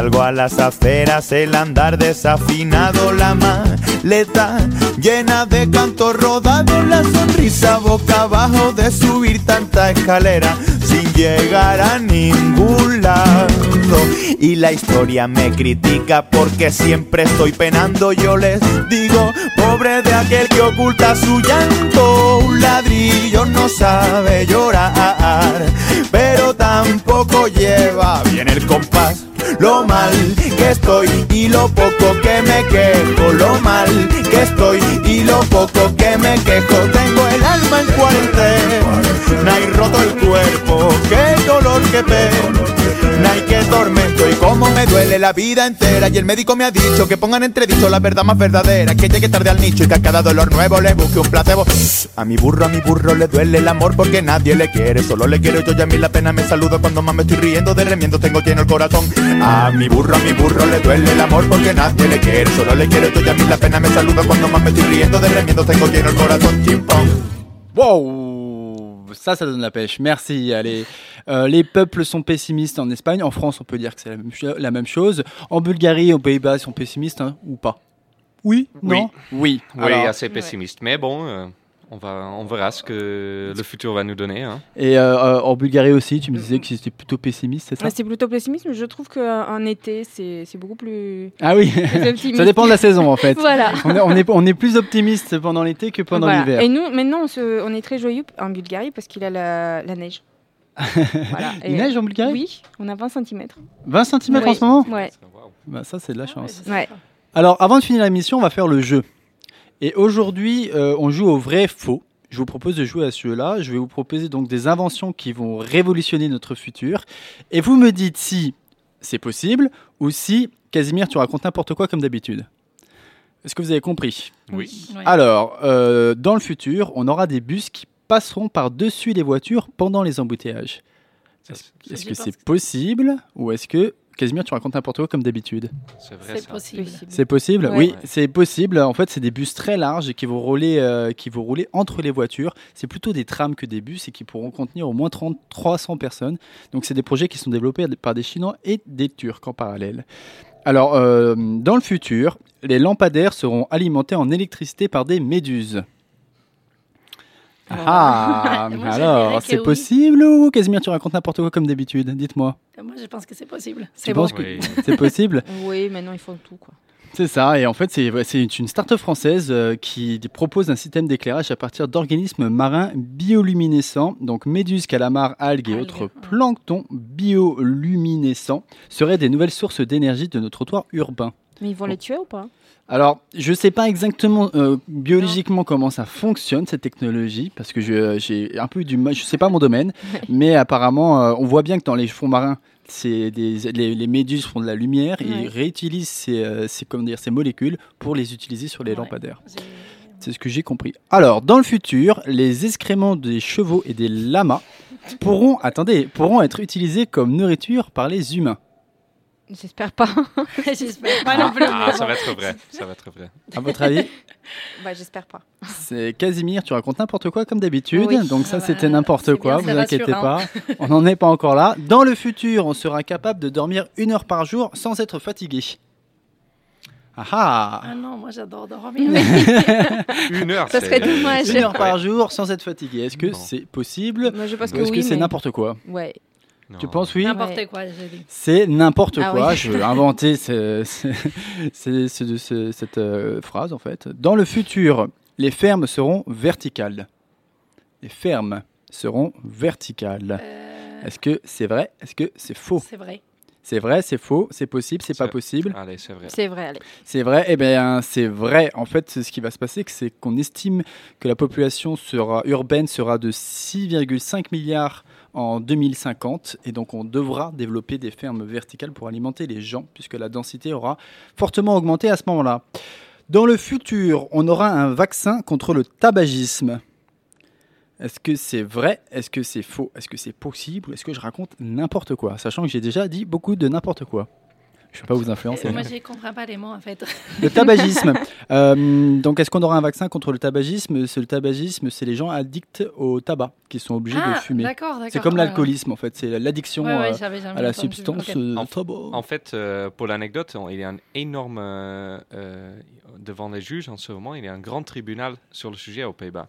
Salgo 0.00 0.22
a 0.22 0.32
las 0.32 0.58
aceras, 0.58 1.30
el 1.30 1.54
andar 1.54 1.98
desafinado, 1.98 3.12
la 3.12 3.34
maleta 3.34 4.66
llena 4.98 5.44
de 5.44 5.68
canto 5.68 6.14
rodado, 6.14 6.82
la 6.84 7.02
sonrisa 7.02 7.76
boca 7.76 8.22
abajo 8.22 8.72
de 8.72 8.90
subir 8.92 9.44
tanta 9.44 9.90
escalera 9.90 10.56
sin 10.82 11.12
llegar 11.12 11.82
a 11.82 11.98
ningún 11.98 13.02
lado. 13.02 13.98
Y 14.38 14.56
la 14.56 14.72
historia 14.72 15.28
me 15.28 15.50
critica 15.50 16.30
porque 16.30 16.70
siempre 16.70 17.24
estoy 17.24 17.52
penando. 17.52 18.12
Yo 18.12 18.38
les 18.38 18.58
digo, 18.88 19.34
pobre 19.54 20.00
de 20.00 20.14
aquel 20.14 20.48
que 20.48 20.62
oculta 20.62 21.14
su 21.14 21.40
llanto. 21.40 22.38
Un 22.38 22.58
ladrillo 22.58 23.44
no 23.44 23.68
sabe 23.68 24.46
llorar, 24.46 25.62
pero 26.10 26.56
tampoco 26.56 27.48
lleva 27.48 28.22
bien 28.22 28.48
el 28.48 28.66
compás. 28.66 29.26
Lo 29.58 29.84
mal 29.84 30.12
que 30.56 30.70
estoy 30.70 31.08
y 31.30 31.48
lo 31.48 31.68
poco 31.68 32.20
que 32.22 32.42
me 32.42 32.64
quejo. 32.68 33.32
Lo 33.32 33.60
mal 33.60 34.08
que 34.30 34.42
estoy 34.42 34.80
y 35.04 35.24
lo 35.24 35.40
poco 35.44 35.94
que 35.96 36.16
me 36.18 36.34
quejo. 36.44 36.76
Tengo 36.92 37.28
el 37.28 37.44
alma 37.44 37.80
en 37.80 37.86
cuarentena 37.88 39.60
y 39.60 39.66
roto 39.72 40.02
el 40.02 40.14
cuerpo. 40.26 40.88
Qué 41.08 41.42
dolor 41.46 41.82
que 41.90 42.02
pena. 42.02 42.70
Ay, 43.28 43.44
qué 43.46 43.62
tormento 43.64 44.28
y 44.28 44.34
cómo 44.34 44.70
me 44.70 44.86
duele 44.86 45.18
la 45.18 45.32
vida 45.32 45.66
entera 45.66 46.08
Y 46.08 46.18
el 46.18 46.24
médico 46.24 46.56
me 46.56 46.64
ha 46.64 46.70
dicho 46.70 47.06
que 47.06 47.16
pongan 47.16 47.42
entredicho 47.42 47.88
la 47.88 48.00
verdad 48.00 48.24
más 48.24 48.36
verdadera 48.36 48.94
Que 48.94 49.08
llegue 49.08 49.28
tarde 49.28 49.50
al 49.50 49.60
nicho 49.60 49.84
y 49.84 49.88
que 49.88 49.94
a 49.94 50.02
cada 50.02 50.22
dolor 50.22 50.50
nuevo 50.52 50.80
le 50.80 50.94
busque 50.94 51.20
un 51.20 51.28
placebo 51.28 51.64
A 52.16 52.24
mi 52.24 52.36
burro, 52.36 52.64
a 52.64 52.68
mi 52.68 52.80
burro 52.80 53.14
le 53.14 53.28
duele 53.28 53.58
el 53.58 53.68
amor 53.68 53.94
porque 53.94 54.22
nadie 54.22 54.54
le 54.54 54.70
quiere 54.70 55.02
Solo 55.02 55.26
le 55.26 55.40
quiero 55.40 55.60
yo 55.60 55.72
y 55.76 55.82
a 55.82 55.86
mí 55.86 55.98
la 55.98 56.08
pena 56.08 56.32
me 56.32 56.44
saludo 56.44 56.80
cuando 56.80 57.02
más 57.02 57.14
me 57.14 57.22
estoy 57.22 57.36
riendo 57.36 57.74
De 57.74 57.84
remiendo 57.84 58.18
tengo 58.18 58.40
lleno 58.40 58.62
el 58.62 58.66
corazón 58.66 59.04
A 59.42 59.70
mi 59.70 59.88
burro, 59.88 60.14
a 60.14 60.18
mi 60.18 60.32
burro 60.32 60.66
le 60.66 60.80
duele 60.80 61.10
el 61.12 61.20
amor 61.20 61.48
porque 61.48 61.72
nadie 61.74 62.08
le 62.08 62.18
quiere 62.18 62.50
Solo 62.50 62.74
le 62.74 62.86
quiero 62.88 63.08
yo 63.08 63.20
y 63.22 63.28
a 63.28 63.34
mí 63.34 63.42
la 63.48 63.56
pena 63.56 63.80
me 63.80 63.88
saludo 63.88 64.22
cuando 64.26 64.48
más 64.48 64.62
me 64.62 64.70
estoy 64.70 64.84
riendo 64.84 65.18
De 65.18 65.28
remiendo 65.28 65.64
tengo 65.64 65.86
lleno 65.86 66.10
el 66.10 66.16
corazón 66.16 66.62
Chimpón 66.64 67.08
Wow 67.74 69.06
Ça, 69.12 69.34
ça 69.34 69.44
donne 69.44 69.60
la 69.60 69.72
pêche. 69.72 69.98
Merci. 69.98 70.54
Allez. 70.54 70.84
Euh, 71.28 71.48
les 71.48 71.64
peuples 71.64 72.04
sont 72.04 72.22
pessimistes 72.22 72.78
en 72.78 72.88
Espagne. 72.90 73.24
En 73.24 73.32
France, 73.32 73.60
on 73.60 73.64
peut 73.64 73.76
dire 73.76 73.92
que 73.96 74.00
c'est 74.00 74.10
la, 74.10 74.16
même 74.16 74.30
cho- 74.32 74.54
la 74.56 74.70
même 74.70 74.86
chose. 74.86 75.24
En 75.50 75.60
Bulgarie, 75.60 76.12
aux 76.12 76.20
Pays-Bas, 76.20 76.56
ils 76.56 76.60
sont 76.60 76.70
pessimistes 76.70 77.20
hein, 77.20 77.36
ou 77.44 77.56
pas? 77.56 77.80
Oui 78.44 78.68
Non? 78.84 79.10
Oui. 79.32 79.60
Oui, 79.74 79.82
Alors, 79.84 80.06
assez 80.06 80.28
pessimiste. 80.28 80.78
Mais 80.80 80.96
bon, 80.96 81.26
euh, 81.26 81.46
on, 81.90 81.96
va, 81.96 82.30
on 82.38 82.44
verra 82.44 82.70
ce 82.70 82.82
que 82.82 83.52
le 83.56 83.62
futur 83.62 83.92
va 83.94 84.04
nous 84.04 84.14
donner. 84.14 84.42
hein. 84.44 84.60
Et 84.76 84.96
euh, 84.98 85.16
euh, 85.18 85.40
en 85.40 85.56
Bulgarie 85.56 85.92
aussi, 85.92 86.20
tu 86.20 86.30
me 86.30 86.36
disais 86.38 86.58
qu'ils 86.60 86.76
étaient 86.76 86.90
plutôt 86.90 87.18
pessimistes, 87.18 87.66
c'est 87.68 87.76
ça? 87.78 87.84
Ouais, 87.84 87.90
C'est 87.90 88.04
plutôt 88.04 88.28
pessimiste, 88.28 88.66
mais 88.68 88.74
je 88.74 88.84
trouve 88.84 89.08
qu'en 89.08 89.64
été, 89.66 90.04
c'est 90.04 90.44
c'est 90.46 90.58
beaucoup 90.58 90.76
plus. 90.76 91.30
Ah 91.40 91.56
oui, 91.56 91.70
plus 91.72 92.36
ça 92.36 92.44
dépend 92.44 92.64
de 92.64 92.70
la 92.70 92.76
saison 92.76 93.10
en 93.10 93.16
fait. 93.16 93.34
Voilà. 93.40 93.72
On 93.84 93.90
est, 93.96 94.00
on 94.00 94.10
est, 94.16 94.30
on 94.30 94.46
est 94.46 94.54
plus 94.54 94.76
optimiste 94.76 95.38
pendant 95.38 95.62
l'été 95.64 95.90
que 95.90 96.02
pendant 96.02 96.26
Voilà. 96.26 96.40
l'hiver. 96.44 96.60
Et 96.60 96.68
nous, 96.68 96.90
maintenant, 96.90 97.22
on, 97.24 97.26
se- 97.26 97.62
on 97.62 97.74
est 97.74 97.82
très 97.82 97.98
joyeux 97.98 98.24
en 98.38 98.50
Bulgarie 98.50 98.90
parce 98.92 99.06
qu'il 99.08 99.24
a 99.24 99.30
la, 99.30 99.82
la 99.82 99.94
neige. 99.96 100.22
Voilà. 101.30 101.52
Il 101.66 101.74
neige 101.76 101.96
en 101.96 102.02
Bulgarie? 102.02 102.32
Oui, 102.32 102.62
on 102.78 102.88
a 102.88 102.94
20 102.94 103.08
cm. 103.08 103.46
20 103.86 104.04
cm 104.04 104.36
en 104.48 104.54
ce 104.54 104.64
moment? 104.64 104.86
Ouais. 104.90 105.10
Bah, 105.66 105.82
Ça, 105.84 105.98
c'est 105.98 106.12
de 106.12 106.18
la 106.18 106.26
chance. 106.26 106.62
Ouais. 106.68 106.88
Alors, 107.34 107.56
avant 107.60 107.78
de 107.78 107.84
finir 107.84 108.00
la 108.02 108.10
mission, 108.10 108.38
on 108.38 108.40
va 108.40 108.50
faire 108.50 108.66
le 108.66 108.80
jeu. 108.80 109.02
Et 109.80 109.94
aujourd'hui, 109.94 110.70
euh, 110.74 110.94
on 110.98 111.10
joue 111.10 111.28
au 111.28 111.38
vrai 111.38 111.66
faux. 111.68 112.02
Je 112.28 112.36
vous 112.38 112.46
propose 112.46 112.76
de 112.76 112.84
jouer 112.84 113.06
à 113.06 113.10
ce 113.10 113.28
jeu-là. 113.28 113.60
Je 113.60 113.72
vais 113.72 113.78
vous 113.78 113.86
proposer 113.86 114.28
donc 114.28 114.48
des 114.48 114.68
inventions 114.68 115.12
qui 115.12 115.32
vont 115.32 115.58
révolutionner 115.58 116.28
notre 116.28 116.54
futur. 116.54 117.04
Et 117.50 117.60
vous 117.60 117.76
me 117.76 117.90
dites 117.90 118.16
si 118.16 118.54
c'est 119.00 119.18
possible 119.18 119.70
ou 119.98 120.10
si, 120.10 120.50
Casimir, 120.70 121.08
tu 121.08 121.18
racontes 121.18 121.44
n'importe 121.44 121.74
quoi 121.74 121.88
comme 121.88 122.00
d'habitude. 122.00 122.46
Est-ce 123.44 123.54
que 123.54 123.62
vous 123.62 123.70
avez 123.70 123.80
compris? 123.80 124.32
Oui. 124.52 124.88
Alors, 125.06 125.58
euh, 125.62 126.14
dans 126.14 126.34
le 126.34 126.40
futur, 126.40 126.92
on 126.94 127.08
aura 127.08 127.26
des 127.26 127.40
bus 127.40 127.70
qui 127.70 127.86
passeront 128.06 128.48
par-dessus 128.48 129.12
les 129.12 129.22
voitures 129.22 129.68
pendant 129.76 130.02
les 130.02 130.20
embouteillages. 130.20 130.82
Est-ce 131.90 132.04
que 132.04 132.14
c'est 132.14 132.36
possible 132.44 133.16
ou 133.34 133.50
est-ce 133.50 133.66
que, 133.66 133.94
Casimir, 134.20 134.44
tu 134.44 134.52
racontes 134.52 134.74
n'importe 134.74 134.98
quoi 134.98 135.08
comme 135.08 135.22
d'habitude 135.22 135.70
C'est 135.98 136.14
vrai 136.14 136.34
C'est 136.34 136.40
ça. 136.42 136.50
possible. 136.52 136.84
c'est 137.08 137.24
possible 137.24 137.66
Ouais. 137.68 137.76
Oui, 137.78 137.86
Ouais. 137.92 137.98
c'est 138.04 138.28
possible. 138.28 138.78
En 138.78 138.92
fait, 138.92 139.08
c'est 139.08 139.18
des 139.20 139.30
bus 139.30 139.54
très 139.54 139.78
larges 139.78 140.12
qui 140.12 140.26
vont 140.26 140.38
rouler, 140.40 140.76
euh, 140.78 141.12
qui 141.12 141.30
vont 141.30 141.42
rouler 141.42 141.68
entre 141.72 142.02
les 142.02 142.10
voitures. 142.10 142.52
C'est 142.74 142.86
plutôt 142.86 143.14
des 143.14 143.24
trams 143.24 143.54
que 143.54 143.64
des 143.64 143.80
bus 143.80 144.08
et 144.08 144.12
qui 144.12 144.24
pourront 144.24 144.50
contenir 144.50 144.86
au 144.86 144.92
moins 144.92 145.08
30, 145.08 145.38
300 145.48 145.96
personnes. 145.96 146.36
Donc, 146.72 146.84
c'est 146.84 146.92
des 146.92 147.02
projets 147.02 147.28
qui 147.28 147.38
sont 147.38 147.48
développés 147.48 147.86
par 148.02 148.12
des 148.12 148.22
Chinois 148.22 148.58
et 148.62 148.82
des 148.84 149.08
Turcs 149.08 149.40
en 149.46 149.54
parallèle. 149.54 150.04
Alors, 150.66 150.94
euh, 150.96 151.34
dans 151.36 151.74
le 151.74 151.80
futur, 151.80 152.36
les 152.62 152.78
lampadaires 152.78 153.32
seront 153.32 153.66
alimentés 153.70 154.16
en 154.16 154.30
électricité 154.30 154.88
par 154.88 155.06
des 155.06 155.18
méduses. 155.18 155.82
Ah, 157.70 158.68
alors, 158.84 159.42
c'est 159.42 159.58
oui. 159.58 159.64
possible 159.64 160.22
ou 160.22 160.50
Casimir, 160.50 160.80
tu 160.80 160.90
racontes 160.90 161.14
n'importe 161.14 161.38
quoi 161.38 161.50
comme 161.50 161.66
d'habitude 161.66 162.10
Dites-moi. 162.10 162.56
Moi, 162.82 162.94
je 163.00 163.06
pense 163.06 163.26
que 163.26 163.34
c'est 163.34 163.46
possible. 163.46 163.88
C'est 163.94 164.12
bon. 164.12 164.26
Oui. 164.38 164.58
c'est 164.84 164.96
possible? 164.96 165.44
Oui, 165.64 165.88
maintenant 165.88 166.12
ils 166.12 166.18
font 166.18 166.36
tout. 166.42 166.56
Quoi. 166.56 166.74
C'est 167.12 167.26
ça, 167.26 167.58
et 167.58 167.66
en 167.66 167.74
fait, 167.74 167.90
c'est 167.90 168.58
une 168.58 168.68
start-up 168.68 168.98
française 168.98 169.48
euh, 169.50 169.74
qui 169.74 170.20
propose 170.32 170.70
un 170.70 170.76
système 170.76 171.08
d'éclairage 171.08 171.50
à 171.50 171.56
partir 171.56 171.88
d'organismes 171.88 172.48
marins 172.48 172.92
bioluminescents, 172.94 174.16
donc 174.20 174.46
méduses, 174.46 174.86
calamars, 174.86 175.34
algues 175.40 175.70
et 175.70 175.72
Algues, 175.72 175.82
autres 175.82 176.02
ouais. 176.04 176.10
planctons 176.30 176.84
bioluminescents 176.90 178.62
seraient 178.88 179.18
des 179.18 179.28
nouvelles 179.28 179.50
sources 179.50 179.80
d'énergie 179.80 180.28
de 180.28 180.38
nos 180.38 180.50
trottoirs 180.50 180.84
urbains. 180.92 181.32
Mais 181.60 181.70
ils 181.70 181.76
vont 181.76 181.86
les 181.86 181.96
tuer 181.96 182.16
ou 182.16 182.24
pas? 182.24 182.46
Alors, 182.92 183.20
je 183.36 183.50
ne 183.50 183.54
sais 183.56 183.70
pas 183.70 183.88
exactement 183.88 184.50
euh, 184.56 184.76
biologiquement 184.88 185.62
comment 185.62 185.90
ça 185.90 186.04
fonctionne 186.04 186.66
cette 186.66 186.80
technologie, 186.80 187.52
parce 187.54 187.72
que 187.72 187.80
je- 187.80 188.18
j'ai 188.18 188.58
un 188.58 188.66
peu 188.66 188.82
du 188.82 188.96
mal, 188.96 189.14
je 189.14 189.22
sais 189.22 189.38
pas 189.38 189.48
mon 189.48 189.60
domaine, 189.60 189.92
mais 190.28 190.56
apparemment, 190.56 191.22
euh, 191.22 191.34
on 191.38 191.44
voit 191.46 191.62
bien 191.62 191.78
que 191.78 191.84
dans 191.84 191.94
les 191.94 192.08
fonds 192.08 192.26
marins, 192.26 192.58
des, 193.04 193.30
les, 193.30 193.94
les 193.94 194.06
méduses 194.08 194.44
font 194.44 194.60
de 194.60 194.66
la 194.66 194.74
lumière 194.74 195.16
et 195.22 195.24
Ouais. 195.44 195.46
réutilisent 195.48 196.08
ces, 196.08 196.42
euh, 196.42 196.66
ces- 196.66 196.84
comment 196.84 197.04
dire, 197.04 197.20
ces 197.20 197.30
molécules 197.30 197.78
pour 198.00 198.16
les 198.16 198.34
utiliser 198.34 198.66
sur 198.66 198.82
les 198.82 198.90
Ouais. 198.90 198.96
lampadaires. 198.96 199.40
C'est 200.18 200.32
ce 200.32 200.38
que 200.40 200.48
j'ai 200.48 200.64
compris. 200.64 200.92
Alors, 201.10 201.40
dans 201.42 201.56
le 201.58 201.62
futur, 201.62 202.20
les 202.26 202.66
excréments 202.66 203.14
des 203.14 203.38
chevaux 203.38 203.84
et 203.86 203.94
des 203.94 204.08
lamas 204.08 204.62
pourront, 205.20 205.58
attendez, 205.62 206.08
pourront 206.12 206.42
être 206.42 206.58
utilisés 206.58 207.06
comme 207.06 207.36
nourriture 207.36 207.92
par 207.92 208.08
les 208.08 208.36
humains. 208.36 208.58
J'espère 209.50 209.90
pas. 209.92 210.06
J'espère 210.64 211.24
pas 211.24 211.36
non 211.36 211.50
plus. 211.50 211.64
Ah, 211.66 211.92
ça 211.92 212.06
va 212.06 212.12
être 212.14 212.34
vrai. 212.36 212.54
Ça 212.70 212.84
va 212.86 212.92
être 212.92 213.10
vrai. 213.10 213.30
À 213.56 213.60
votre 213.60 213.82
avis 213.82 214.06
bah, 214.84 214.94
j'espère 214.94 215.26
pas. 215.26 215.40
C'est 215.66 216.14
Casimir, 216.16 216.62
tu 216.62 216.72
racontes 216.72 216.98
n'importe 217.00 217.30
quoi 217.30 217.44
comme 217.44 217.58
d'habitude. 217.58 218.06
Oui. 218.08 218.28
Donc 218.28 218.46
ça, 218.46 218.58
Ah 218.58 218.60
c'était 218.60 218.86
bah, 218.86 218.92
n'importe 218.92 219.26
c'est 219.26 219.36
quoi, 219.38 219.60
bien, 219.60 219.74
vous 219.74 219.78
inquiétez 219.80 220.12
pas. 220.12 220.40
On 220.78 220.86
n'en 220.88 221.04
est 221.04 221.16
pas 221.16 221.26
encore 221.26 221.54
là. 221.56 221.74
Dans 221.78 222.04
le 222.04 222.14
futur, 222.14 222.66
on 222.66 222.74
sera 222.74 223.02
capable 223.02 223.40
de 223.40 223.48
dormir 223.48 223.86
une 223.96 224.12
heure 224.12 224.24
par 224.24 224.44
jour 224.44 224.70
sans 224.74 225.00
être 225.00 225.18
fatigué. 225.18 225.60
Ah 227.16 227.24
ah 227.32 227.80
Ah 227.84 227.94
non, 227.94 228.16
moi 228.16 228.30
j'adore 228.30 228.66
dormir. 228.68 229.10
Une 230.30 230.50
heure, 230.52 230.68
Ça 230.70 230.80
serait 230.80 231.00
dommage. 231.00 231.48
Une 231.50 231.56
heure 231.58 231.72
par 231.72 231.98
jour 231.98 232.30
sans 232.32 232.50
être 232.50 232.62
fatigué. 232.62 233.00
Est-ce 233.06 233.16
que 233.18 233.32
c'est 233.32 233.66
possible 233.66 234.30
Moi, 234.34 234.46
je 234.46 234.56
pense 234.56 234.70
ou 234.70 234.74
que 234.74 234.78
est-ce 234.80 234.90
oui. 234.90 234.98
que 234.98 235.02
c'est 235.02 235.10
mais- 235.14 235.20
n'importe 235.20 235.50
quoi 235.50 235.76
Ouais. 235.88 236.14
Non. 236.70 236.78
Tu 236.78 236.86
penses 236.88 237.14
oui 237.16 237.24
N'importe 237.24 237.66
quoi, 237.66 237.84
j'ai 237.86 237.92
dit. 238.08 238.24
C'est 238.28 238.66
n'importe 238.66 239.18
Ah 239.20 239.30
quoi. 239.32 239.50
oui. 239.50 239.56
Je 239.56 239.72
vais 239.72 239.82
inventer 239.82 240.36
ce- 240.36 240.82
ce- 240.84 241.08
ce- 241.72 242.06
ce- 242.08 242.36
ce- 242.36 242.72
cette 242.72 242.98
euh, 242.98 243.40
phrase 243.42 243.72
en 243.72 243.78
fait. 243.78 244.06
Dans 244.08 244.36
le 244.36 244.44
futur, 244.44 245.08
les 245.36 245.50
fermes 245.50 245.86
seront 245.88 246.22
verticales. 246.28 247.08
Les 248.02 248.08
fermes 248.08 248.62
seront 248.88 249.32
verticales. 249.44 250.38
Euh, 250.40 251.06
Est-ce 251.06 251.18
que 251.18 251.40
c'est 251.44 251.66
vrai? 251.66 251.90
Est-ce 252.00 252.14
que 252.14 252.30
c'est 252.36 252.56
faux? 252.56 252.80
C'est 252.88 252.96
vrai. 252.96 253.20
C'est 253.62 253.78
vrai, 253.78 254.00
c'est 254.00 254.16
faux, 254.18 254.48
c'est 254.50 254.66
possible, 254.66 255.02
c'est 255.06 255.16
pas 255.16 255.28
possible? 255.28 255.74
Allez, 255.76 255.98
c'est 255.98 256.14
vrai. 256.14 256.26
C'est 256.28 256.46
vrai, 256.48 256.68
allez. 256.68 256.80
C'est 257.04 257.22
vrai, 257.22 257.44
eh 257.46 257.56
bien 257.56 258.00
c'est 258.00 258.26
vrai. 258.26 258.70
En 258.74 258.86
fait, 258.86 259.10
c'est 259.10 259.22
ce 259.22 259.30
qui 259.30 259.40
va 259.40 259.50
se 259.50 259.58
passer, 259.58 259.84
c'est 259.86 260.10
qu'on 260.18 260.36
estime 260.38 260.82
que 261.20 261.28
la 261.28 261.36
population 261.36 261.94
sera 261.94 262.42
urbaine 262.46 262.86
sera 262.86 263.18
de 263.18 263.30
6,5 263.30 264.46
milliards 264.50 265.04
en 265.34 265.60
2050. 265.60 266.56
Et 266.64 266.72
donc, 266.72 266.94
on 266.94 267.04
devra 267.04 267.52
développer 267.52 267.98
des 267.98 268.10
fermes 268.10 268.44
verticales 268.44 268.92
pour 268.92 269.08
alimenter 269.08 269.46
les 269.46 269.60
gens, 269.60 269.86
puisque 269.94 270.14
la 270.14 270.28
densité 270.28 270.72
aura 270.72 270.96
fortement 271.36 271.76
augmenté 271.76 272.10
à 272.10 272.16
ce 272.16 272.22
moment-là. 272.26 272.62
Dans 273.28 273.46
le 273.46 273.56
futur, 273.56 274.26
on 274.32 274.48
aura 274.48 274.70
un 274.70 274.92
vaccin 274.92 275.40
contre 275.42 275.72
le 275.72 275.84
tabagisme. 275.84 276.80
Est-ce 278.00 278.18
que 278.18 278.34
c'est 278.34 278.62
vrai? 278.62 279.02
Est-ce 279.10 279.28
que 279.28 279.42
c'est 279.42 279.62
faux? 279.62 279.92
Est-ce 279.94 280.08
que 280.08 280.16
c'est 280.16 280.32
possible? 280.32 280.94
Est-ce 280.94 281.04
que 281.04 281.12
je 281.12 281.20
raconte 281.20 281.52
n'importe 281.60 282.14
quoi? 282.14 282.38
Sachant 282.38 282.62
que 282.62 282.68
j'ai 282.68 282.80
déjà 282.80 283.08
dit 283.08 283.24
beaucoup 283.24 283.56
de 283.56 283.68
n'importe 283.68 284.04
quoi. 284.04 284.26
Je 284.92 284.98
ne 284.98 285.02
vais 285.02 285.06
pas 285.06 285.14
vous 285.14 285.30
influencer. 285.30 285.70
Moi, 285.70 285.82
je 285.82 285.94
ne 285.94 285.98
comprends 286.00 286.32
pas 286.32 286.46
les 286.46 286.56
mots, 286.56 286.72
en 286.72 286.80
fait. 286.80 287.04
Le 287.42 287.50
tabagisme. 287.50 288.12
Euh, 288.50 289.20
donc, 289.20 289.38
est-ce 289.38 289.48
qu'on 289.48 289.62
aura 289.62 289.76
un 289.76 289.80
vaccin 289.80 290.08
contre 290.08 290.32
le 290.32 290.38
tabagisme? 290.40 291.06
C'est 291.06 291.20
le 291.20 291.26
tabagisme, 291.26 291.88
c'est 291.88 292.04
les 292.04 292.16
gens 292.16 292.30
addicts 292.30 292.82
au 292.96 293.20
tabac 293.20 293.52
qui 293.68 293.78
sont 293.78 293.94
obligés 293.94 294.16
de 294.18 294.22
Ah, 294.26 294.34
fumer. 294.40 294.64
d'accord, 294.64 294.94
d'accord. 294.94 295.08
C'est 295.12 295.20
comme 295.20 295.34
Ouais, 295.34 295.44
l'alcoolisme, 295.44 295.92
en 295.92 295.96
fait. 295.96 296.16
C'est 296.16 296.36
l'addiction 296.40 296.82
Ouais, 296.82 296.98
ouais, 296.98 297.22
euh, 297.22 297.54
à 297.54 297.62
la 297.62 297.72
substance 297.72 298.28
euh, 298.34 298.56
En, 298.56 298.66
tabac. 298.66 298.92
en 299.12 299.22
fait, 299.22 299.52
euh, 299.54 299.88
pour 299.88 300.08
l'anecdote, 300.08 300.56
il 300.70 300.80
y 300.80 300.82
a 300.82 300.88
un 300.88 300.96
énorme. 301.14 301.60
devant 303.20 303.48
les 303.50 303.60
juges 303.60 303.88
en 303.88 303.96
ce 303.96 304.10
moment, 304.12 304.34
il 304.34 304.44
y 304.44 304.48
a 304.48 304.52
un 304.52 304.58
grand 304.58 304.82
tribunal 304.82 305.34
sur 305.52 305.70
le 305.70 305.76
sujet 305.76 306.02
aux 306.02 306.12
Pays-Bas 306.12 306.48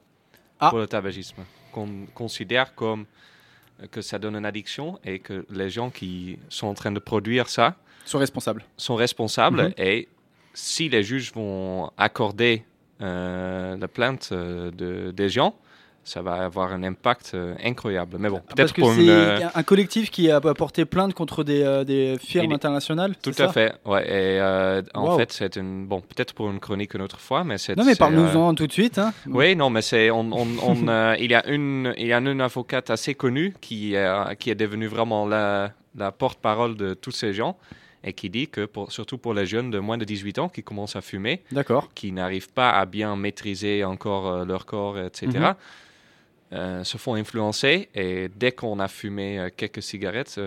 Ah. 0.59 0.69
pour 0.69 0.79
le 0.79 0.87
tabagisme, 0.87 1.43
qu'on 1.71 2.07
considère 2.15 2.73
comme 2.73 3.05
que 3.91 4.01
ça 4.01 4.17
donne 4.19 4.35
une 4.35 4.45
addiction 4.45 4.99
et 5.03 5.19
que 5.19 5.45
les 5.51 5.69
gens 5.69 5.89
qui 5.91 6.39
sont 6.49 6.67
en 6.67 6.73
train 6.73 6.91
de 6.91 6.99
produire 6.99 7.47
ça 7.49 7.75
Sont 8.05 8.19
responsables. 8.19 8.63
sont 8.77 8.95
responsables 8.95 9.63
Mhm. 9.63 9.73
et 9.77 10.07
si 10.53 10.89
les 10.89 11.03
juges 11.03 11.31
vont 11.33 11.89
accorder 11.97 12.63
euh, 13.01 13.77
la 13.77 13.87
plainte 13.87 14.29
euh, 14.31 14.69
de, 14.71 15.11
des 15.11 15.29
gens, 15.29 15.55
ça 16.03 16.21
va 16.21 16.33
avoir 16.43 16.73
un 16.73 16.83
impact 16.83 17.31
euh, 17.33 17.53
incroyable. 17.63 18.17
Mais 18.19 18.29
bon, 18.29 18.41
peut-être 18.55 18.73
pour 18.73 18.91
c'est 18.93 19.01
une. 19.05 19.49
un 19.53 19.63
collectif 19.63 20.09
qui 20.11 20.29
a 20.31 20.41
porté 20.41 20.83
plainte 20.85 21.13
contre 21.13 21.43
des, 21.43 21.83
des 21.85 22.17
firmes 22.19 22.51
internationales. 22.51 23.15
Tout 23.21 23.29
à 23.31 23.33
ça 23.33 23.47
fait, 23.49 23.73
ouais. 23.85 24.03
Et 24.09 24.41
en 24.95 25.17
fait, 25.17 25.31
c'est 25.31 25.55
une. 25.55 25.85
Bon, 25.85 26.01
peut-être 26.01 26.33
pour 26.33 26.49
une 26.51 26.59
chronique 26.59 26.93
une 26.95 27.01
autre 27.03 27.19
fois, 27.19 27.43
mais 27.43 27.57
c'est. 27.59 27.75
Non, 27.77 27.85
mais 27.85 27.95
parle-nous-en 27.95 28.53
tout 28.55 28.67
de 28.67 28.71
suite. 28.71 28.97
hein. 28.97 29.13
Oui, 29.27 29.55
non, 29.55 29.69
mais 29.69 29.81
c'est. 29.83 30.09
On, 30.11 30.21
on- 30.31 30.47
on, 30.63 30.75
il, 31.19 31.29
y 31.31 31.35
a 31.35 31.47
une, 31.47 31.93
il 31.97 32.07
y 32.07 32.13
a 32.13 32.17
une 32.17 32.41
avocate 32.41 32.89
assez 32.89 33.13
connue 33.15 33.53
qui, 33.61 33.93
est- 33.93 34.35
qui 34.37 34.49
est 34.49 34.55
devenue 34.55 34.87
vraiment 34.87 35.25
la, 35.27 35.71
la 35.95 36.11
porte-parole 36.11 36.75
de 36.75 36.93
tous 36.95 37.11
ces 37.11 37.31
gens 37.33 37.57
et 38.03 38.13
qui 38.13 38.29
dit 38.29 38.47
que, 38.47 38.65
pour, 38.65 38.91
surtout 38.91 39.17
pour 39.17 39.33
les 39.33 39.45
jeunes 39.45 39.69
de 39.71 39.79
moins 39.79 39.97
de 39.97 40.05
18 40.05 40.39
ans 40.39 40.49
qui 40.49 40.63
commencent 40.63 40.95
à 40.95 41.01
fumer, 41.01 41.41
qui 41.95 42.11
n'arrivent 42.11 42.51
pas 42.51 42.71
à 42.71 42.85
bien 42.85 43.15
maîtriser 43.15 43.83
encore 43.83 44.27
euh, 44.27 44.45
leur 44.45 44.65
corps, 44.65 44.97
etc., 44.99 45.27
Mhm. 45.33 45.55
euh, 46.53 46.83
se 46.83 46.97
font 46.97 47.13
influencer. 47.15 47.87
Et 47.95 48.27
dès 48.35 48.51
qu'on 48.51 48.79
a 48.79 48.87
fumé 48.89 49.39
euh, 49.39 49.49
quelques 49.55 49.81
cigarettes, 49.81 50.37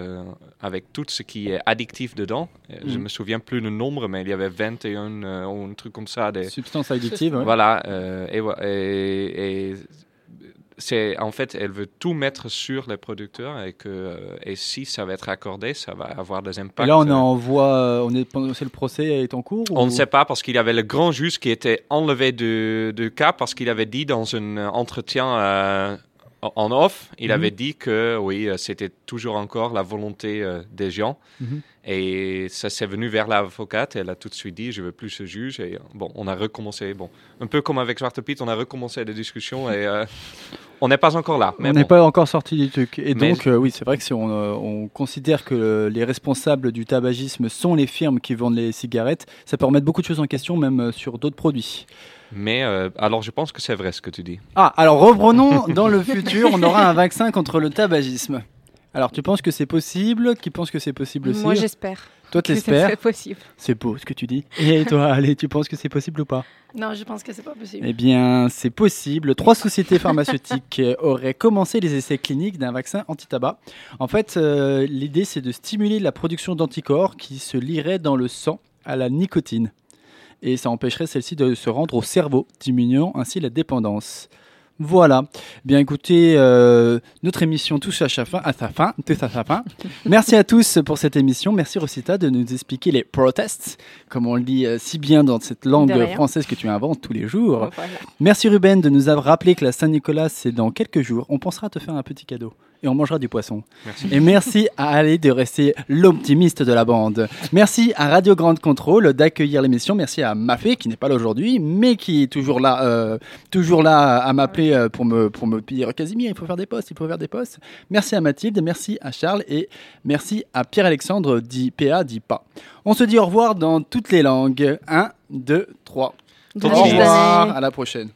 avec 0.60 0.92
tout 0.92 1.04
ce 1.08 1.22
qui 1.22 1.48
est 1.50 1.60
addictif 1.64 2.14
dedans, 2.14 2.48
euh, 2.70 2.74
je 2.86 2.96
Mhm. 2.98 3.04
me 3.04 3.08
souviens 3.08 3.38
plus 3.40 3.60
le 3.60 3.70
nombre, 3.70 4.06
mais 4.08 4.20
il 4.22 4.28
y 4.28 4.32
avait 4.32 4.50
21 4.50 5.22
euh, 5.22 5.44
ou 5.46 5.64
un 5.70 5.74
truc 5.74 5.92
comme 5.94 6.06
ça. 6.08 6.30
Des... 6.32 6.44
Substance 6.50 6.90
addictive. 6.90 7.34
ouais. 7.36 7.44
Voilà. 7.44 7.82
et, 8.32 8.40
wa- 8.40 8.58
et- 8.62 9.70
et 9.70 9.74
c'est 10.78 11.16
en 11.18 11.30
fait, 11.30 11.54
elle 11.54 11.70
veut 11.70 11.86
tout 11.86 12.14
mettre 12.14 12.48
sur 12.50 12.88
les 12.88 12.96
producteurs 12.96 13.62
et 13.62 13.72
que 13.72 13.88
euh, 13.88 14.16
et 14.42 14.56
si 14.56 14.84
ça 14.84 15.04
va 15.04 15.12
être 15.14 15.28
accordé, 15.28 15.72
ça 15.74 15.94
va 15.94 16.04
avoir 16.06 16.42
des 16.42 16.58
impacts. 16.58 16.86
Et 16.86 16.88
là, 16.88 16.98
on 16.98 17.06
est 17.06 17.10
euh, 17.10 17.14
en 17.14 17.34
voie. 17.36 17.74
euh, 17.74 18.06
On 18.08 18.14
est, 18.14 18.26
c'est 18.54 18.64
le 18.64 18.70
procès 18.70 19.04
est 19.22 19.34
en 19.34 19.42
cours 19.42 19.64
on 19.70 19.86
ne 19.86 19.90
sait 19.90 20.06
pas 20.06 20.24
parce 20.24 20.42
qu'il 20.42 20.54
y 20.54 20.58
avait 20.58 20.72
le 20.72 20.82
grand 20.82 21.12
juge 21.12 21.38
qui 21.38 21.50
était 21.50 21.84
enlevé 21.90 22.32
du, 22.32 22.92
du 22.94 23.10
cas 23.12 23.32
parce 23.32 23.54
qu'il 23.54 23.68
avait 23.68 23.86
dit 23.86 24.04
dans 24.06 24.34
un 24.34 24.66
entretien 24.68 25.26
euh, 25.38 25.96
en 26.56 26.70
off, 26.72 27.10
il 27.18 27.26
Mhm. 27.28 27.32
avait 27.34 27.50
dit 27.50 27.74
que 27.74 28.16
oui, 28.20 28.48
euh, 28.48 28.56
c'était 28.56 28.90
toujours 29.06 29.36
encore 29.36 29.72
la 29.72 29.82
volonté 29.82 30.42
euh, 30.42 30.62
des 30.72 30.90
gens. 30.90 31.18
Mhm. 31.40 31.60
Et 31.86 32.46
ça 32.48 32.70
s'est 32.70 32.86
venu 32.86 33.08
vers 33.08 33.28
l'avocate. 33.28 33.94
Elle 33.96 34.08
a 34.08 34.14
tout 34.14 34.28
de 34.30 34.34
suite 34.34 34.54
dit, 34.54 34.72
je 34.72 34.82
veux 34.82 34.92
plus 34.92 35.10
ce 35.10 35.26
juge. 35.26 35.60
Et 35.60 35.74
euh, 35.74 35.78
bon, 35.94 36.10
on 36.14 36.26
a 36.26 36.34
recommencé. 36.34 36.94
Bon, 36.94 37.10
un 37.40 37.46
peu 37.46 37.60
comme 37.60 37.78
avec 37.78 38.00
Piet, 38.24 38.40
on 38.40 38.48
a 38.48 38.54
recommencé 38.54 39.04
des 39.04 39.12
discussions 39.12 39.70
et 39.70 39.86
euh, 39.86 40.06
on 40.80 40.88
n'est 40.88 40.96
pas 40.96 41.14
encore 41.16 41.36
là. 41.38 41.54
Mais 41.58 41.68
on 41.70 41.72
n'est 41.72 41.82
bon. 41.82 41.88
pas 41.88 42.02
encore 42.02 42.26
sorti 42.26 42.56
du 42.56 42.70
truc. 42.70 42.98
Et 42.98 43.14
Mais- 43.14 43.28
donc, 43.30 43.46
euh, 43.46 43.56
oui, 43.56 43.70
c'est 43.70 43.84
vrai 43.84 43.98
que 43.98 44.02
si 44.02 44.12
on, 44.14 44.24
on 44.24 44.88
considère 44.88 45.44
que 45.44 45.90
les 45.92 46.04
responsables 46.04 46.72
du 46.72 46.86
tabagisme 46.86 47.48
sont 47.50 47.74
les 47.74 47.86
firmes 47.86 48.18
qui 48.18 48.34
vendent 48.34 48.56
les 48.56 48.72
cigarettes, 48.72 49.26
ça 49.44 49.56
peut 49.58 49.66
remettre 49.66 49.84
beaucoup 49.84 50.00
de 50.00 50.06
choses 50.06 50.20
en 50.20 50.26
question, 50.26 50.56
même 50.56 50.90
sur 50.92 51.18
d'autres 51.18 51.36
produits. 51.36 51.86
Mais 52.34 52.62
euh, 52.62 52.90
alors, 52.98 53.22
je 53.22 53.30
pense 53.30 53.52
que 53.52 53.60
c'est 53.60 53.74
vrai 53.74 53.92
ce 53.92 54.00
que 54.00 54.10
tu 54.10 54.22
dis. 54.22 54.40
Ah, 54.56 54.72
alors 54.76 54.98
reprenons 54.98 55.66
dans 55.68 55.88
le 55.88 56.02
futur, 56.02 56.50
on 56.52 56.62
aura 56.62 56.88
un 56.88 56.92
vaccin 56.92 57.30
contre 57.30 57.60
le 57.60 57.70
tabagisme. 57.70 58.42
Alors, 58.92 59.10
tu 59.10 59.22
penses 59.22 59.42
que 59.42 59.50
c'est 59.50 59.66
possible? 59.66 60.36
Qui 60.36 60.50
pense 60.50 60.70
que 60.70 60.78
c'est 60.78 60.92
possible 60.92 61.30
aussi? 61.30 61.42
Moi, 61.42 61.54
j'espère. 61.54 62.08
Toi, 62.30 62.42
que 62.42 62.48
t'espères? 62.48 62.90
C'est 62.90 62.96
possible. 62.96 63.40
C'est 63.56 63.78
beau 63.78 63.96
ce 63.96 64.04
que 64.04 64.14
tu 64.14 64.26
dis. 64.26 64.44
Et 64.58 64.84
toi, 64.84 65.06
allez, 65.12 65.34
tu 65.36 65.48
penses 65.48 65.68
que 65.68 65.76
c'est 65.76 65.88
possible 65.88 66.20
ou 66.20 66.24
pas? 66.24 66.44
Non, 66.76 66.94
je 66.94 67.04
pense 67.04 67.22
que 67.22 67.32
c'est 67.32 67.42
pas 67.42 67.54
possible. 67.54 67.86
Eh 67.88 67.92
bien, 67.92 68.48
c'est 68.48 68.70
possible. 68.70 69.34
Trois 69.34 69.54
sociétés 69.54 69.98
pharmaceutiques 69.98 70.80
euh, 70.80 70.96
auraient 71.00 71.34
commencé 71.34 71.78
les 71.78 71.94
essais 71.94 72.18
cliniques 72.18 72.58
d'un 72.58 72.72
vaccin 72.72 73.04
anti-tabac. 73.06 73.58
En 74.00 74.08
fait, 74.08 74.36
euh, 74.36 74.86
l'idée, 74.86 75.24
c'est 75.24 75.40
de 75.40 75.52
stimuler 75.52 76.00
la 76.00 76.10
production 76.10 76.54
d'anticorps 76.56 77.16
qui 77.16 77.38
se 77.38 77.56
lieraient 77.56 78.00
dans 78.00 78.16
le 78.16 78.26
sang 78.26 78.58
à 78.84 78.96
la 78.96 79.10
nicotine. 79.10 79.70
Et 80.46 80.58
ça 80.58 80.68
empêcherait 80.68 81.06
celle-ci 81.06 81.36
de 81.36 81.54
se 81.54 81.70
rendre 81.70 81.94
au 81.94 82.02
cerveau, 82.02 82.46
diminuant 82.60 83.12
ainsi 83.16 83.40
la 83.40 83.48
dépendance. 83.48 84.28
Voilà. 84.78 85.22
Bien 85.64 85.78
écoutez, 85.78 86.34
euh, 86.36 86.98
notre 87.22 87.42
émission 87.42 87.78
touche 87.78 88.02
à 88.02 88.10
sa 88.10 88.26
fin, 88.26 88.40
à 88.44 88.52
sa 88.52 88.68
fin, 88.68 88.92
touche 89.06 89.22
à 89.22 89.30
sa 89.30 89.42
fin. 89.42 89.64
Merci 90.04 90.36
à 90.36 90.44
tous 90.44 90.80
pour 90.84 90.98
cette 90.98 91.16
émission. 91.16 91.52
Merci 91.52 91.78
Rosita 91.78 92.18
de 92.18 92.28
nous 92.28 92.52
expliquer 92.52 92.90
les 92.90 93.04
protests, 93.04 93.78
comme 94.10 94.26
on 94.26 94.34
le 94.34 94.42
dit 94.42 94.66
euh, 94.66 94.76
si 94.78 94.98
bien 94.98 95.24
dans 95.24 95.40
cette 95.40 95.64
langue 95.64 95.94
française 96.12 96.44
que 96.44 96.56
tu 96.56 96.68
inventes 96.68 97.00
tous 97.00 97.14
les 97.14 97.26
jours. 97.26 97.70
Voilà. 97.74 97.92
Merci 98.20 98.48
Ruben 98.48 98.82
de 98.82 98.90
nous 98.90 99.08
avoir 99.08 99.24
rappelé 99.24 99.54
que 99.54 99.64
la 99.64 99.72
Saint-Nicolas 99.72 100.28
c'est 100.28 100.52
dans 100.52 100.70
quelques 100.70 101.00
jours. 101.00 101.24
On 101.30 101.38
pensera 101.38 101.70
te 101.70 101.78
faire 101.78 101.94
un 101.94 102.02
petit 102.02 102.26
cadeau 102.26 102.52
et 102.84 102.88
on 102.88 102.94
mangera 102.94 103.18
du 103.18 103.28
poisson. 103.28 103.62
Merci. 103.86 104.08
Et 104.12 104.20
merci 104.20 104.68
à 104.76 104.90
Ali 104.90 105.18
de 105.18 105.30
rester 105.30 105.74
l'optimiste 105.88 106.62
de 106.62 106.72
la 106.72 106.84
bande. 106.84 107.28
Merci 107.52 107.92
à 107.96 108.08
Radio 108.08 108.36
Grande 108.36 108.60
Contrôle 108.60 109.14
d'accueillir 109.14 109.62
l'émission. 109.62 109.94
Merci 109.94 110.22
à 110.22 110.34
Mafé 110.34 110.76
qui 110.76 110.88
n'est 110.88 110.96
pas 110.96 111.08
là 111.08 111.14
aujourd'hui, 111.14 111.58
mais 111.58 111.96
qui 111.96 112.24
est 112.24 112.26
toujours 112.26 112.60
là, 112.60 112.84
euh, 112.84 113.18
toujours 113.50 113.82
là 113.82 114.18
à 114.18 114.32
m'appeler 114.34 114.72
euh, 114.72 114.88
pour 114.88 115.06
me 115.06 115.30
pour 115.30 115.46
me 115.46 115.60
dire 115.62 115.94
Casimir, 115.94 116.30
il 116.30 116.36
faut 116.36 116.46
faire 116.46 116.56
des 116.56 116.66
postes, 116.66 116.90
il 116.90 116.96
faut 116.96 117.08
faire 117.08 117.18
des 117.18 117.28
postes. 117.28 117.58
Merci 117.90 118.14
à 118.16 118.20
Mathilde, 118.20 118.60
merci 118.62 118.98
à 119.00 119.10
Charles 119.10 119.44
et 119.48 119.68
merci 120.04 120.44
à 120.52 120.64
Pierre-Alexandre 120.64 121.40
dit 121.40 121.70
PA 121.70 122.04
dit 122.04 122.20
pas. 122.20 122.44
On 122.84 122.92
se 122.92 123.04
dit 123.04 123.18
au 123.18 123.24
revoir 123.24 123.54
dans 123.54 123.80
toutes 123.80 124.10
les 124.10 124.22
langues. 124.22 124.78
1, 124.86 125.10
2, 125.30 125.68
3. 125.86 126.14
Bonne 126.56 126.72
Au 126.72 126.82
revoir, 126.82 127.56
à 127.56 127.60
la 127.60 127.70
prochaine. 127.70 128.10